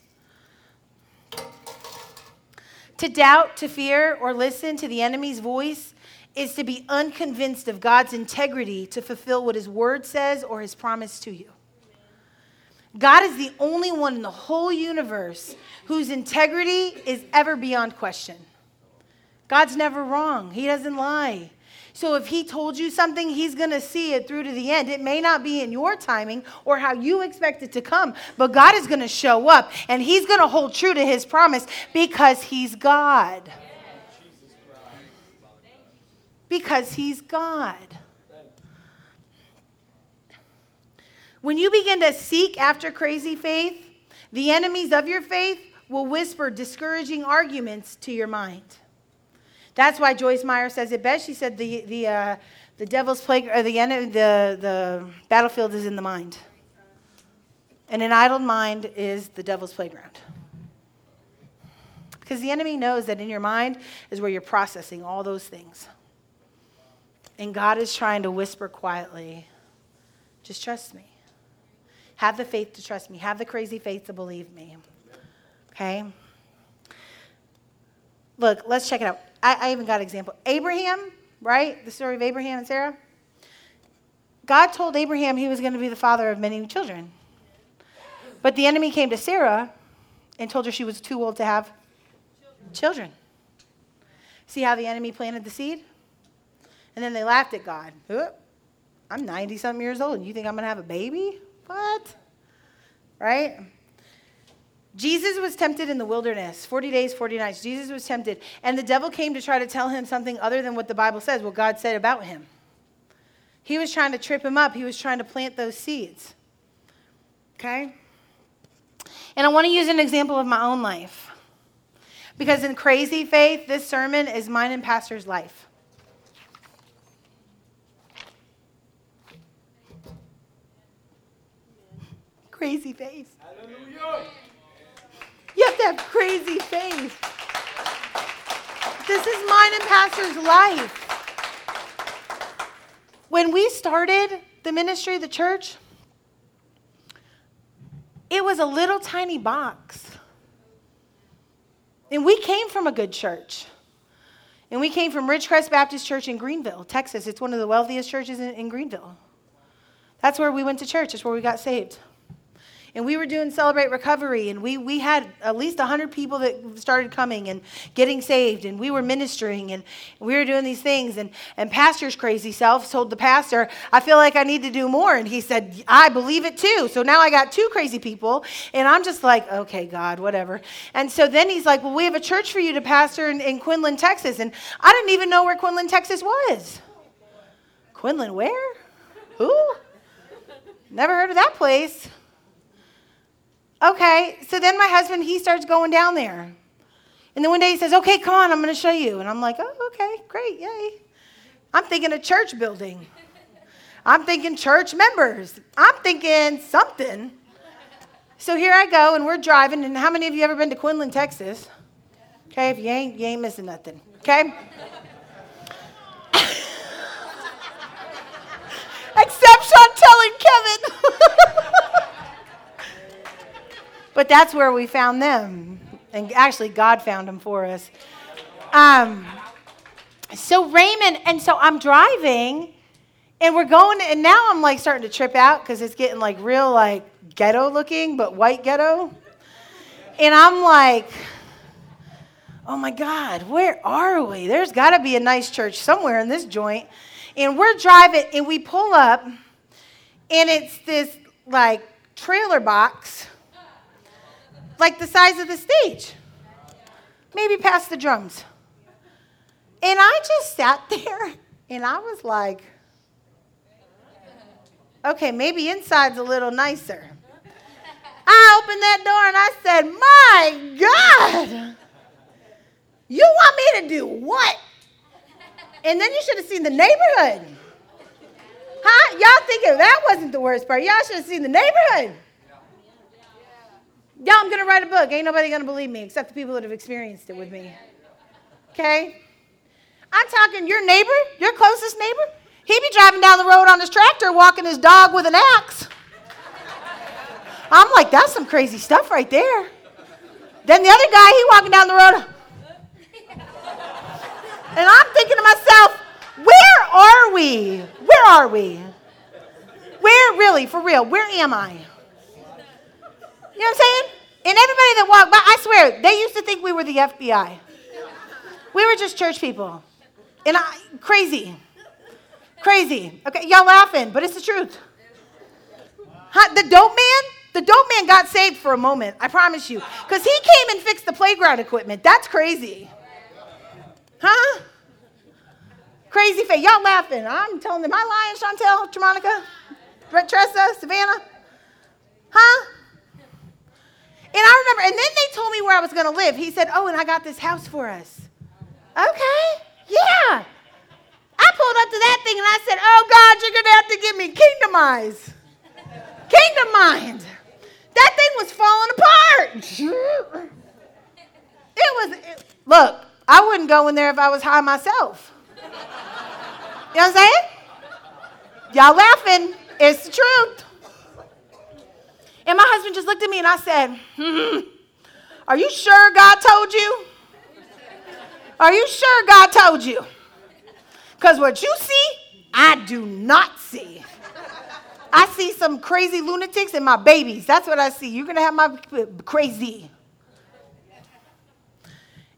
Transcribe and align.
To 2.98 3.08
doubt, 3.08 3.58
to 3.58 3.68
fear, 3.68 4.16
or 4.16 4.34
listen 4.34 4.76
to 4.78 4.88
the 4.88 5.02
enemy's 5.02 5.40
voice 5.40 5.94
is 6.36 6.54
to 6.56 6.64
be 6.64 6.86
unconvinced 6.90 7.68
of 7.68 7.80
God's 7.80 8.14
integrity 8.14 8.86
to 8.88 9.02
fulfill 9.02 9.46
what 9.46 9.56
his 9.56 9.68
word 9.68 10.06
says 10.06 10.44
or 10.44 10.62
his 10.62 10.76
promise 10.76 11.20
to 11.22 11.32
you. 11.32 11.52
God 12.98 13.24
is 13.24 13.38
the 13.38 13.52
only 13.60 13.92
one 13.92 14.16
in 14.16 14.22
the 14.22 14.32
whole 14.32 14.72
universe 14.72 15.56
whose 15.86 16.10
integrity 16.10 17.00
is 17.06 17.24
ever 17.34 17.56
beyond 17.56 17.96
question. 17.98 18.38
God's 19.48 19.76
never 19.76 20.04
wrong, 20.04 20.52
He 20.52 20.66
doesn't 20.66 20.96
lie. 20.96 21.52
So 22.00 22.16
if 22.16 22.28
he 22.28 22.46
told 22.46 22.78
you 22.78 22.92
something, 22.92 23.28
he's 23.28 23.56
going 23.56 23.72
to 23.72 23.82
see 23.82 24.14
it 24.14 24.26
through 24.26 24.44
to 24.44 24.54
the 24.54 24.72
end. 24.72 24.88
It 24.88 25.02
may 25.02 25.20
not 25.20 25.44
be 25.44 25.60
in 25.60 25.70
your 25.70 25.98
timing 25.98 26.46
or 26.64 26.78
how 26.78 26.94
you 26.94 27.24
expect 27.24 27.62
it 27.62 27.74
to 27.74 27.82
come, 27.82 28.14
but 28.38 28.54
God 28.54 28.74
is 28.76 28.88
going 28.88 29.02
to 29.02 29.08
show 29.10 29.50
up 29.50 29.70
and 29.90 30.02
he's 30.02 30.26
going 30.26 30.40
to 30.40 30.48
hold 30.48 30.74
true 30.74 30.94
to 30.94 31.06
his 31.06 31.26
promise 31.26 31.68
because 31.92 32.42
he's 32.42 32.74
God. 32.74 33.52
Because 36.48 36.94
he's 36.94 37.20
God. 37.20 37.98
When 41.42 41.58
you 41.58 41.70
begin 41.70 42.00
to 42.00 42.14
seek 42.14 42.58
after 42.58 42.92
crazy 42.92 43.36
faith, 43.36 43.76
the 44.32 44.52
enemies 44.52 44.94
of 44.94 45.10
your 45.10 45.22
faith 45.22 45.60
will 45.90 46.06
whisper 46.06 46.50
discouraging 46.50 47.26
arguments 47.26 47.98
to 47.98 48.14
your 48.14 48.28
mind. 48.28 48.78
That's 49.80 49.98
why 49.98 50.14
Joyce 50.14 50.44
Meyer 50.44 50.68
says 50.68 50.92
it 50.92 51.02
best. 51.02 51.26
She 51.26 51.34
said 51.34 51.58
the, 51.58 51.86
the, 51.88 52.08
uh, 52.08 52.36
the 52.76 52.86
devil's 52.86 53.22
plague, 53.22 53.48
or 53.48 53.64
the, 53.64 53.72
the, 53.72 54.58
the 54.60 55.06
battlefield 55.30 55.74
is 55.74 55.86
in 55.86 55.96
the 55.96 56.02
mind. 56.02 56.38
And 57.88 58.04
an 58.04 58.12
idle 58.12 58.40
mind 58.40 58.92
is 58.98 59.30
the 59.30 59.42
devil's 59.42 59.72
playground. 59.72 60.20
Because 62.20 62.42
the 62.42 62.52
enemy 62.52 62.76
knows 62.76 63.06
that 63.06 63.22
in 63.22 63.30
your 63.30 63.40
mind 63.40 63.78
is 64.12 64.20
where 64.20 64.30
you're 64.30 64.42
processing 64.42 65.02
all 65.02 65.24
those 65.24 65.46
things. 65.46 65.88
And 67.38 67.54
God 67.54 67.78
is 67.78 67.96
trying 67.96 68.24
to 68.24 68.32
whisper 68.32 68.68
quietly, 68.68 69.48
just 70.44 70.62
trust 70.62 70.94
me. 70.94 71.06
Have 72.18 72.36
the 72.36 72.44
faith 72.44 72.74
to 72.74 72.84
trust 72.84 73.10
me. 73.10 73.18
Have 73.20 73.38
the 73.38 73.46
crazy 73.46 73.80
faith 73.80 74.08
to 74.08 74.14
believe 74.14 74.52
me. 74.52 74.76
Okay? 75.72 76.04
Look, 78.38 78.64
let's 78.68 78.90
check 78.90 79.00
it 79.00 79.06
out. 79.06 79.20
I, 79.42 79.70
I 79.70 79.72
even 79.72 79.86
got 79.86 79.98
an 79.98 80.02
example. 80.02 80.36
Abraham, 80.46 81.12
right? 81.42 81.84
The 81.86 81.92
story 81.92 82.16
of 82.16 82.22
Abraham 82.22 82.60
and 82.60 82.68
Sarah. 82.68 82.98
God 84.46 84.68
told 84.68 84.96
Abraham 84.96 85.38
he 85.38 85.48
was 85.48 85.60
going 85.60 85.74
to 85.74 85.80
be 85.80 85.90
the 85.90 85.96
father 85.96 86.30
of 86.32 86.40
many 86.40 86.66
children. 86.66 87.12
But 88.42 88.56
the 88.56 88.66
enemy 88.66 88.92
came 88.92 89.10
to 89.12 89.18
Sarah 89.18 89.72
and 90.40 90.50
told 90.50 90.66
her 90.66 90.72
she 90.72 90.84
was 90.84 91.02
too 91.02 91.24
old 91.24 91.36
to 91.38 91.46
have 91.46 91.72
children. 92.74 93.12
See 94.48 94.62
how 94.62 94.76
the 94.76 94.88
enemy 94.88 95.12
planted 95.12 95.44
the 95.44 95.50
seed? 95.50 95.84
And 96.96 97.04
then 97.04 97.14
they 97.14 97.24
laughed 97.24 97.54
at 97.54 97.64
God. 97.64 97.94
I'm 99.12 99.26
90 99.26 99.58
something 99.58 99.82
years 99.82 100.02
old 100.02 100.16
and 100.16 100.26
you 100.26 100.34
think 100.34 100.48
I'm 100.48 100.56
going 100.56 100.64
to 100.64 100.70
have 100.70 100.80
a 100.80 100.84
baby? 100.84 101.40
What? 101.68 102.16
Right? 103.20 103.60
Jesus 104.96 105.40
was 105.40 105.56
tempted 105.56 105.90
in 105.90 105.98
the 105.98 106.06
wilderness 106.06 106.66
40 106.66 106.92
days, 106.92 107.14
40 107.14 107.38
nights. 107.38 107.62
Jesus 107.62 107.92
was 107.92 108.06
tempted. 108.06 108.42
And 108.64 108.78
the 108.78 108.84
devil 108.84 109.10
came 109.10 109.34
to 109.36 109.42
try 109.42 109.60
to 109.60 109.68
tell 109.68 109.90
him 109.90 110.06
something 110.06 110.40
other 110.40 110.62
than 110.62 110.76
what 110.76 110.88
the 110.88 110.96
Bible 110.96 111.22
says, 111.22 111.42
what 111.42 111.54
God 111.54 111.80
said 111.80 111.96
about 111.96 112.24
him. 112.24 112.46
He 113.64 113.78
was 113.78 113.94
trying 113.94 114.12
to 114.14 114.18
trip 114.18 114.44
him 114.44 114.58
up, 114.58 114.74
he 114.74 114.84
was 114.84 114.98
trying 114.98 115.20
to 115.20 115.24
plant 115.24 115.56
those 115.56 115.78
seeds. 115.78 116.34
Okay? 117.56 117.94
And 119.36 119.46
I 119.46 119.50
want 119.50 119.66
to 119.66 119.72
use 119.72 119.88
an 119.88 120.00
example 120.00 120.38
of 120.38 120.48
my 120.48 120.62
own 120.62 120.82
life. 120.82 121.32
Because 122.38 122.64
in 122.64 122.74
crazy 122.74 123.26
faith, 123.26 123.68
this 123.68 123.88
sermon 123.88 124.28
is 124.28 124.50
mine 124.50 124.72
and 124.72 124.82
Pastor's 124.82 125.28
life. 125.28 125.68
Crazy 132.50 132.92
faith. 132.92 133.36
Hallelujah. 133.40 134.26
You 135.60 135.66
have 135.66 135.78
to 135.78 135.84
have 135.84 135.98
crazy 135.98 136.58
faith. 136.58 137.20
This 139.06 139.28
is 139.28 139.50
mine 139.50 139.74
and 139.74 139.84
Pastor's 139.84 140.38
life. 140.38 141.06
When 143.28 143.52
we 143.52 143.70
started 143.70 144.40
the 144.64 144.72
ministry, 144.72 145.18
the 145.18 145.28
church, 145.28 145.76
it 148.30 148.42
was 148.42 148.60
a 148.60 148.66
little 148.66 149.02
tiny 149.02 149.38
box. 149.38 150.10
And 152.10 152.24
we 152.24 152.40
came 152.40 152.70
from 152.70 152.88
a 152.88 152.92
good 152.94 153.12
church. 153.12 153.66
And 154.72 154.80
we 154.80 154.90
came 154.90 155.12
from 155.12 155.28
Ridgecrest 155.28 155.70
Baptist 155.72 156.08
Church 156.08 156.30
in 156.30 156.38
Greenville, 156.38 156.86
Texas. 156.86 157.28
It's 157.28 157.42
one 157.42 157.52
of 157.52 157.60
the 157.60 157.68
wealthiest 157.68 158.10
churches 158.10 158.40
in, 158.40 158.52
in 158.52 158.70
Greenville. 158.70 159.18
That's 160.22 160.40
where 160.40 160.54
we 160.54 160.64
went 160.64 160.80
to 160.80 160.86
church. 160.86 161.12
That's 161.12 161.26
where 161.26 161.34
we 161.34 161.42
got 161.42 161.60
saved. 161.60 161.98
And 163.00 163.06
we 163.06 163.16
were 163.16 163.26
doing 163.26 163.50
Celebrate 163.50 163.92
Recovery, 163.92 164.50
and 164.50 164.62
we, 164.62 164.78
we 164.78 165.00
had 165.00 165.26
at 165.42 165.56
least 165.56 165.78
100 165.78 166.12
people 166.12 166.38
that 166.40 166.78
started 166.78 167.12
coming 167.12 167.48
and 167.48 167.62
getting 167.94 168.20
saved, 168.20 168.66
and 168.66 168.78
we 168.78 168.92
were 168.92 169.02
ministering, 169.02 169.72
and 169.72 169.84
we 170.20 170.36
were 170.36 170.44
doing 170.44 170.66
these 170.66 170.82
things. 170.82 171.16
And, 171.16 171.30
and 171.56 171.72
Pastor's 171.72 172.18
crazy 172.18 172.52
self 172.52 172.92
told 172.92 173.10
the 173.10 173.16
pastor, 173.16 173.70
I 173.94 174.02
feel 174.02 174.18
like 174.18 174.36
I 174.36 174.44
need 174.44 174.64
to 174.64 174.70
do 174.70 174.90
more. 174.90 175.16
And 175.16 175.26
he 175.26 175.40
said, 175.40 175.82
I 175.88 176.10
believe 176.10 176.44
it 176.44 176.58
too. 176.58 176.90
So 176.92 177.02
now 177.02 177.22
I 177.22 177.30
got 177.30 177.54
two 177.54 177.70
crazy 177.72 178.00
people, 178.00 178.44
and 178.74 178.86
I'm 178.86 179.06
just 179.06 179.24
like, 179.24 179.50
okay, 179.50 179.86
God, 179.86 180.20
whatever. 180.20 180.60
And 180.94 181.10
so 181.10 181.26
then 181.26 181.50
he's 181.50 181.66
like, 181.66 181.82
Well, 181.82 181.96
we 181.96 182.04
have 182.04 182.16
a 182.16 182.20
church 182.20 182.52
for 182.52 182.60
you 182.60 182.74
to 182.74 182.82
pastor 182.82 183.30
in, 183.30 183.40
in 183.40 183.60
Quinlan, 183.60 183.96
Texas. 183.96 184.42
And 184.42 184.52
I 184.82 184.92
didn't 184.92 185.12
even 185.12 185.30
know 185.30 185.46
where 185.46 185.56
Quinlan, 185.56 185.88
Texas 185.88 186.22
was. 186.22 186.82
Quinlan, 187.94 188.34
where? 188.34 188.74
Who? 189.38 189.74
Never 190.90 191.14
heard 191.14 191.30
of 191.30 191.38
that 191.38 191.54
place. 191.54 192.10
Okay, 193.82 194.38
so 194.48 194.60
then 194.60 194.78
my 194.78 194.88
husband, 194.88 195.24
he 195.24 195.40
starts 195.40 195.66
going 195.66 195.90
down 195.90 196.16
there. 196.16 196.54
And 197.36 197.46
then 197.46 197.50
one 197.50 197.62
day 197.62 197.72
he 197.72 197.78
says, 197.78 197.94
Okay, 197.94 198.18
come 198.18 198.34
on, 198.34 198.52
I'm 198.52 198.62
going 198.62 198.74
to 198.74 198.80
show 198.80 198.92
you. 198.92 199.20
And 199.20 199.30
I'm 199.30 199.40
like, 199.40 199.56
Oh, 199.60 199.92
okay, 199.94 200.24
great, 200.28 200.60
yay. 200.60 201.02
I'm 201.74 201.86
thinking 201.86 202.12
a 202.12 202.20
church 202.20 202.58
building. 202.60 203.08
I'm 204.06 204.26
thinking 204.26 204.56
church 204.56 204.94
members. 204.94 205.60
I'm 205.78 205.96
thinking 206.04 206.60
something. 206.62 207.32
So 208.38 208.56
here 208.56 208.74
I 208.74 208.86
go, 208.86 209.16
and 209.16 209.26
we're 209.26 209.38
driving. 209.38 209.84
And 209.84 209.98
how 209.98 210.10
many 210.10 210.28
of 210.28 210.34
you 210.34 210.44
ever 210.44 210.56
been 210.56 210.70
to 210.70 210.76
Quinlan, 210.76 211.12
Texas? 211.12 211.68
Okay, 212.48 212.70
if 212.70 212.80
you 212.80 212.90
ain't, 212.90 213.20
you 213.20 213.26
ain't 213.26 213.42
missing 213.42 213.66
nothing. 213.66 214.02
Okay? 214.20 214.42
Except 219.18 219.64
Chantel 219.64 219.89
But 224.20 224.28
that's 224.28 224.54
where 224.54 224.74
we 224.74 224.86
found 224.86 225.22
them. 225.22 225.80
And 226.12 226.30
actually, 226.34 226.68
God 226.68 227.02
found 227.02 227.26
them 227.26 227.40
for 227.40 227.64
us. 227.64 227.90
Um, 228.74 229.26
so 230.36 230.70
Raymond, 230.70 231.20
and 231.24 231.42
so 231.42 231.58
I'm 231.58 231.80
driving, 231.80 232.74
and 233.40 233.56
we're 233.56 233.64
going, 233.64 234.00
and 234.02 234.22
now 234.22 234.50
I'm 234.50 234.62
like 234.62 234.80
starting 234.80 235.04
to 235.04 235.10
trip 235.10 235.36
out 235.36 235.62
because 235.62 235.82
it's 235.82 235.96
getting 235.96 236.20
like 236.20 236.38
real 236.42 236.70
like 236.70 237.06
ghetto 237.34 237.70
looking, 237.70 238.18
but 238.18 238.36
white 238.36 238.62
ghetto. 238.62 239.10
And 240.20 240.36
I'm 240.36 240.64
like, 240.64 241.10
oh 242.68 242.76
my 242.76 242.92
God, 242.92 243.44
where 243.44 243.80
are 243.88 244.22
we? 244.26 244.48
There's 244.48 244.74
got 244.74 244.98
to 244.98 245.02
be 245.02 245.16
a 245.16 245.22
nice 245.22 245.50
church 245.50 245.78
somewhere 245.78 246.20
in 246.20 246.28
this 246.28 246.44
joint. 246.44 246.90
And 247.38 247.58
we're 247.58 247.76
driving, 247.76 248.26
and 248.34 248.46
we 248.46 248.60
pull 248.60 248.94
up, 248.94 249.24
and 249.24 249.40
it's 250.30 250.78
this 250.80 251.16
like 251.48 251.88
trailer 252.18 252.60
box 252.60 253.29
like 254.80 254.98
the 254.98 255.08
size 255.08 255.38
of 255.40 255.48
the 255.48 255.58
stage. 255.58 256.14
maybe 257.36 257.58
past 257.58 257.90
the 257.90 257.98
drums. 257.98 258.44
And 259.84 260.00
I 260.02 260.20
just 260.26 260.56
sat 260.56 260.82
there 260.90 261.34
and 261.70 261.86
I 261.86 262.00
was 262.00 262.24
like, 262.24 262.64
okay, 265.06 265.32
maybe 265.32 265.70
inside's 265.70 266.18
a 266.18 266.24
little 266.24 266.52
nicer. 266.52 267.06
I 268.32 268.62
opened 268.62 268.82
that 268.82 269.00
door 269.04 269.26
and 269.28 269.38
I 269.38 269.50
said, 269.64 269.82
My 270.00 270.78
God, 270.80 271.76
you 273.08 273.26
want 273.26 273.56
me 273.58 273.82
to 273.82 273.90
do 273.90 274.06
what? 274.06 274.58
And 275.84 276.00
then 276.00 276.12
you 276.12 276.22
should 276.24 276.38
have 276.38 276.46
seen 276.46 276.62
the 276.62 276.70
neighborhood. 276.70 277.58
Huh? 278.84 279.18
Y'all 279.18 279.48
thinking 279.48 279.78
that 279.78 280.02
wasn't 280.10 280.32
the 280.32 280.40
worst 280.40 280.68
part. 280.68 280.84
Y'all 280.84 280.94
should 281.08 281.16
have 281.16 281.26
seen 281.26 281.42
the 281.42 281.50
neighborhood. 281.50 282.16
Y'all, 284.22 284.36
I'm 284.38 284.50
going 284.50 284.60
to 284.60 284.66
write 284.66 284.84
a 284.84 284.86
book. 284.86 285.12
Ain't 285.12 285.24
nobody 285.24 285.48
going 285.48 285.62
to 285.62 285.66
believe 285.66 285.90
me 285.90 286.02
except 286.02 286.28
the 286.30 286.36
people 286.36 286.54
that 286.54 286.64
have 286.64 286.74
experienced 286.74 287.30
it 287.30 287.36
with 287.38 287.52
me. 287.52 287.72
Okay? 288.72 289.16
I'm 290.12 290.28
talking 290.28 290.68
your 290.68 290.86
neighbor, 290.86 291.10
your 291.40 291.54
closest 291.54 291.98
neighbor. 291.98 292.34
He 292.66 292.78
be 292.80 292.90
driving 292.94 293.22
down 293.22 293.38
the 293.38 293.46
road 293.46 293.68
on 293.70 293.80
his 293.80 293.90
tractor, 293.90 294.34
walking 294.34 294.66
his 294.66 294.78
dog 294.78 295.14
with 295.14 295.26
an 295.26 295.36
axe. 295.58 295.88
I'm 297.72 297.90
like, 297.94 298.12
that's 298.12 298.34
some 298.34 298.46
crazy 298.46 298.78
stuff 298.78 299.10
right 299.10 299.30
there. 299.30 299.68
Then 300.66 300.84
the 300.84 300.90
other 300.90 301.12
guy, 301.12 301.30
he 301.30 301.46
walking 301.52 301.72
down 301.72 301.88
the 301.88 301.96
road. 301.96 302.26
And 304.72 304.88
I'm 304.88 305.08
thinking 305.14 305.38
to 305.38 305.44
myself, 305.44 305.98
where 306.44 306.88
are 306.92 307.34
we? 307.34 307.80
Where 308.06 308.26
are 308.28 308.48
we? 308.48 308.80
Where 310.02 310.38
really, 310.38 310.66
for 310.66 310.82
real, 310.82 311.06
where 311.06 311.26
am 311.26 311.54
I? 311.54 311.78
You 313.60 313.66
know 313.66 313.72
what 313.72 313.82
I'm 313.82 314.04
saying? 314.06 314.20
And 314.46 314.58
everybody 314.58 314.94
that 314.96 315.06
walked 315.10 315.32
by, 315.32 315.42
I 315.44 315.58
swear, 315.60 316.02
they 316.02 316.18
used 316.22 316.34
to 316.36 316.42
think 316.44 316.64
we 316.64 316.72
were 316.72 316.86
the 316.86 316.96
FBI. 316.96 317.60
We 318.74 318.86
were 318.86 318.96
just 318.96 319.18
church 319.18 319.42
people. 319.42 319.84
And 320.46 320.56
I, 320.56 320.78
crazy. 321.02 321.54
Crazy. 322.62 323.22
Okay, 323.28 323.46
y'all 323.48 323.66
laughing, 323.66 324.12
but 324.12 324.24
it's 324.24 324.36
the 324.36 324.42
truth. 324.42 324.78
Huh? 326.32 326.54
The 326.54 326.70
dope 326.70 326.96
man, 326.96 327.32
the 327.54 327.62
dope 327.62 327.86
man 327.90 328.08
got 328.08 328.30
saved 328.30 328.56
for 328.56 328.72
a 328.72 328.78
moment, 328.78 329.18
I 329.20 329.28
promise 329.28 329.70
you. 329.70 329.82
Because 330.08 330.24
he 330.24 330.32
came 330.42 330.78
and 330.78 330.80
fixed 330.80 331.06
the 331.06 331.12
playground 331.12 331.60
equipment. 331.60 332.02
That's 332.02 332.30
crazy. 332.30 332.90
Huh? 334.22 334.62
Crazy 336.10 336.46
face. 336.46 336.64
Y'all 336.64 336.82
laughing. 336.82 337.26
I'm 337.28 337.60
telling 337.60 337.82
them, 337.82 337.92
am 337.92 338.00
I 338.00 338.06
lying, 338.08 338.38
Chantel, 338.38 338.94
Tremonica, 338.94 340.30
Tressa, 340.30 340.80
Savannah? 340.80 341.22
Huh? 342.30 342.66
And 344.32 344.44
I 344.46 344.64
remember, 344.64 344.82
and 344.90 345.00
then 345.00 345.12
they 345.16 345.36
told 345.36 345.52
me 345.52 345.62
where 345.62 345.76
I 345.78 345.82
was 345.82 345.92
going 345.92 346.06
to 346.06 346.16
live. 346.16 346.36
He 346.36 346.52
said, 346.52 346.70
Oh, 346.74 346.88
and 346.88 346.96
I 346.96 347.04
got 347.04 347.24
this 347.24 347.40
house 347.40 347.68
for 347.68 347.90
us. 347.90 348.22
Okay, 348.96 349.46
yeah. 349.88 350.44
I 351.40 351.52
pulled 351.56 351.78
up 351.78 351.90
to 351.90 352.00
that 352.00 352.22
thing 352.24 352.38
and 352.38 352.46
I 352.46 352.60
said, 352.68 352.78
Oh, 352.80 353.08
God, 353.10 353.42
you're 353.42 353.52
going 353.52 353.66
to 353.66 353.72
have 353.72 353.88
to 353.88 353.98
give 354.02 354.18
me 354.18 354.28
kingdom 354.28 354.76
eyes. 354.76 355.34
kingdom 356.30 356.72
mind. 356.74 357.26
That 357.96 358.16
thing 358.16 358.30
was 358.38 358.52
falling 358.52 358.90
apart. 358.92 359.80
It 361.82 362.10
was, 362.10 362.18
it, 362.20 362.46
look, 362.66 363.06
I 363.28 363.42
wouldn't 363.46 363.70
go 363.70 363.88
in 363.88 363.96
there 363.96 364.12
if 364.12 364.20
I 364.20 364.30
was 364.30 364.44
high 364.44 364.62
myself. 364.62 365.32
You 365.56 365.64
know 365.64 365.74
what 366.94 367.08
I'm 367.08 367.14
saying? 367.14 367.32
Y'all 368.74 368.96
laughing. 368.96 369.56
It's 369.80 370.06
the 370.06 370.12
truth. 370.12 370.66
And 372.50 372.58
my 372.58 372.66
husband 372.68 372.96
just 372.96 373.06
looked 373.06 373.22
at 373.22 373.30
me 373.30 373.38
and 373.38 373.46
I 373.46 373.58
said, 373.58 373.96
hmm, 374.16 374.60
Are 375.48 375.56
you 375.56 375.70
sure 375.70 376.12
God 376.16 376.38
told 376.38 376.74
you? 376.74 377.06
Are 378.60 378.74
you 378.74 378.88
sure 378.88 379.26
God 379.28 379.52
told 379.52 379.84
you? 379.84 380.04
Because 381.16 381.38
what 381.38 381.62
you 381.62 381.72
see, 381.78 382.10
I 382.52 382.84
do 382.88 383.06
not 383.06 383.60
see. 383.60 384.04
I 385.14 385.28
see 385.28 385.52
some 385.52 385.80
crazy 385.80 386.22
lunatics 386.22 386.74
and 386.74 386.84
my 386.84 386.96
babies. 386.96 387.46
That's 387.46 387.68
what 387.68 387.78
I 387.78 387.92
see. 387.92 388.10
You're 388.10 388.26
going 388.26 388.38
to 388.38 388.42
have 388.42 388.56
my 388.56 388.76
crazy. 389.26 389.92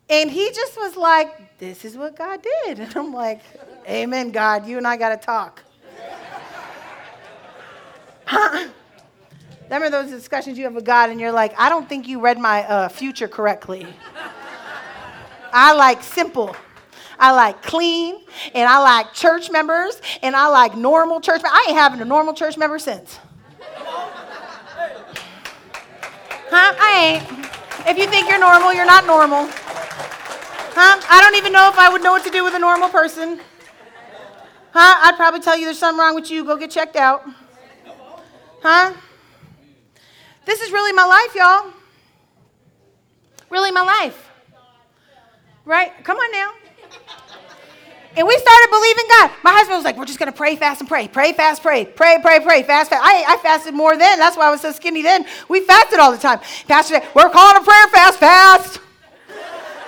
And 0.10 0.30
he 0.30 0.52
just 0.52 0.76
was 0.76 0.98
like, 0.98 1.58
This 1.58 1.86
is 1.86 1.96
what 1.96 2.18
God 2.18 2.46
did. 2.66 2.80
And 2.82 2.98
I'm 2.98 3.14
like, 3.14 3.40
Amen, 3.88 4.32
God. 4.32 4.68
You 4.68 4.78
and 4.78 4.86
I 4.86 4.98
got 4.98 5.22
to 5.22 5.26
talk. 5.26 5.64
Remember 9.72 9.90
those 9.90 10.12
discussions 10.12 10.58
you 10.58 10.66
have 10.66 10.74
with 10.74 10.84
God, 10.84 11.12
and 11.12 11.22
you're 11.22 11.32
like, 11.32 11.58
I 11.58 11.70
don't 11.70 11.88
think 11.88 12.06
you 12.06 12.20
read 12.20 12.38
my 12.38 12.68
uh, 12.68 12.90
future 12.90 13.30
correctly. 13.30 13.88
I 15.54 15.72
like 15.72 16.04
simple. 16.04 16.54
I 17.18 17.32
like 17.32 17.62
clean, 17.62 18.20
and 18.54 18.68
I 18.68 18.80
like 18.80 19.14
church 19.14 19.50
members, 19.50 20.02
and 20.22 20.36
I 20.36 20.48
like 20.48 20.76
normal 20.76 21.22
church. 21.22 21.42
I 21.46 21.68
ain't 21.70 21.78
having 21.78 22.02
a 22.02 22.06
normal 22.06 22.34
church 22.34 22.58
member 22.58 22.80
since. 22.80 23.18
Huh? 26.50 26.76
I 26.78 26.92
ain't. 27.06 27.24
If 27.88 27.98
you 27.98 28.08
think 28.08 28.30
you're 28.30 28.42
normal, 28.42 28.74
you're 28.74 28.86
not 28.86 29.06
normal. 29.06 29.48
Huh? 29.48 31.00
I 31.10 31.22
don't 31.22 31.38
even 31.38 31.54
know 31.54 31.70
if 31.70 31.78
I 31.78 31.88
would 31.88 32.04
know 32.04 32.12
what 32.12 32.26
to 32.26 32.30
do 32.30 32.44
with 32.44 32.56
a 32.56 32.60
normal 32.60 32.90
person. 32.90 33.40
Huh? 34.74 35.00
I'd 35.04 35.16
probably 35.16 35.40
tell 35.40 35.58
you 35.58 35.64
there's 35.64 35.80
something 35.80 35.98
wrong 35.98 36.14
with 36.14 36.30
you. 36.30 36.44
Go 36.44 36.58
get 36.58 36.72
checked 36.72 36.98
out. 36.98 37.24
Huh? 38.62 38.96
This 40.46 40.62
is 40.62 40.72
really 40.72 40.94
my 40.94 41.06
life, 41.06 41.36
y'all. 41.36 41.74
Really 43.50 43.72
my 43.72 43.82
life. 43.82 44.30
Right? 45.66 45.92
Come 46.04 46.18
on 46.18 46.32
now. 46.32 46.52
And 48.16 48.28
we 48.28 48.38
started 48.38 48.68
believing 48.72 49.06
God. 49.08 49.32
My 49.44 49.52
husband 49.52 49.78
was 49.78 49.86
like, 49.86 49.98
We're 49.98 50.06
just 50.06 50.20
going 50.20 50.32
to 50.32 50.38
pray, 50.38 50.56
fast, 50.56 50.82
and 50.82 50.90
pray. 50.90 51.08
Pray, 51.08 51.32
fast, 51.32 51.62
pray. 51.62 51.86
Pray, 51.86 52.18
pray, 52.22 52.40
pray. 52.42 52.64
Fast, 52.64 52.90
fast. 52.90 53.02
I, 53.04 53.24
I 53.28 53.38
fasted 53.38 53.74
more 53.74 53.96
then. 53.96 54.20
That's 54.20 54.36
why 54.36 54.48
I 54.48 54.52
was 54.52 54.62
so 54.62 54.72
skinny 54.72 55.02
then. 55.02 55.26
We 55.48 55.62
fasted 55.62 56.00
all 56.00 56.12
the 56.12 56.18
time. 56.18 56.40
Pastor, 56.68 57.02
we're 57.16 57.30
calling 57.30 57.62
a 57.62 57.66
prayer 57.66 57.88
fast, 57.88 58.20
fast. 58.20 58.80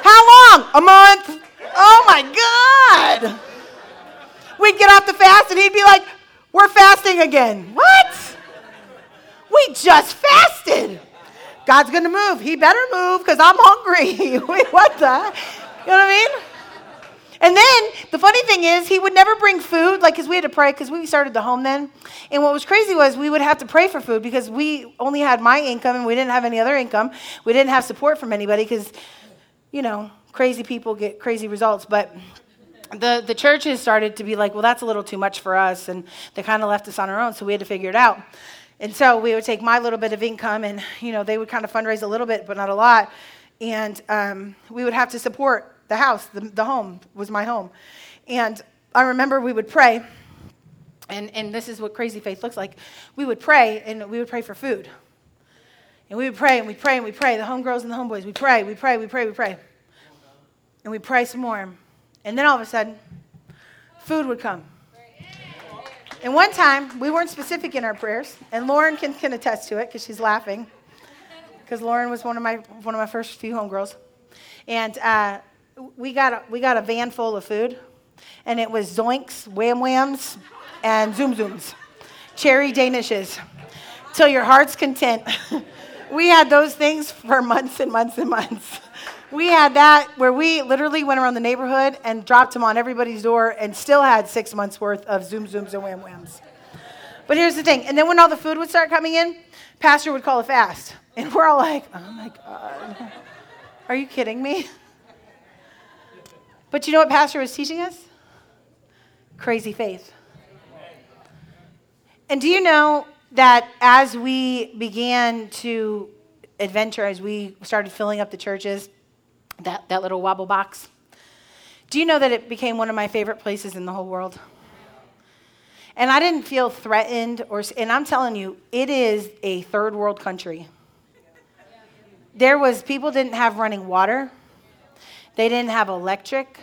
How 0.04 0.58
long? 0.58 0.70
A 0.74 0.82
month. 0.82 1.44
Oh 1.76 2.04
my 2.08 2.22
God. 3.22 3.40
We'd 4.60 4.78
get 4.78 4.90
off 4.92 5.06
the 5.06 5.14
fast 5.14 5.52
and 5.52 5.60
he'd 5.60 5.74
be 5.74 5.84
like, 5.84 6.04
We're 6.54 6.70
fasting 6.70 7.20
again. 7.20 7.74
What? 7.74 8.38
We 9.54 9.74
just 9.74 10.16
fasted. 10.16 11.00
God's 11.66 11.92
going 11.92 12.04
to 12.04 12.10
move. 12.10 12.42
He 12.42 12.56
better 12.56 12.80
move 12.92 13.22
because 13.22 13.40
I'm 13.40 13.56
hungry. 13.58 14.40
What 14.72 14.98
the? 14.98 15.34
You 15.86 15.92
know 15.92 15.98
what 15.98 16.02
I 16.02 16.08
mean? 16.08 16.44
And 17.44 17.58
then 17.58 18.08
the 18.12 18.20
funny 18.20 18.42
thing 18.44 18.64
is, 18.64 18.88
he 18.88 19.00
would 19.00 19.14
never 19.14 19.36
bring 19.36 19.60
food, 19.60 20.02
like, 20.02 20.14
because 20.14 20.30
we 20.30 20.36
had 20.36 20.44
to 20.44 20.50
pray, 20.50 20.72
because 20.72 20.90
we 20.90 21.06
started 21.06 21.34
the 21.34 21.42
home 21.42 21.62
then. 21.62 21.92
And 22.32 22.42
what 22.42 22.54
was 22.54 22.64
crazy 22.64 22.96
was 22.96 23.18
we 23.18 23.30
would 23.30 23.42
have 23.42 23.58
to 23.58 23.66
pray 23.66 23.90
for 23.90 24.00
food 24.00 24.24
because 24.24 24.50
we 24.50 24.96
only 24.98 25.20
had 25.20 25.42
my 25.42 25.60
income 25.60 25.98
and 25.98 26.06
we 26.06 26.16
didn't 26.16 26.32
have 26.32 26.46
any 26.46 26.62
other 26.62 26.78
income. 26.78 27.12
We 27.44 27.52
didn't 27.52 27.70
have 27.72 27.84
support 27.84 28.18
from 28.18 28.32
anybody 28.32 28.64
because, 28.64 28.94
you 29.72 29.82
know, 29.82 30.10
crazy 30.32 30.64
people 30.64 30.96
get 30.96 31.20
crazy 31.20 31.50
results. 31.50 31.86
But 31.86 32.16
the, 32.92 33.22
the 33.26 33.36
churches 33.36 33.82
started 33.82 34.16
to 34.18 34.24
be 34.24 34.38
like, 34.38 34.54
well, 34.54 34.64
that's 34.64 34.82
a 34.82 34.86
little 34.86 35.04
too 35.04 35.18
much 35.18 35.42
for 35.42 35.58
us. 35.58 35.90
And 35.90 36.06
they 36.36 36.44
kind 36.44 36.64
of 36.64 36.70
left 36.70 36.88
us 36.88 36.98
on 36.98 37.10
our 37.10 37.20
own, 37.20 37.34
so 37.34 37.46
we 37.46 37.52
had 37.52 37.60
to 37.60 37.66
figure 37.66 37.90
it 37.90 37.96
out. 37.96 38.22
And 38.84 38.94
so 38.94 39.18
we 39.18 39.34
would 39.34 39.46
take 39.46 39.62
my 39.62 39.80
little 39.80 39.98
bit 39.98 40.12
of 40.12 40.22
income, 40.22 40.66
and 40.66 40.84
you 41.00 41.14
know 41.14 41.24
they 41.24 41.38
would 41.38 41.48
kind 41.48 41.64
of 41.64 41.72
fundraise 41.72 42.04
a 42.04 42.06
little 42.06 42.28
bit, 42.28 42.46
but 42.46 42.58
not 42.58 42.68
a 42.68 42.76
lot. 42.76 43.14
And 43.62 44.02
um, 44.10 44.58
we 44.70 44.84
would 44.84 44.92
have 44.92 45.10
to 45.12 45.20
support 45.20 45.74
the 45.88 45.96
house. 45.96 46.26
The, 46.26 46.42
the 46.42 46.66
home 46.66 47.00
was 47.16 47.32
my 47.32 47.46
home. 47.46 47.70
And 48.28 48.62
I 48.94 49.04
remember 49.04 49.40
we 49.40 49.54
would 49.54 49.70
pray, 49.70 50.06
and, 51.08 51.34
and 51.34 51.56
this 51.56 51.70
is 51.70 51.80
what 51.80 51.94
crazy 51.94 52.20
faith 52.20 52.44
looks 52.44 52.58
like. 52.58 52.76
We 53.16 53.24
would 53.24 53.40
pray, 53.40 53.82
and 53.86 54.10
we 54.12 54.20
would 54.20 54.28
pray 54.28 54.42
for 54.42 54.54
food. 54.54 54.90
And 56.10 56.20
we 56.20 56.30
would 56.30 56.38
pray, 56.38 56.60
and 56.60 56.68
we 56.68 56.74
pray, 56.74 56.98
and 56.98 57.06
we 57.06 57.14
pray. 57.14 57.38
The 57.38 57.44
homegirls 57.44 57.84
and 57.84 57.90
the 57.90 57.96
homeboys, 57.96 58.26
we 58.26 58.34
pray, 58.34 58.64
we 58.64 58.76
pray, 58.76 58.98
we 58.98 59.08
pray, 59.08 59.26
we 59.26 59.32
pray. 59.32 59.56
And 60.84 60.92
we 60.92 61.00
pray 61.00 61.24
some 61.24 61.40
more. 61.40 61.74
And 62.26 62.38
then 62.38 62.46
all 62.46 62.56
of 62.56 62.62
a 62.62 62.66
sudden, 62.66 63.00
food 64.02 64.26
would 64.26 64.42
come. 64.42 64.66
And 66.24 66.34
one 66.34 66.54
time, 66.54 67.00
we 67.00 67.12
weren't 67.12 67.30
specific 67.30 67.76
in 67.76 67.84
our 67.84 67.94
prayers, 67.94 68.38
and 68.54 68.66
Lauren 68.66 68.96
can, 68.96 69.14
can 69.14 69.34
attest 69.34 69.68
to 69.68 69.78
it 69.80 69.88
because 69.88 70.06
she's 70.06 70.22
laughing, 70.22 70.68
because 71.60 71.82
Lauren 71.82 72.10
was 72.10 72.24
one 72.24 72.38
of 72.38 72.44
my 72.44 72.56
one 72.84 72.96
of 72.96 73.00
my 73.00 73.06
first 73.06 73.38
few 73.42 73.54
homegirls, 73.54 73.98
and 74.66 74.98
uh, 75.00 75.40
we 75.98 76.14
got 76.14 76.32
a, 76.32 76.44
we 76.50 76.62
got 76.62 76.78
a 76.78 76.82
van 76.82 77.12
full 77.12 77.36
of 77.36 77.44
food, 77.44 77.78
and 78.46 78.58
it 78.58 78.72
was 78.72 78.90
zoinks, 78.90 79.50
wham 79.50 79.82
whams, 79.82 80.38
and 80.82 81.14
zoom 81.14 81.36
zooms, 81.36 81.74
cherry 82.38 82.72
danishes, 82.72 83.38
till 84.14 84.30
your 84.30 84.46
heart's 84.46 84.78
content. 84.78 85.24
we 86.10 86.30
had 86.30 86.50
those 86.50 86.74
things 86.74 87.12
for 87.12 87.42
months 87.42 87.82
and 87.82 87.92
months 87.92 88.18
and 88.18 88.30
months. 88.30 88.80
We 89.34 89.48
had 89.48 89.74
that 89.74 90.10
where 90.18 90.32
we 90.32 90.62
literally 90.62 91.04
went 91.04 91.20
around 91.20 91.34
the 91.34 91.40
neighborhood 91.40 91.98
and 92.04 92.24
dropped 92.24 92.54
them 92.54 92.64
on 92.64 92.78
everybody's 92.78 93.24
door 93.24 93.56
and 93.60 93.76
still 93.76 94.04
had 94.04 94.28
six 94.28 94.54
months 94.54 94.80
worth 94.80 95.04
of 95.06 95.26
Zoom 95.26 95.48
Zooms 95.48 95.74
and 95.74 95.82
Wham 95.82 96.04
Whams. 96.04 96.40
But 97.26 97.38
here's 97.38 97.56
the 97.56 97.64
thing. 97.64 97.88
And 97.88 97.98
then 97.98 98.08
when 98.08 98.20
all 98.20 98.30
the 98.30 98.38
food 98.38 98.60
would 98.60 98.70
start 98.70 98.92
coming 98.92 99.16
in, 99.16 99.38
Pastor 99.80 100.14
would 100.14 100.22
call 100.24 100.40
a 100.40 100.44
fast. 100.44 100.96
And 101.16 101.32
we're 101.32 101.46
all 101.46 101.58
like, 101.58 101.86
oh 101.94 102.12
my 102.12 102.30
God. 102.30 103.12
Are 103.88 103.96
you 103.96 104.08
kidding 104.08 104.42
me? 104.42 104.68
But 106.72 106.88
you 106.88 106.94
know 106.94 106.98
what 106.98 107.10
Pastor 107.10 107.40
was 107.40 107.54
teaching 107.54 107.82
us? 107.82 108.04
Crazy 109.38 109.74
faith. 109.74 110.12
And 112.30 112.42
do 112.42 112.48
you 112.48 112.62
know 112.62 113.06
that 113.34 113.70
as 113.80 114.18
we 114.18 114.74
began 114.74 115.50
to 115.50 116.10
adventure, 116.60 117.06
as 117.06 117.22
we 117.22 117.56
started 117.62 117.92
filling 117.92 118.20
up 118.20 118.32
the 118.32 118.38
churches, 118.38 118.90
that, 119.62 119.88
that 119.90 120.02
little 120.02 120.22
wobble 120.22 120.46
box, 120.46 120.88
do 121.90 122.00
you 122.00 122.06
know 122.06 122.18
that 122.18 122.32
it 122.32 122.50
became 122.50 122.78
one 122.78 122.90
of 122.90 122.96
my 122.96 123.08
favorite 123.08 123.40
places 123.40 123.76
in 123.76 123.86
the 123.86 123.94
whole 123.94 124.08
world? 124.08 124.40
And 125.96 126.10
I 126.10 126.20
didn't 126.20 126.44
feel 126.44 126.70
threatened 126.70 127.46
or 127.50 127.64
and 127.78 127.92
I'm 127.92 128.04
telling 128.04 128.36
you, 128.36 128.58
it 128.72 128.90
is 128.90 129.30
a 129.44 129.62
third 129.62 129.94
world 129.94 130.20
country. 130.20 130.68
There 132.36 132.58
was 132.58 132.82
people 132.82 133.12
didn't 133.12 133.36
have 133.36 133.58
running 133.58 133.88
water. 133.88 134.32
They 135.36 135.50
didn't 135.50 135.70
have 135.70 135.90
electric. 135.90 136.60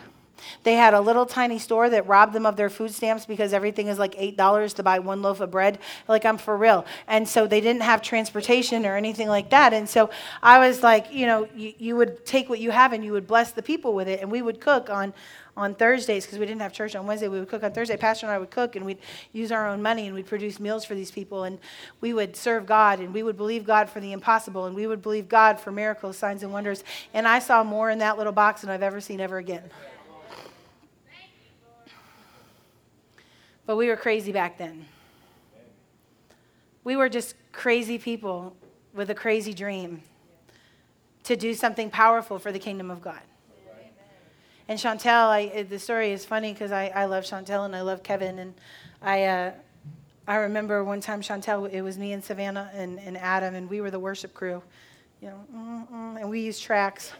They 0.63 0.75
had 0.75 0.95
a 0.95 1.01
little 1.01 1.27
tiny 1.27 1.59
store 1.59 1.91
that 1.91 2.07
robbed 2.07 2.33
them 2.33 2.47
of 2.47 2.57
their 2.57 2.71
food 2.71 2.93
stamps 2.93 3.27
because 3.27 3.53
everything 3.53 3.89
is 3.89 3.99
like 3.99 4.15
$8 4.15 4.75
to 4.75 4.83
buy 4.83 4.99
one 4.99 5.23
loaf 5.23 5.41
of 5.41 5.51
bread. 5.51 5.79
Like, 6.09 6.25
I'm 6.25 6.39
for 6.39 6.57
real. 6.57 6.85
And 7.07 7.29
so 7.29 7.47
they 7.47 7.61
didn't 7.61 7.83
have 7.83 8.03
transportation 8.03 8.87
or 8.87 8.97
anything 8.97 9.29
like 9.29 9.51
that. 9.51 9.73
And 9.73 9.89
so 9.89 10.11
I 10.43 10.59
was 10.59 10.83
like, 10.83 11.13
you 11.13 11.27
know, 11.27 11.49
you, 11.55 11.75
you 11.79 11.97
would 11.97 12.25
take 12.27 12.49
what 12.49 12.59
you 12.59 12.71
have 12.71 12.93
and 12.93 13.05
you 13.05 13.13
would 13.13 13.27
bless 13.27 13.53
the 13.53 13.63
people 13.63 13.95
with 13.95 14.09
it. 14.09 14.21
And 14.21 14.31
we 14.31 14.43
would 14.43 14.61
cook 14.61 14.91
on, 14.91 15.13
on 15.57 15.75
Thursdays 15.75 16.25
because 16.25 16.39
we 16.39 16.47
didn't 16.47 16.63
have 16.63 16.73
church 16.73 16.95
on 16.97 17.07
Wednesday. 17.07 17.29
We 17.29 17.39
would 17.39 17.49
cook 17.49 17.63
on 17.63 17.73
Thursday. 17.73 17.97
Pastor 17.97 18.27
and 18.27 18.35
I 18.35 18.39
would 18.39 18.51
cook 18.51 18.77
and 18.77 18.85
we'd 18.85 18.99
use 19.33 19.53
our 19.53 19.69
own 19.69 19.83
money 19.83 20.07
and 20.07 20.15
we'd 20.15 20.27
produce 20.27 20.61
meals 20.61 20.85
for 20.85 20.95
these 20.95 21.11
people. 21.11 21.45
And 21.45 21.59
we 22.01 22.13
would 22.13 22.37
serve 22.37 22.67
God 22.67 23.01
and 23.01 23.13
we 23.13 23.23
would 23.23 23.37
believe 23.37 23.67
God 23.67 23.91
for 23.91 24.01
the 24.01 24.13
impossible 24.13 24.67
and 24.67 24.75
we 24.75 24.87
would 24.87 25.03
believe 25.03 25.29
God 25.29 25.61
for 25.61 25.73
miracles, 25.73 26.17
signs, 26.17 26.43
and 26.43 26.53
wonders. 26.53 26.85
And 27.15 27.27
I 27.27 27.39
saw 27.39 27.63
more 27.65 27.91
in 27.91 27.99
that 27.99 28.17
little 28.17 28.33
box 28.33 28.63
than 28.63 28.71
I've 28.71 28.83
ever 28.83 29.01
seen 29.01 29.21
ever 29.21 29.39
again. 29.39 29.71
But 33.71 33.77
we 33.77 33.87
were 33.87 33.95
crazy 33.95 34.33
back 34.33 34.59
then. 34.59 34.85
We 36.83 36.97
were 36.97 37.09
just 37.09 37.37
crazy 37.53 37.99
people 37.99 38.57
with 38.95 39.11
a 39.11 39.15
crazy 39.15 39.55
dream 39.55 40.03
to 41.23 41.37
do 41.37 41.55
something 41.55 41.89
powerful 41.89 42.41
for 42.41 42.51
the 42.51 42.59
kingdom 42.59 42.91
of 42.91 43.01
God. 43.01 43.21
And 44.67 44.77
Chantel, 44.77 45.29
I, 45.29 45.63
the 45.63 45.79
story 45.79 46.11
is 46.11 46.25
funny 46.25 46.53
because 46.53 46.73
I, 46.73 46.89
I 46.89 47.05
love 47.05 47.23
Chantel 47.23 47.65
and 47.65 47.77
I 47.77 47.83
love 47.83 48.03
Kevin. 48.03 48.41
And 48.41 48.55
I, 49.03 49.23
uh, 49.27 49.53
I 50.27 50.35
remember 50.35 50.83
one 50.83 51.01
time, 51.01 51.21
Chantel, 51.21 51.71
it 51.71 51.83
was 51.83 51.97
me 51.97 52.13
and 52.13 52.25
Savannah 52.25 52.73
and, 52.75 52.99
and 52.99 53.17
Adam, 53.17 53.55
and 53.55 53.71
we 53.71 53.81
were 53.81 53.93
the 53.93 54.01
worship 54.01 54.35
crew. 54.35 54.65
You 55.23 55.29
know, 55.29 56.17
and 56.19 56.29
we 56.29 56.41
used 56.41 56.61
tracks 56.61 57.13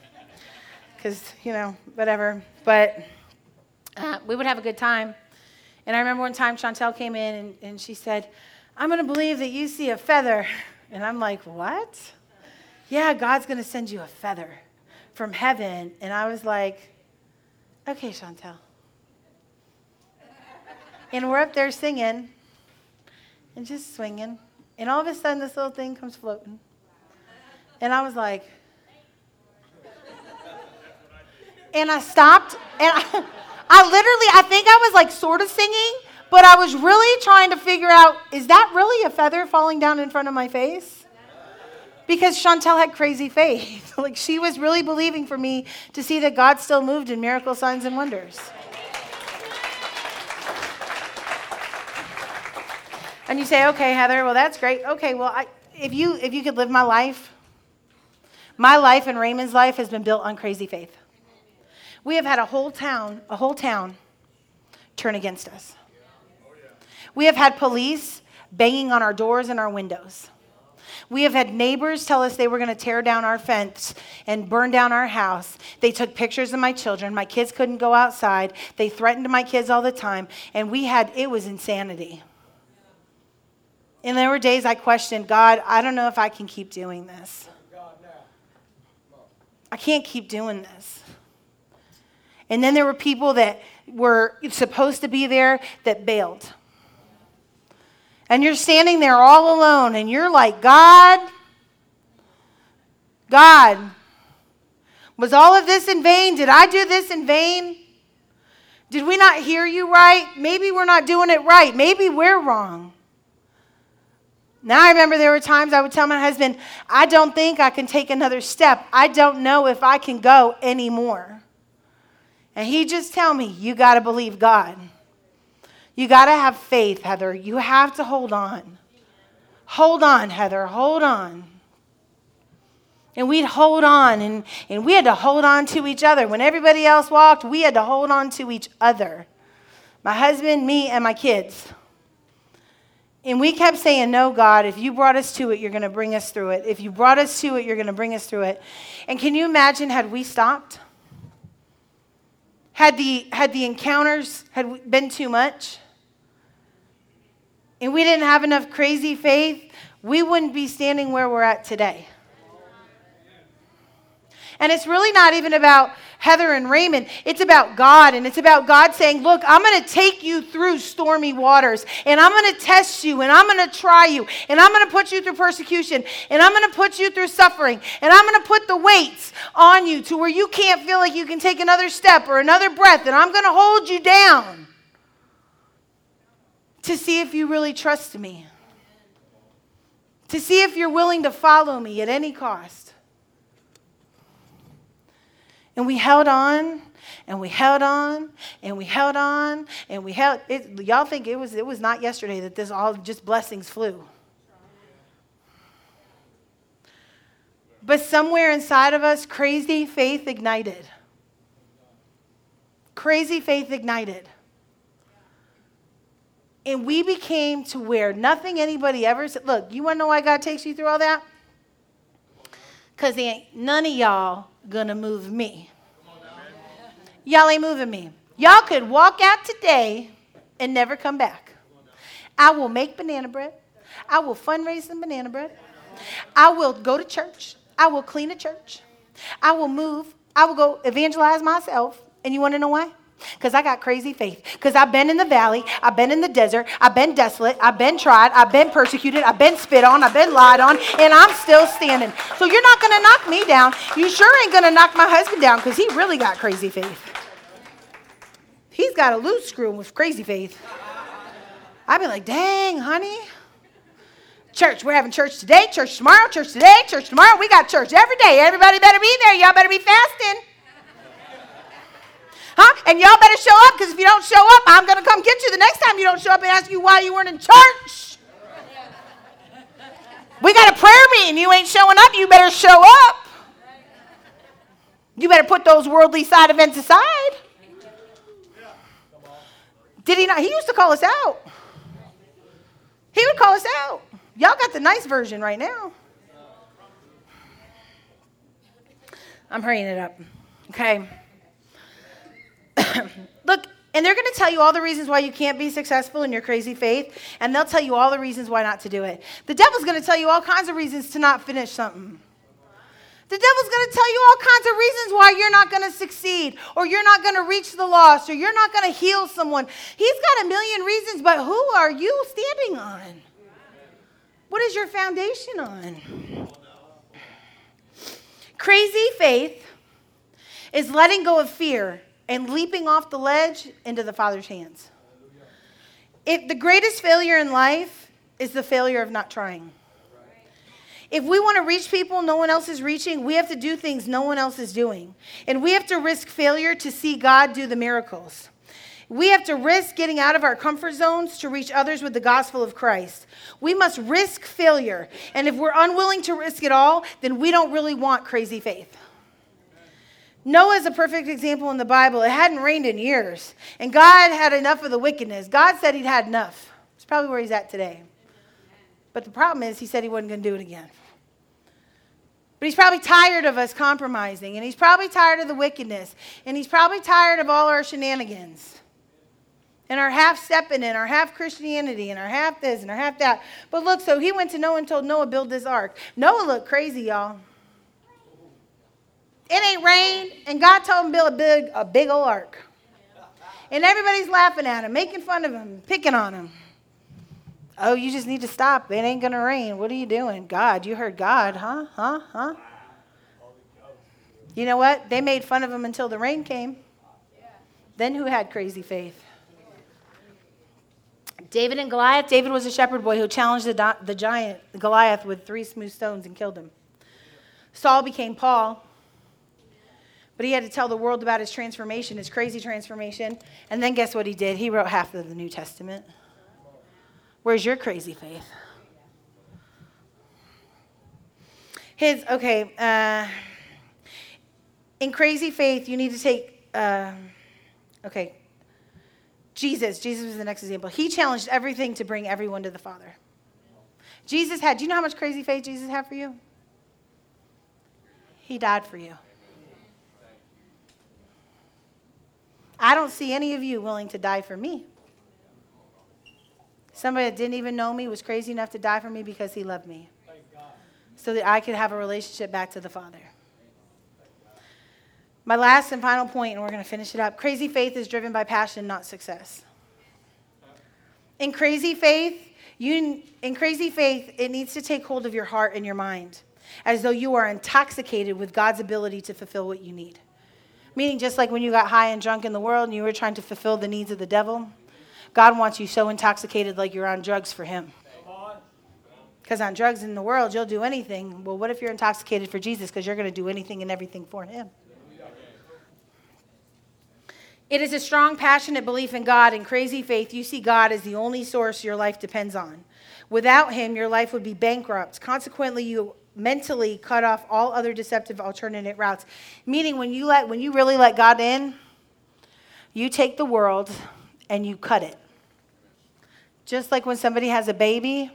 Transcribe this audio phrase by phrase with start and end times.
[0.97, 2.43] because, you know, whatever.
[2.65, 3.05] But
[3.97, 5.15] uh, we would have a good time.
[5.87, 8.29] And I remember one time Chantel came in and, and she said,
[8.77, 10.47] I'm going to believe that you see a feather.
[10.93, 12.01] And I'm like, what?
[12.89, 14.51] Yeah, God's going to send you a feather
[15.15, 15.93] from heaven.
[16.01, 16.81] And I was like,
[17.87, 18.57] okay, Chantel.
[21.13, 22.29] And we're up there singing
[23.55, 24.37] and just swinging.
[24.79, 26.59] And all of a sudden, this little thing comes floating.
[27.81, 28.45] And I was like,
[31.73, 33.25] and I stopped and I,
[33.73, 35.93] I literally, I think I was like sort of singing,
[36.29, 40.01] but I was really trying to figure out is that really a feather falling down
[40.01, 41.07] in front of my face?
[42.09, 43.97] Because Chantel had crazy faith.
[43.99, 47.55] like she was really believing for me to see that God still moved in miracle
[47.55, 48.41] signs and wonders.
[53.29, 54.85] And you say, okay, Heather, well, that's great.
[54.85, 55.47] Okay, well, I,
[55.79, 57.33] if, you, if you could live my life,
[58.57, 60.97] my life and Raymond's life has been built on crazy faith.
[62.05, 63.97] We have had a whole town, a whole town
[64.97, 65.75] turn against us.
[67.15, 68.23] We have had police
[68.53, 70.29] banging on our doors and our windows.
[71.09, 73.95] We have had neighbors tell us they were going to tear down our fence
[74.27, 75.59] and burn down our house.
[75.81, 77.15] They took pictures of my children.
[77.15, 78.53] My kids couldn't go outside.
[78.77, 80.29] They threatened my kids all the time.
[80.55, 82.23] And we had, it was insanity.
[84.03, 87.07] And there were days I questioned God, I don't know if I can keep doing
[87.07, 87.49] this.
[89.73, 91.03] I can't keep doing this.
[92.51, 96.53] And then there were people that were supposed to be there that bailed.
[98.29, 101.31] And you're standing there all alone and you're like, God,
[103.31, 103.79] God,
[105.17, 106.35] was all of this in vain?
[106.35, 107.77] Did I do this in vain?
[108.91, 110.27] Did we not hear you right?
[110.37, 111.75] Maybe we're not doing it right.
[111.75, 112.93] Maybe we're wrong.
[114.63, 116.57] Now I remember there were times I would tell my husband,
[116.89, 118.85] I don't think I can take another step.
[118.93, 121.40] I don't know if I can go anymore.
[122.57, 124.77] And he just tell me, you got to believe God.
[125.95, 127.35] You got to have faith, Heather.
[127.35, 128.79] You have to hold on.
[129.67, 130.67] Hold on, Heather.
[130.67, 131.45] Hold on.
[133.17, 136.29] And we'd hold on, and, and we had to hold on to each other.
[136.29, 139.27] When everybody else walked, we had to hold on to each other
[140.03, 141.69] my husband, me, and my kids.
[143.23, 145.91] And we kept saying, No, God, if you brought us to it, you're going to
[145.91, 146.65] bring us through it.
[146.67, 148.63] If you brought us to it, you're going to bring us through it.
[149.07, 150.79] And can you imagine had we stopped?
[152.81, 155.77] Had the, had the encounters had been too much
[157.79, 159.71] and we didn't have enough crazy faith,
[160.03, 162.09] we wouldn't be standing where we're at today.
[164.59, 165.91] And it's really not even about
[166.21, 167.07] Heather and Raymond.
[167.25, 168.15] It's about God.
[168.15, 171.87] And it's about God saying, Look, I'm going to take you through stormy waters.
[172.05, 173.23] And I'm going to test you.
[173.23, 174.27] And I'm going to try you.
[174.51, 176.05] And I'm going to put you through persecution.
[176.29, 177.81] And I'm going to put you through suffering.
[178.03, 181.15] And I'm going to put the weights on you to where you can't feel like
[181.15, 183.07] you can take another step or another breath.
[183.07, 184.67] And I'm going to hold you down
[186.83, 188.47] to see if you really trust me.
[190.29, 192.90] To see if you're willing to follow me at any cost.
[195.81, 196.83] And we held on
[197.27, 198.29] and we held on
[198.63, 202.03] and we held on and we held it, y'all think it was it was not
[202.03, 204.05] yesterday that this all just blessings flew.
[207.83, 210.85] But somewhere inside of us, crazy faith ignited.
[212.95, 214.29] crazy faith ignited.
[216.67, 219.47] And we became to where nothing anybody ever said.
[219.47, 221.23] Look, you want to know why God takes you through all that?
[222.95, 225.70] Because ain't none of y'all gonna move me.
[227.31, 228.11] Y'all ain't moving me.
[228.37, 230.11] Y'all could walk out today
[230.59, 231.53] and never come back.
[232.37, 233.53] I will make banana bread.
[234.09, 235.57] I will fundraise some banana bread.
[236.35, 237.55] I will go to church.
[237.79, 238.81] I will clean a church.
[239.41, 240.13] I will move.
[240.35, 242.03] I will go evangelize myself.
[242.25, 242.91] And you want to know why?
[243.35, 244.43] Because I got crazy faith.
[244.55, 245.63] Because I've been in the valley.
[245.85, 246.67] I've been in the desert.
[246.81, 247.57] I've been desolate.
[247.61, 248.33] I've been tried.
[248.33, 249.23] I've been persecuted.
[249.23, 250.03] I've been spit on.
[250.03, 250.79] I've been lied on.
[250.99, 252.13] And I'm still standing.
[252.39, 253.73] So you're not going to knock me down.
[253.97, 257.10] You sure ain't going to knock my husband down because he really got crazy faith.
[258.81, 260.59] He's got a loose screw with crazy faith.
[261.87, 263.19] I'd be like, dang, honey.
[264.55, 267.39] Church, we're having church today, church tomorrow, church today, church tomorrow.
[267.39, 268.41] We got church every day.
[268.41, 269.35] Everybody better be there.
[269.35, 270.43] Y'all better be fasting.
[272.57, 272.83] Huh?
[272.87, 275.21] And y'all better show up because if you don't show up, I'm going to come
[275.21, 277.29] get you the next time you don't show up and ask you why you weren't
[277.29, 278.17] in church.
[280.43, 281.37] We got a prayer meeting.
[281.37, 282.15] You ain't showing up.
[282.15, 283.17] You better show up.
[285.19, 287.40] You better put those worldly side events aside.
[290.05, 290.39] Did he not?
[290.39, 291.41] He used to call us out.
[293.13, 294.03] He would call us out.
[294.37, 295.93] Y'all got the nice version right now.
[299.51, 300.19] I'm hurrying it up.
[300.71, 301.09] Okay.
[303.45, 306.23] Look, and they're going to tell you all the reasons why you can't be successful
[306.23, 309.03] in your crazy faith, and they'll tell you all the reasons why not to do
[309.03, 309.23] it.
[309.47, 312.21] The devil's going to tell you all kinds of reasons to not finish something.
[313.31, 315.97] The devil's going to tell you all kinds of reasons why you're not going to
[315.97, 319.29] succeed, or you're not going to reach the lost, or you're not going to heal
[319.29, 319.69] someone.
[319.97, 323.23] He's got a million reasons, but who are you standing on?
[324.49, 326.49] What is your foundation on?
[328.59, 329.65] Crazy faith
[330.73, 334.91] is letting go of fear and leaping off the ledge into the Father's hands.
[336.27, 338.11] If the greatest failure in life
[338.41, 339.71] is the failure of not trying.
[341.11, 343.77] If we want to reach people no one else is reaching, we have to do
[343.77, 345.15] things no one else is doing.
[345.47, 348.49] And we have to risk failure to see God do the miracles.
[349.09, 352.21] We have to risk getting out of our comfort zones to reach others with the
[352.21, 353.27] gospel of Christ.
[353.61, 355.09] We must risk failure.
[355.35, 358.97] And if we're unwilling to risk it all, then we don't really want crazy faith.
[360.45, 362.23] Noah is a perfect example in the Bible.
[362.23, 365.49] It hadn't rained in years, and God had enough of the wickedness.
[365.49, 366.73] God said he'd had enough.
[366.95, 368.05] It's probably where he's at today.
[369.13, 370.89] But the problem is, he said he wasn't going to do it again.
[372.59, 376.57] But he's probably tired of us compromising, and he's probably tired of the wickedness, and
[376.57, 378.79] he's probably tired of all our shenanigans,
[379.89, 383.19] and our half stepping in, our half Christianity, and our half this and our half
[383.19, 383.43] that.
[383.71, 385.97] But look, so he went to Noah and told Noah, build this ark.
[386.17, 387.39] Noah looked crazy, y'all.
[389.49, 392.59] It ain't rain, and God told him build a big, a big old ark.
[393.73, 396.51] And everybody's laughing at him, making fun of him, picking on him.
[397.81, 398.91] Oh, you just need to stop.
[398.93, 399.79] It ain't going to rain.
[399.79, 400.47] What are you doing?
[400.47, 401.87] God, you heard God, huh?
[401.95, 402.21] Huh?
[402.33, 402.55] Huh?
[404.55, 405.09] You know what?
[405.09, 406.77] They made fun of him until the rain came.
[407.97, 409.23] Then who had crazy faith?
[411.51, 412.29] David and Goliath.
[412.29, 416.27] David was a shepherd boy who challenged the, the giant Goliath with three smooth stones
[416.27, 416.71] and killed him.
[417.73, 418.85] Saul became Paul,
[420.37, 423.39] but he had to tell the world about his transformation, his crazy transformation.
[423.69, 424.59] And then guess what he did?
[424.59, 426.05] He wrote half of the New Testament.
[427.43, 428.45] Where's your crazy faith?
[431.97, 433.29] His, okay, uh,
[435.01, 437.13] in crazy faith, you need to take, uh,
[438.05, 438.35] okay,
[439.55, 439.99] Jesus.
[439.99, 440.89] Jesus was the next example.
[440.89, 443.17] He challenged everything to bring everyone to the Father.
[444.27, 446.37] Jesus had, do you know how much crazy faith Jesus had for you?
[448.39, 449.15] He died for you.
[452.79, 454.87] I don't see any of you willing to die for me.
[457.01, 459.65] Somebody that didn't even know me was crazy enough to die for me because he
[459.65, 460.11] loved me.
[461.17, 463.23] So that I could have a relationship back to the Father.
[465.47, 468.07] My last and final point, and we're going to finish it up crazy faith is
[468.07, 469.65] driven by passion, not success.
[471.39, 472.39] In crazy faith,
[472.77, 476.43] you, in crazy faith, it needs to take hold of your heart and your mind
[476.85, 480.19] as though you are intoxicated with God's ability to fulfill what you need.
[480.95, 483.13] Meaning, just like when you got high and drunk in the world and you were
[483.13, 484.69] trying to fulfill the needs of the devil,
[485.33, 487.93] God wants you so intoxicated like you're on drugs for Him.
[489.43, 491.43] Because on drugs in the world, you'll do anything.
[491.45, 492.91] Well, what if you're intoxicated for Jesus?
[492.91, 494.71] Because you're going to do anything and everything for Him.
[497.69, 500.35] It is a strong, passionate belief in God and crazy faith.
[500.35, 502.85] You see God as the only source your life depends on.
[503.29, 505.21] Without Him, your life would be bankrupt.
[505.21, 509.27] Consequently, you mentally cut off all other deceptive alternate routes.
[509.67, 511.75] Meaning, when you let, when you really let God in,
[512.93, 513.91] You take the world
[514.49, 515.17] and you cut it.
[516.71, 518.31] Just like when somebody has a baby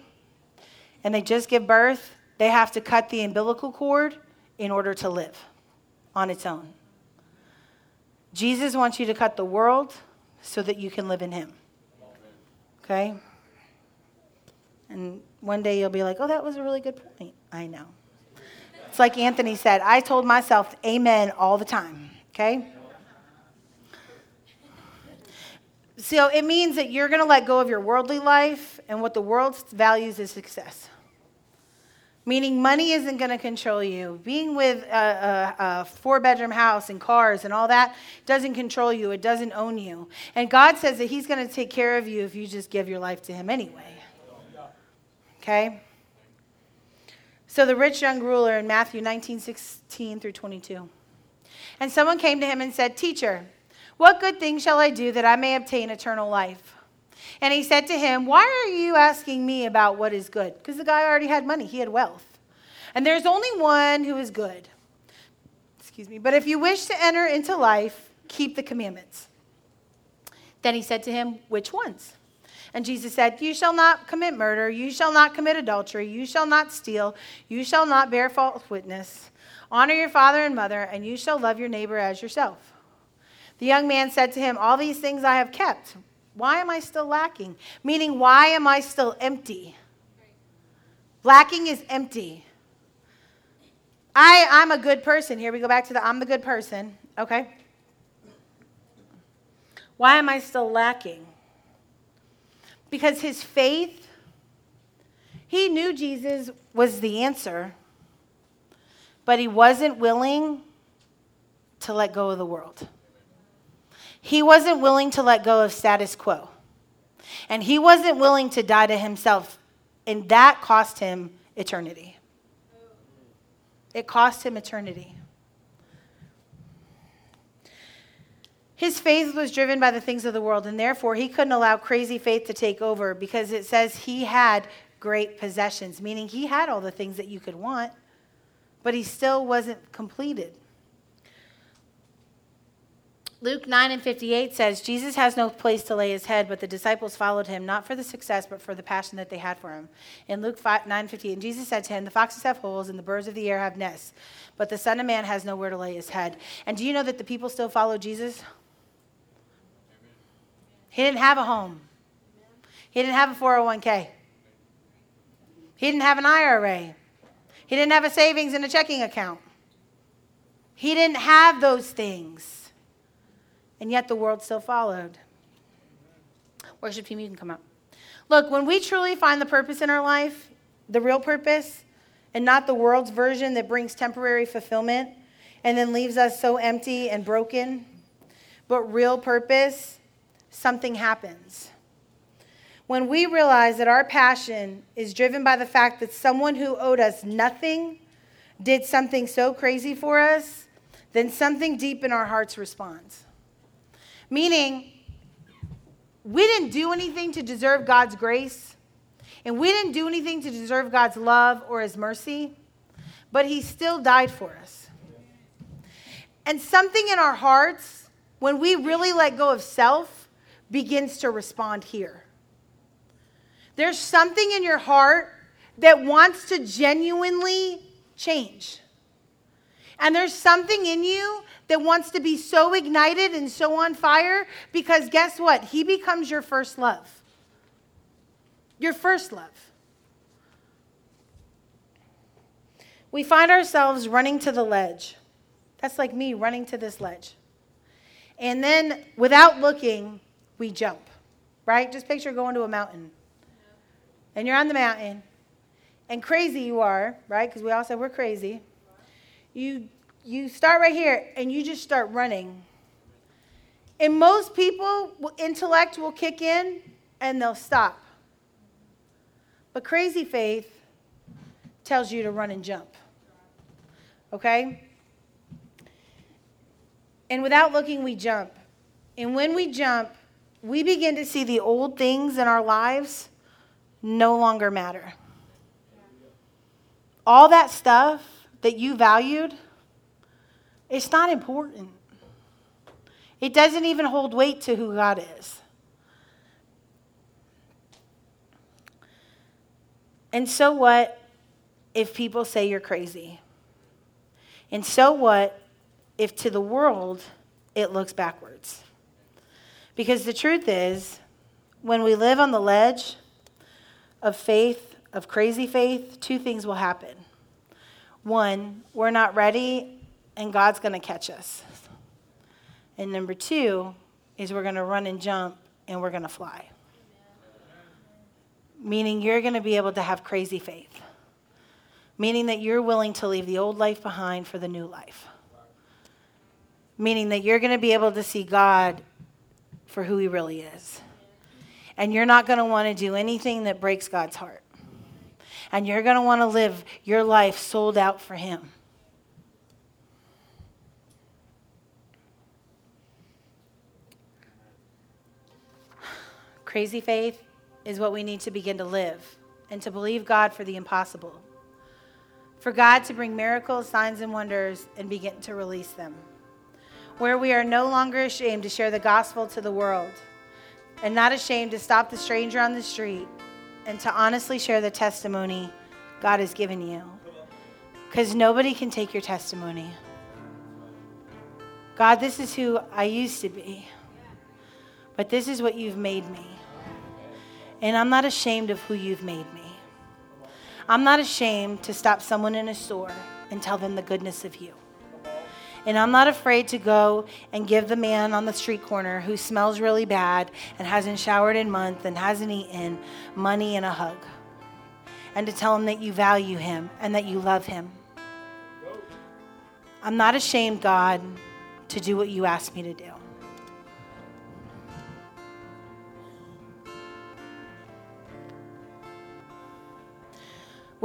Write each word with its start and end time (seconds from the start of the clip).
and 1.05 1.15
they 1.15 1.21
just 1.21 1.47
give 1.47 1.65
birth, 1.65 2.11
they 2.37 2.49
have 2.49 2.69
to 2.73 2.81
cut 2.81 3.07
the 3.07 3.21
umbilical 3.21 3.71
cord 3.71 4.17
in 4.57 4.71
order 4.71 4.93
to 4.93 5.09
live 5.09 5.41
on 6.13 6.29
its 6.29 6.45
own. 6.45 6.73
Jesus 8.33 8.75
wants 8.75 8.99
you 8.99 9.05
to 9.05 9.13
cut 9.13 9.37
the 9.37 9.45
world 9.45 9.93
so 10.41 10.61
that 10.61 10.75
you 10.77 10.91
can 10.91 11.07
live 11.07 11.21
in 11.21 11.31
Him. 11.31 11.53
Okay? 12.83 13.13
And 14.89 15.21
one 15.39 15.63
day 15.63 15.79
you'll 15.79 15.89
be 15.89 16.03
like, 16.03 16.17
oh, 16.19 16.27
that 16.27 16.43
was 16.43 16.57
a 16.57 16.61
really 16.61 16.81
good 16.81 17.01
point. 17.17 17.33
I 17.53 17.67
know. 17.67 17.85
It's 18.89 18.99
like 18.99 19.17
Anthony 19.17 19.55
said, 19.55 19.79
I 19.79 20.01
told 20.01 20.25
myself 20.25 20.75
amen 20.85 21.31
all 21.37 21.57
the 21.57 21.63
time. 21.63 22.09
Okay? 22.31 22.67
So 25.97 26.27
it 26.27 26.43
means 26.43 26.75
that 26.75 26.91
you're 26.91 27.07
going 27.07 27.21
to 27.21 27.27
let 27.27 27.45
go 27.45 27.59
of 27.59 27.69
your 27.69 27.79
worldly 27.79 28.19
life, 28.19 28.79
and 28.89 29.01
what 29.01 29.13
the 29.13 29.21
world 29.21 29.57
values 29.71 30.19
is 30.19 30.31
success. 30.31 30.89
Meaning, 32.27 32.61
money 32.61 32.91
isn't 32.91 33.17
going 33.17 33.29
to 33.29 33.37
control 33.37 33.83
you. 33.83 34.19
Being 34.23 34.55
with 34.55 34.83
a, 34.85 34.95
a, 34.95 35.55
a 35.59 35.85
four 35.85 36.19
bedroom 36.19 36.51
house 36.51 36.89
and 36.89 36.99
cars 36.99 37.45
and 37.45 37.53
all 37.53 37.67
that 37.67 37.95
doesn't 38.25 38.55
control 38.55 38.91
you, 38.91 39.11
it 39.11 39.21
doesn't 39.21 39.53
own 39.53 39.77
you. 39.77 40.09
And 40.33 40.49
God 40.49 40.77
says 40.77 40.97
that 40.97 41.05
He's 41.05 41.27
going 41.27 41.47
to 41.47 41.53
take 41.53 41.69
care 41.69 41.97
of 41.97 42.07
you 42.07 42.23
if 42.23 42.33
you 42.33 42.47
just 42.47 42.71
give 42.71 42.89
your 42.89 42.99
life 42.99 43.21
to 43.23 43.33
Him 43.33 43.49
anyway. 43.49 43.93
Okay? 45.41 45.81
So 47.45 47.65
the 47.65 47.75
rich 47.75 48.01
young 48.01 48.21
ruler 48.21 48.57
in 48.57 48.65
Matthew 48.67 49.01
19 49.01 49.39
16 49.39 50.19
through 50.19 50.31
22. 50.31 50.89
And 51.79 51.91
someone 51.91 52.17
came 52.17 52.39
to 52.41 52.45
him 52.45 52.59
and 52.59 52.73
said, 52.73 52.97
Teacher, 52.97 53.45
what 53.97 54.19
good 54.19 54.39
thing 54.39 54.59
shall 54.59 54.79
I 54.79 54.89
do 54.89 55.11
that 55.11 55.25
I 55.25 55.35
may 55.35 55.55
obtain 55.55 55.89
eternal 55.89 56.29
life? 56.29 56.75
And 57.41 57.53
he 57.53 57.63
said 57.63 57.87
to 57.87 57.97
him, 57.97 58.25
Why 58.25 58.43
are 58.43 58.71
you 58.71 58.95
asking 58.95 59.45
me 59.45 59.65
about 59.65 59.97
what 59.97 60.13
is 60.13 60.29
good? 60.29 60.53
Because 60.57 60.77
the 60.77 60.83
guy 60.83 61.05
already 61.05 61.27
had 61.27 61.45
money, 61.45 61.65
he 61.65 61.79
had 61.79 61.89
wealth. 61.89 62.25
And 62.93 63.05
there's 63.05 63.25
only 63.25 63.49
one 63.57 64.03
who 64.03 64.17
is 64.17 64.31
good. 64.31 64.69
Excuse 65.79 66.09
me. 66.09 66.17
But 66.17 66.33
if 66.33 66.47
you 66.47 66.59
wish 66.59 66.85
to 66.85 67.03
enter 67.03 67.25
into 67.25 67.55
life, 67.55 68.09
keep 68.27 68.55
the 68.55 68.63
commandments. 68.63 69.27
Then 70.61 70.75
he 70.75 70.81
said 70.81 71.03
to 71.03 71.11
him, 71.11 71.39
Which 71.47 71.71
ones? 71.71 72.13
And 72.73 72.83
Jesus 72.83 73.13
said, 73.13 73.41
You 73.41 73.53
shall 73.53 73.73
not 73.73 74.07
commit 74.07 74.35
murder, 74.35 74.69
you 74.69 74.91
shall 74.91 75.13
not 75.13 75.33
commit 75.33 75.55
adultery, 75.55 76.07
you 76.07 76.25
shall 76.25 76.45
not 76.45 76.73
steal, 76.73 77.15
you 77.47 77.63
shall 77.63 77.85
not 77.85 78.11
bear 78.11 78.29
false 78.29 78.69
witness. 78.69 79.31
Honor 79.71 79.93
your 79.93 80.09
father 80.09 80.39
and 80.39 80.55
mother, 80.55 80.81
and 80.81 81.05
you 81.05 81.17
shall 81.17 81.39
love 81.39 81.59
your 81.59 81.69
neighbor 81.69 81.97
as 81.97 82.21
yourself. 82.21 82.74
The 83.59 83.65
young 83.65 83.87
man 83.87 84.11
said 84.11 84.31
to 84.33 84.39
him, 84.39 84.57
All 84.57 84.77
these 84.77 84.99
things 84.99 85.23
I 85.23 85.35
have 85.35 85.51
kept. 85.51 85.95
Why 86.33 86.59
am 86.59 86.69
I 86.69 86.79
still 86.79 87.05
lacking? 87.05 87.55
Meaning, 87.83 88.19
why 88.19 88.47
am 88.47 88.67
I 88.67 88.81
still 88.81 89.15
empty? 89.21 89.75
Lacking 91.23 91.67
is 91.67 91.83
empty. 91.89 92.45
I, 94.15 94.47
I'm 94.49 94.71
a 94.71 94.77
good 94.77 95.03
person. 95.03 95.39
Here 95.39 95.51
we 95.51 95.59
go 95.59 95.67
back 95.67 95.85
to 95.87 95.93
the 95.93 96.05
I'm 96.05 96.19
the 96.19 96.25
good 96.25 96.43
person. 96.43 96.97
Okay. 97.17 97.47
Why 99.97 100.17
am 100.17 100.29
I 100.29 100.39
still 100.39 100.69
lacking? 100.69 101.25
Because 102.89 103.21
his 103.21 103.43
faith, 103.43 104.07
he 105.47 105.69
knew 105.69 105.93
Jesus 105.93 106.49
was 106.73 106.99
the 106.99 107.23
answer, 107.23 107.73
but 109.23 109.39
he 109.39 109.47
wasn't 109.47 109.97
willing 109.97 110.61
to 111.81 111.93
let 111.93 112.13
go 112.13 112.29
of 112.29 112.37
the 112.37 112.45
world. 112.45 112.87
He 114.25 114.41
wasn't 114.41 114.79
willing 114.79 115.11
to 115.11 115.21
let 115.21 115.43
go 115.43 115.63
of 115.63 115.71
status 115.71 116.15
quo. 116.15 116.49
And 117.47 117.61
he 117.61 117.77
wasn't 117.77 118.17
willing 118.17 118.49
to 118.49 118.63
die 118.63 118.87
to 118.87 118.97
himself. 118.97 119.59
And 120.07 120.27
that 120.29 120.61
cost 120.63 120.97
him 120.97 121.29
eternity. 121.55 122.17
It 123.93 124.07
cost 124.07 124.41
him 124.41 124.57
eternity. 124.57 125.13
His 128.75 128.99
faith 128.99 129.35
was 129.35 129.51
driven 129.51 129.79
by 129.79 129.91
the 129.91 130.01
things 130.01 130.25
of 130.25 130.33
the 130.33 130.41
world, 130.41 130.65
and 130.65 130.79
therefore 130.79 131.13
he 131.13 131.27
couldn't 131.27 131.53
allow 131.53 131.77
crazy 131.77 132.17
faith 132.17 132.45
to 132.45 132.53
take 132.53 132.81
over 132.81 133.13
because 133.13 133.51
it 133.51 133.63
says 133.63 133.95
he 133.95 134.23
had 134.23 134.67
great 134.99 135.39
possessions, 135.39 136.01
meaning 136.01 136.27
he 136.27 136.47
had 136.47 136.67
all 136.67 136.81
the 136.81 136.89
things 136.89 137.17
that 137.17 137.27
you 137.27 137.39
could 137.39 137.53
want, 137.53 137.91
but 138.81 138.95
he 138.95 139.03
still 139.03 139.45
wasn't 139.45 139.91
completed. 139.91 140.57
Luke 143.41 143.67
9 143.67 143.91
and 143.91 144.01
58 144.01 144.55
says, 144.55 144.79
Jesus 144.79 145.15
has 145.15 145.35
no 145.35 145.49
place 145.49 145.83
to 145.83 145.95
lay 145.95 146.11
his 146.11 146.25
head, 146.25 146.47
but 146.47 146.61
the 146.61 146.67
disciples 146.67 147.17
followed 147.17 147.47
him, 147.47 147.65
not 147.65 147.85
for 147.85 147.93
the 147.93 148.03
success, 148.03 148.47
but 148.47 148.61
for 148.61 148.73
the 148.73 148.81
passion 148.81 149.17
that 149.17 149.29
they 149.29 149.37
had 149.37 149.59
for 149.59 149.71
him. 149.71 149.89
In 150.27 150.41
Luke 150.41 150.57
5, 150.57 150.87
9 150.87 151.07
58, 151.09 151.33
and 151.33 151.41
Jesus 151.41 151.67
said 151.67 151.83
to 151.85 151.93
him, 151.93 152.05
The 152.05 152.11
foxes 152.11 152.43
have 152.43 152.57
holes, 152.57 152.87
and 152.87 152.97
the 152.97 153.03
birds 153.03 153.27
of 153.27 153.35
the 153.35 153.49
air 153.49 153.59
have 153.59 153.75
nests, 153.75 154.13
but 154.55 154.69
the 154.69 154.77
Son 154.77 155.01
of 155.01 155.05
Man 155.05 155.25
has 155.25 155.43
nowhere 155.43 155.69
to 155.69 155.77
lay 155.77 155.95
his 155.95 156.09
head. 156.09 156.37
And 156.65 156.77
do 156.77 156.85
you 156.85 156.93
know 156.93 157.03
that 157.03 157.17
the 157.17 157.25
people 157.25 157.49
still 157.49 157.67
follow 157.67 157.97
Jesus? 157.97 158.41
He 160.89 161.03
didn't 161.03 161.19
have 161.19 161.37
a 161.37 161.43
home, 161.43 161.81
he 162.89 163.01
didn't 163.01 163.15
have 163.15 163.31
a 163.31 163.35
401k, 163.35 164.07
he 165.75 165.87
didn't 165.87 166.03
have 166.03 166.17
an 166.17 166.25
IRA, 166.25 166.95
he 167.67 167.75
didn't 167.75 167.91
have 167.91 168.05
a 168.05 168.09
savings 168.09 168.53
and 168.53 168.63
a 168.63 168.69
checking 168.69 169.01
account. 169.01 169.41
He 170.73 170.93
didn't 170.93 171.17
have 171.17 171.61
those 171.61 171.89
things 171.91 172.64
and 173.79 173.91
yet 173.91 174.07
the 174.07 174.15
world 174.15 174.41
still 174.41 174.59
followed. 174.59 175.17
Worship 176.81 177.05
team, 177.05 177.19
you 177.19 177.27
can 177.27 177.35
come 177.35 177.51
up. 177.51 177.61
Look, 178.29 178.49
when 178.49 178.65
we 178.65 178.79
truly 178.79 179.15
find 179.15 179.41
the 179.41 179.45
purpose 179.45 179.81
in 179.81 179.89
our 179.89 180.01
life, 180.01 180.49
the 180.89 181.01
real 181.01 181.19
purpose, 181.19 181.83
and 182.33 182.43
not 182.43 182.67
the 182.67 182.73
world's 182.73 183.11
version 183.11 183.53
that 183.53 183.67
brings 183.67 183.95
temporary 183.95 184.45
fulfillment 184.45 185.09
and 185.63 185.77
then 185.77 185.93
leaves 185.93 186.17
us 186.17 186.39
so 186.39 186.57
empty 186.57 187.09
and 187.09 187.23
broken, 187.25 187.85
but 188.67 188.81
real 188.81 189.17
purpose, 189.17 189.99
something 190.49 190.95
happens. 190.95 191.69
When 192.87 193.07
we 193.07 193.25
realize 193.25 193.77
that 193.77 193.87
our 193.87 194.03
passion 194.03 194.83
is 194.95 195.13
driven 195.13 195.43
by 195.43 195.55
the 195.55 195.65
fact 195.65 195.99
that 196.01 196.13
someone 196.13 196.55
who 196.55 196.75
owed 196.77 196.99
us 196.99 197.23
nothing 197.23 197.99
did 198.61 198.85
something 198.85 199.27
so 199.27 199.53
crazy 199.53 199.95
for 199.95 200.19
us, 200.19 200.65
then 201.13 201.29
something 201.29 201.77
deep 201.77 202.03
in 202.03 202.11
our 202.11 202.25
hearts 202.25 202.57
responds. 202.57 203.24
Meaning, 204.29 204.91
we 206.23 206.47
didn't 206.47 206.71
do 206.71 206.91
anything 206.91 207.31
to 207.33 207.43
deserve 207.43 207.85
God's 207.85 208.15
grace, 208.15 208.75
and 209.43 209.59
we 209.59 209.71
didn't 209.71 209.91
do 209.91 210.07
anything 210.07 210.41
to 210.41 210.49
deserve 210.49 210.91
God's 210.91 211.17
love 211.17 211.63
or 211.69 211.81
His 211.81 211.95
mercy, 211.95 212.55
but 213.31 213.45
He 213.45 213.61
still 213.61 213.99
died 213.99 214.31
for 214.31 214.57
us. 214.61 214.89
And 216.45 216.59
something 216.59 217.07
in 217.09 217.19
our 217.19 217.35
hearts, 217.35 218.09
when 218.39 218.59
we 218.59 218.75
really 218.75 219.13
let 219.13 219.37
go 219.37 219.51
of 219.51 219.61
self, 219.61 220.27
begins 220.71 221.19
to 221.19 221.29
respond 221.29 221.83
here. 221.83 222.23
There's 223.75 223.99
something 223.99 224.51
in 224.51 224.63
your 224.63 224.77
heart 224.77 225.33
that 225.77 226.03
wants 226.03 226.49
to 226.49 226.65
genuinely 226.65 227.81
change. 228.15 228.79
And 229.99 230.15
there's 230.15 230.33
something 230.33 230.85
in 230.85 231.03
you 231.03 231.43
that 231.67 231.81
wants 231.81 232.11
to 232.11 232.19
be 232.19 232.37
so 232.37 232.73
ignited 232.73 233.31
and 233.31 233.49
so 233.49 233.79
on 233.79 233.95
fire 233.95 234.47
because 234.71 235.09
guess 235.09 235.39
what? 235.39 235.63
He 235.63 235.83
becomes 235.83 236.29
your 236.29 236.41
first 236.41 236.77
love. 236.77 237.21
Your 238.77 238.93
first 238.93 239.31
love. 239.31 239.71
We 243.11 243.23
find 243.23 243.49
ourselves 243.49 244.09
running 244.09 244.39
to 244.39 244.51
the 244.51 244.63
ledge. 244.63 245.15
That's 245.79 245.97
like 245.97 246.13
me 246.13 246.33
running 246.33 246.65
to 246.67 246.77
this 246.77 246.99
ledge. 246.99 247.35
And 248.37 248.61
then 248.61 249.05
without 249.15 249.61
looking, 249.61 250.19
we 250.57 250.71
jump, 250.71 250.99
right? 251.65 251.89
Just 251.89 252.07
picture 252.07 252.33
going 252.33 252.55
to 252.55 252.63
a 252.63 252.67
mountain. 252.67 253.11
And 254.35 254.45
you're 254.45 254.57
on 254.57 254.67
the 254.67 254.73
mountain, 254.73 255.23
and 256.09 256.21
crazy 256.21 256.59
you 256.61 256.81
are, 256.81 257.15
right? 257.29 257.49
Because 257.49 257.61
we 257.63 257.71
all 257.71 257.85
said 257.85 257.99
we're 257.99 258.09
crazy. 258.09 258.61
You 259.55 259.87
you 260.25 260.49
start 260.49 260.81
right 260.81 260.93
here 260.93 261.27
and 261.37 261.51
you 261.51 261.63
just 261.63 261.81
start 261.81 262.09
running. 262.11 262.63
And 263.99 264.19
most 264.19 264.53
people, 264.53 265.13
intellect 265.37 265.97
will 265.97 266.11
kick 266.11 266.41
in 266.41 266.81
and 267.21 267.41
they'll 267.41 267.55
stop. 267.55 267.97
But 269.71 269.83
crazy 269.83 270.25
faith 270.25 270.69
tells 271.85 272.11
you 272.11 272.23
to 272.23 272.31
run 272.31 272.51
and 272.51 272.63
jump. 272.63 272.87
Okay? 274.33 274.83
And 277.29 277.41
without 277.41 277.71
looking, 277.71 278.03
we 278.03 278.15
jump. 278.15 278.51
And 279.17 279.35
when 279.35 279.55
we 279.55 279.71
jump, 279.71 280.09
we 280.61 280.83
begin 280.83 281.15
to 281.15 281.25
see 281.25 281.43
the 281.45 281.59
old 281.61 281.97
things 281.97 282.37
in 282.37 282.47
our 282.47 282.63
lives 282.63 283.29
no 284.01 284.37
longer 284.37 284.69
matter. 284.69 285.13
All 287.25 287.47
that 287.49 287.69
stuff 287.69 288.34
that 288.65 288.77
you 288.77 288.95
valued 288.95 289.53
it's 290.89 291.11
not 291.11 291.31
important. 291.31 291.89
It 293.41 293.53
doesn't 293.53 293.85
even 293.85 294.05
hold 294.05 294.33
weight 294.33 294.61
to 294.61 294.75
who 294.75 294.95
God 294.95 295.23
is. 295.37 295.61
And 300.31 300.49
so 300.49 300.71
what 300.71 301.21
if 301.93 302.13
people 302.13 302.45
say 302.45 302.67
you're 302.67 302.79
crazy? 302.79 303.39
And 304.71 304.85
so 304.85 305.11
what 305.11 305.61
if 306.17 306.35
to 306.37 306.49
the 306.49 306.61
world 306.61 307.21
it 307.73 307.91
looks 307.91 308.13
backwards? 308.13 308.83
Because 309.95 310.25
the 310.25 310.33
truth 310.33 310.67
is, 310.67 311.19
when 311.81 312.03
we 312.03 312.15
live 312.15 312.39
on 312.39 312.51
the 312.51 312.59
ledge 312.59 313.15
of 314.21 314.35
faith, 314.35 314.95
of 315.13 315.27
crazy 315.27 315.67
faith, 315.67 316.19
two 316.19 316.37
things 316.37 316.65
will 316.65 316.75
happen. 316.75 317.24
One, 318.25 318.81
we're 318.95 319.11
not 319.11 319.35
ready 319.35 319.99
and 320.35 320.51
God's 320.51 320.79
going 320.79 320.93
to 320.93 320.99
catch 320.99 321.29
us. 321.29 321.61
And 322.97 323.11
number 323.11 323.35
two 323.35 323.93
is 324.35 324.51
we're 324.51 324.63
going 324.63 324.75
to 324.75 324.83
run 324.83 325.05
and 325.05 325.21
jump 325.21 325.57
and 325.87 326.01
we're 326.01 326.09
going 326.09 326.23
to 326.23 326.27
fly. 326.27 326.69
Meaning 328.81 329.21
you're 329.21 329.41
going 329.41 329.53
to 329.53 329.61
be 329.61 329.77
able 329.77 329.91
to 329.93 330.01
have 330.01 330.23
crazy 330.23 330.57
faith. 330.57 330.89
Meaning 332.17 332.47
that 332.47 332.61
you're 332.61 332.81
willing 332.81 333.13
to 333.13 333.27
leave 333.27 333.45
the 333.45 333.59
old 333.59 333.77
life 333.77 334.01
behind 334.01 334.47
for 334.47 334.57
the 334.57 334.67
new 334.67 334.87
life. 334.87 335.27
Meaning 336.97 337.29
that 337.29 337.43
you're 337.43 337.59
going 337.59 337.73
to 337.73 337.77
be 337.77 337.93
able 337.93 338.11
to 338.11 338.23
see 338.23 338.43
God 338.43 339.03
for 339.85 340.03
who 340.03 340.17
he 340.17 340.27
really 340.27 340.61
is. 340.61 340.99
And 341.95 342.11
you're 342.11 342.25
not 342.25 342.47
going 342.47 342.57
to 342.57 342.65
want 342.65 342.87
to 342.87 342.95
do 342.95 343.13
anything 343.13 343.65
that 343.65 343.79
breaks 343.79 344.07
God's 344.07 344.35
heart. 344.35 344.63
And 345.75 345.85
you're 345.85 346.03
going 346.03 346.15
to 346.15 346.21
want 346.21 346.39
to 346.39 346.45
live 346.45 346.85
your 347.03 347.21
life 347.21 347.57
sold 347.57 347.97
out 347.97 348.21
for 348.21 348.35
him. 348.35 348.69
Crazy 356.63 357.01
faith 357.01 357.43
is 357.83 357.99
what 357.99 358.13
we 358.13 358.23
need 358.23 358.39
to 358.39 358.51
begin 358.51 358.77
to 358.77 358.85
live 358.85 359.35
and 359.69 359.81
to 359.81 359.91
believe 359.91 360.23
God 360.23 360.53
for 360.53 360.63
the 360.63 360.77
impossible. 360.77 361.41
For 362.59 362.71
God 362.71 363.03
to 363.03 363.13
bring 363.13 363.35
miracles, 363.35 363.89
signs, 363.89 364.21
and 364.21 364.31
wonders 364.31 364.87
and 364.95 365.09
begin 365.09 365.41
to 365.41 365.55
release 365.55 365.89
them. 365.89 366.15
Where 367.17 367.37
we 367.37 367.51
are 367.51 367.65
no 367.65 367.89
longer 367.89 368.21
ashamed 368.21 368.63
to 368.63 368.69
share 368.69 368.91
the 368.91 368.99
gospel 368.99 369.45
to 369.47 369.59
the 369.59 369.73
world 369.73 370.13
and 371.03 371.13
not 371.13 371.33
ashamed 371.33 371.71
to 371.71 371.79
stop 371.79 372.09
the 372.09 372.15
stranger 372.15 372.61
on 372.61 372.75
the 372.75 372.81
street 372.81 373.27
and 373.85 373.99
to 373.99 374.11
honestly 374.11 374.59
share 374.59 374.81
the 374.81 374.91
testimony 374.91 375.71
God 376.21 376.39
has 376.39 376.53
given 376.53 376.81
you. 376.81 377.03
Because 378.09 378.33
nobody 378.33 378.73
can 378.73 378.89
take 378.89 379.13
your 379.13 379.21
testimony. 379.21 379.91
God, 381.95 382.15
this 382.15 382.39
is 382.39 382.53
who 382.53 382.79
I 382.91 383.05
used 383.05 383.41
to 383.41 383.49
be, 383.49 383.87
but 385.15 385.29
this 385.29 385.47
is 385.47 385.61
what 385.61 385.75
you've 385.75 385.97
made 385.97 386.29
me. 386.29 386.45
And 387.81 387.95
I'm 387.95 388.09
not 388.09 388.25
ashamed 388.25 388.69
of 388.69 388.81
who 388.81 388.93
you've 388.93 389.23
made 389.23 389.51
me. 389.53 389.61
I'm 390.87 391.03
not 391.03 391.19
ashamed 391.19 391.83
to 391.83 391.93
stop 391.93 392.21
someone 392.21 392.55
in 392.55 392.67
a 392.67 392.75
store 392.75 393.11
and 393.49 393.61
tell 393.61 393.77
them 393.77 393.95
the 393.95 394.01
goodness 394.01 394.45
of 394.45 394.57
you. 394.57 394.73
And 395.85 395.97
I'm 395.99 396.11
not 396.11 396.27
afraid 396.27 396.67
to 396.69 396.79
go 396.79 397.25
and 397.53 397.67
give 397.67 397.87
the 397.87 397.95
man 397.95 398.33
on 398.33 398.45
the 398.45 398.53
street 398.53 398.83
corner 398.83 399.21
who 399.21 399.37
smells 399.37 399.79
really 399.79 400.05
bad 400.05 400.49
and 400.79 400.87
hasn't 400.87 401.19
showered 401.19 401.55
in 401.55 401.69
months 401.69 402.05
and 402.05 402.17
hasn't 402.17 402.51
eaten 402.51 402.97
money 403.35 403.75
and 403.75 403.85
a 403.85 403.91
hug. 403.91 404.17
And 405.35 405.45
to 405.47 405.53
tell 405.53 405.75
him 405.75 405.85
that 405.85 406.01
you 406.01 406.11
value 406.11 406.57
him 406.57 406.89
and 406.99 407.13
that 407.13 407.25
you 407.25 407.39
love 407.39 407.65
him. 407.65 407.91
I'm 410.01 410.17
not 410.17 410.35
ashamed, 410.35 410.81
God, 410.81 411.21
to 411.89 411.99
do 411.99 412.17
what 412.17 412.29
you 412.29 412.45
asked 412.45 412.75
me 412.75 412.83
to 412.83 412.93
do. 412.93 413.11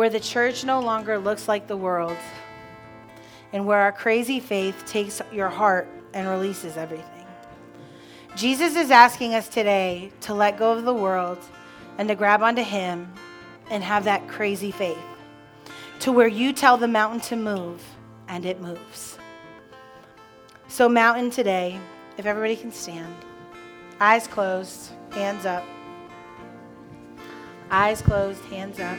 where 0.00 0.08
the 0.08 0.18
church 0.18 0.64
no 0.64 0.80
longer 0.80 1.18
looks 1.18 1.46
like 1.46 1.66
the 1.66 1.76
world, 1.76 2.16
and 3.52 3.66
where 3.66 3.78
our 3.78 3.92
crazy 3.92 4.40
faith 4.40 4.84
takes 4.86 5.20
your 5.32 5.48
heart 5.48 5.88
and 6.12 6.28
releases 6.28 6.76
everything. 6.76 7.06
Jesus 8.36 8.76
is 8.76 8.90
asking 8.90 9.34
us 9.34 9.48
today 9.48 10.12
to 10.22 10.34
let 10.34 10.58
go 10.58 10.72
of 10.72 10.84
the 10.84 10.94
world 10.94 11.38
and 11.98 12.08
to 12.08 12.14
grab 12.14 12.42
onto 12.42 12.62
Him 12.62 13.12
and 13.70 13.82
have 13.82 14.04
that 14.04 14.28
crazy 14.28 14.70
faith 14.70 14.98
to 16.00 16.12
where 16.12 16.28
you 16.28 16.52
tell 16.52 16.76
the 16.76 16.88
mountain 16.88 17.20
to 17.20 17.36
move 17.36 17.82
and 18.28 18.46
it 18.46 18.60
moves. 18.60 19.18
So, 20.68 20.88
mountain 20.88 21.30
today, 21.30 21.78
if 22.16 22.26
everybody 22.26 22.56
can 22.56 22.72
stand, 22.72 23.14
eyes 24.00 24.26
closed, 24.26 24.90
hands 25.10 25.44
up. 25.44 25.64
Eyes 27.70 28.00
closed, 28.02 28.42
hands 28.46 28.80
up. 28.80 28.96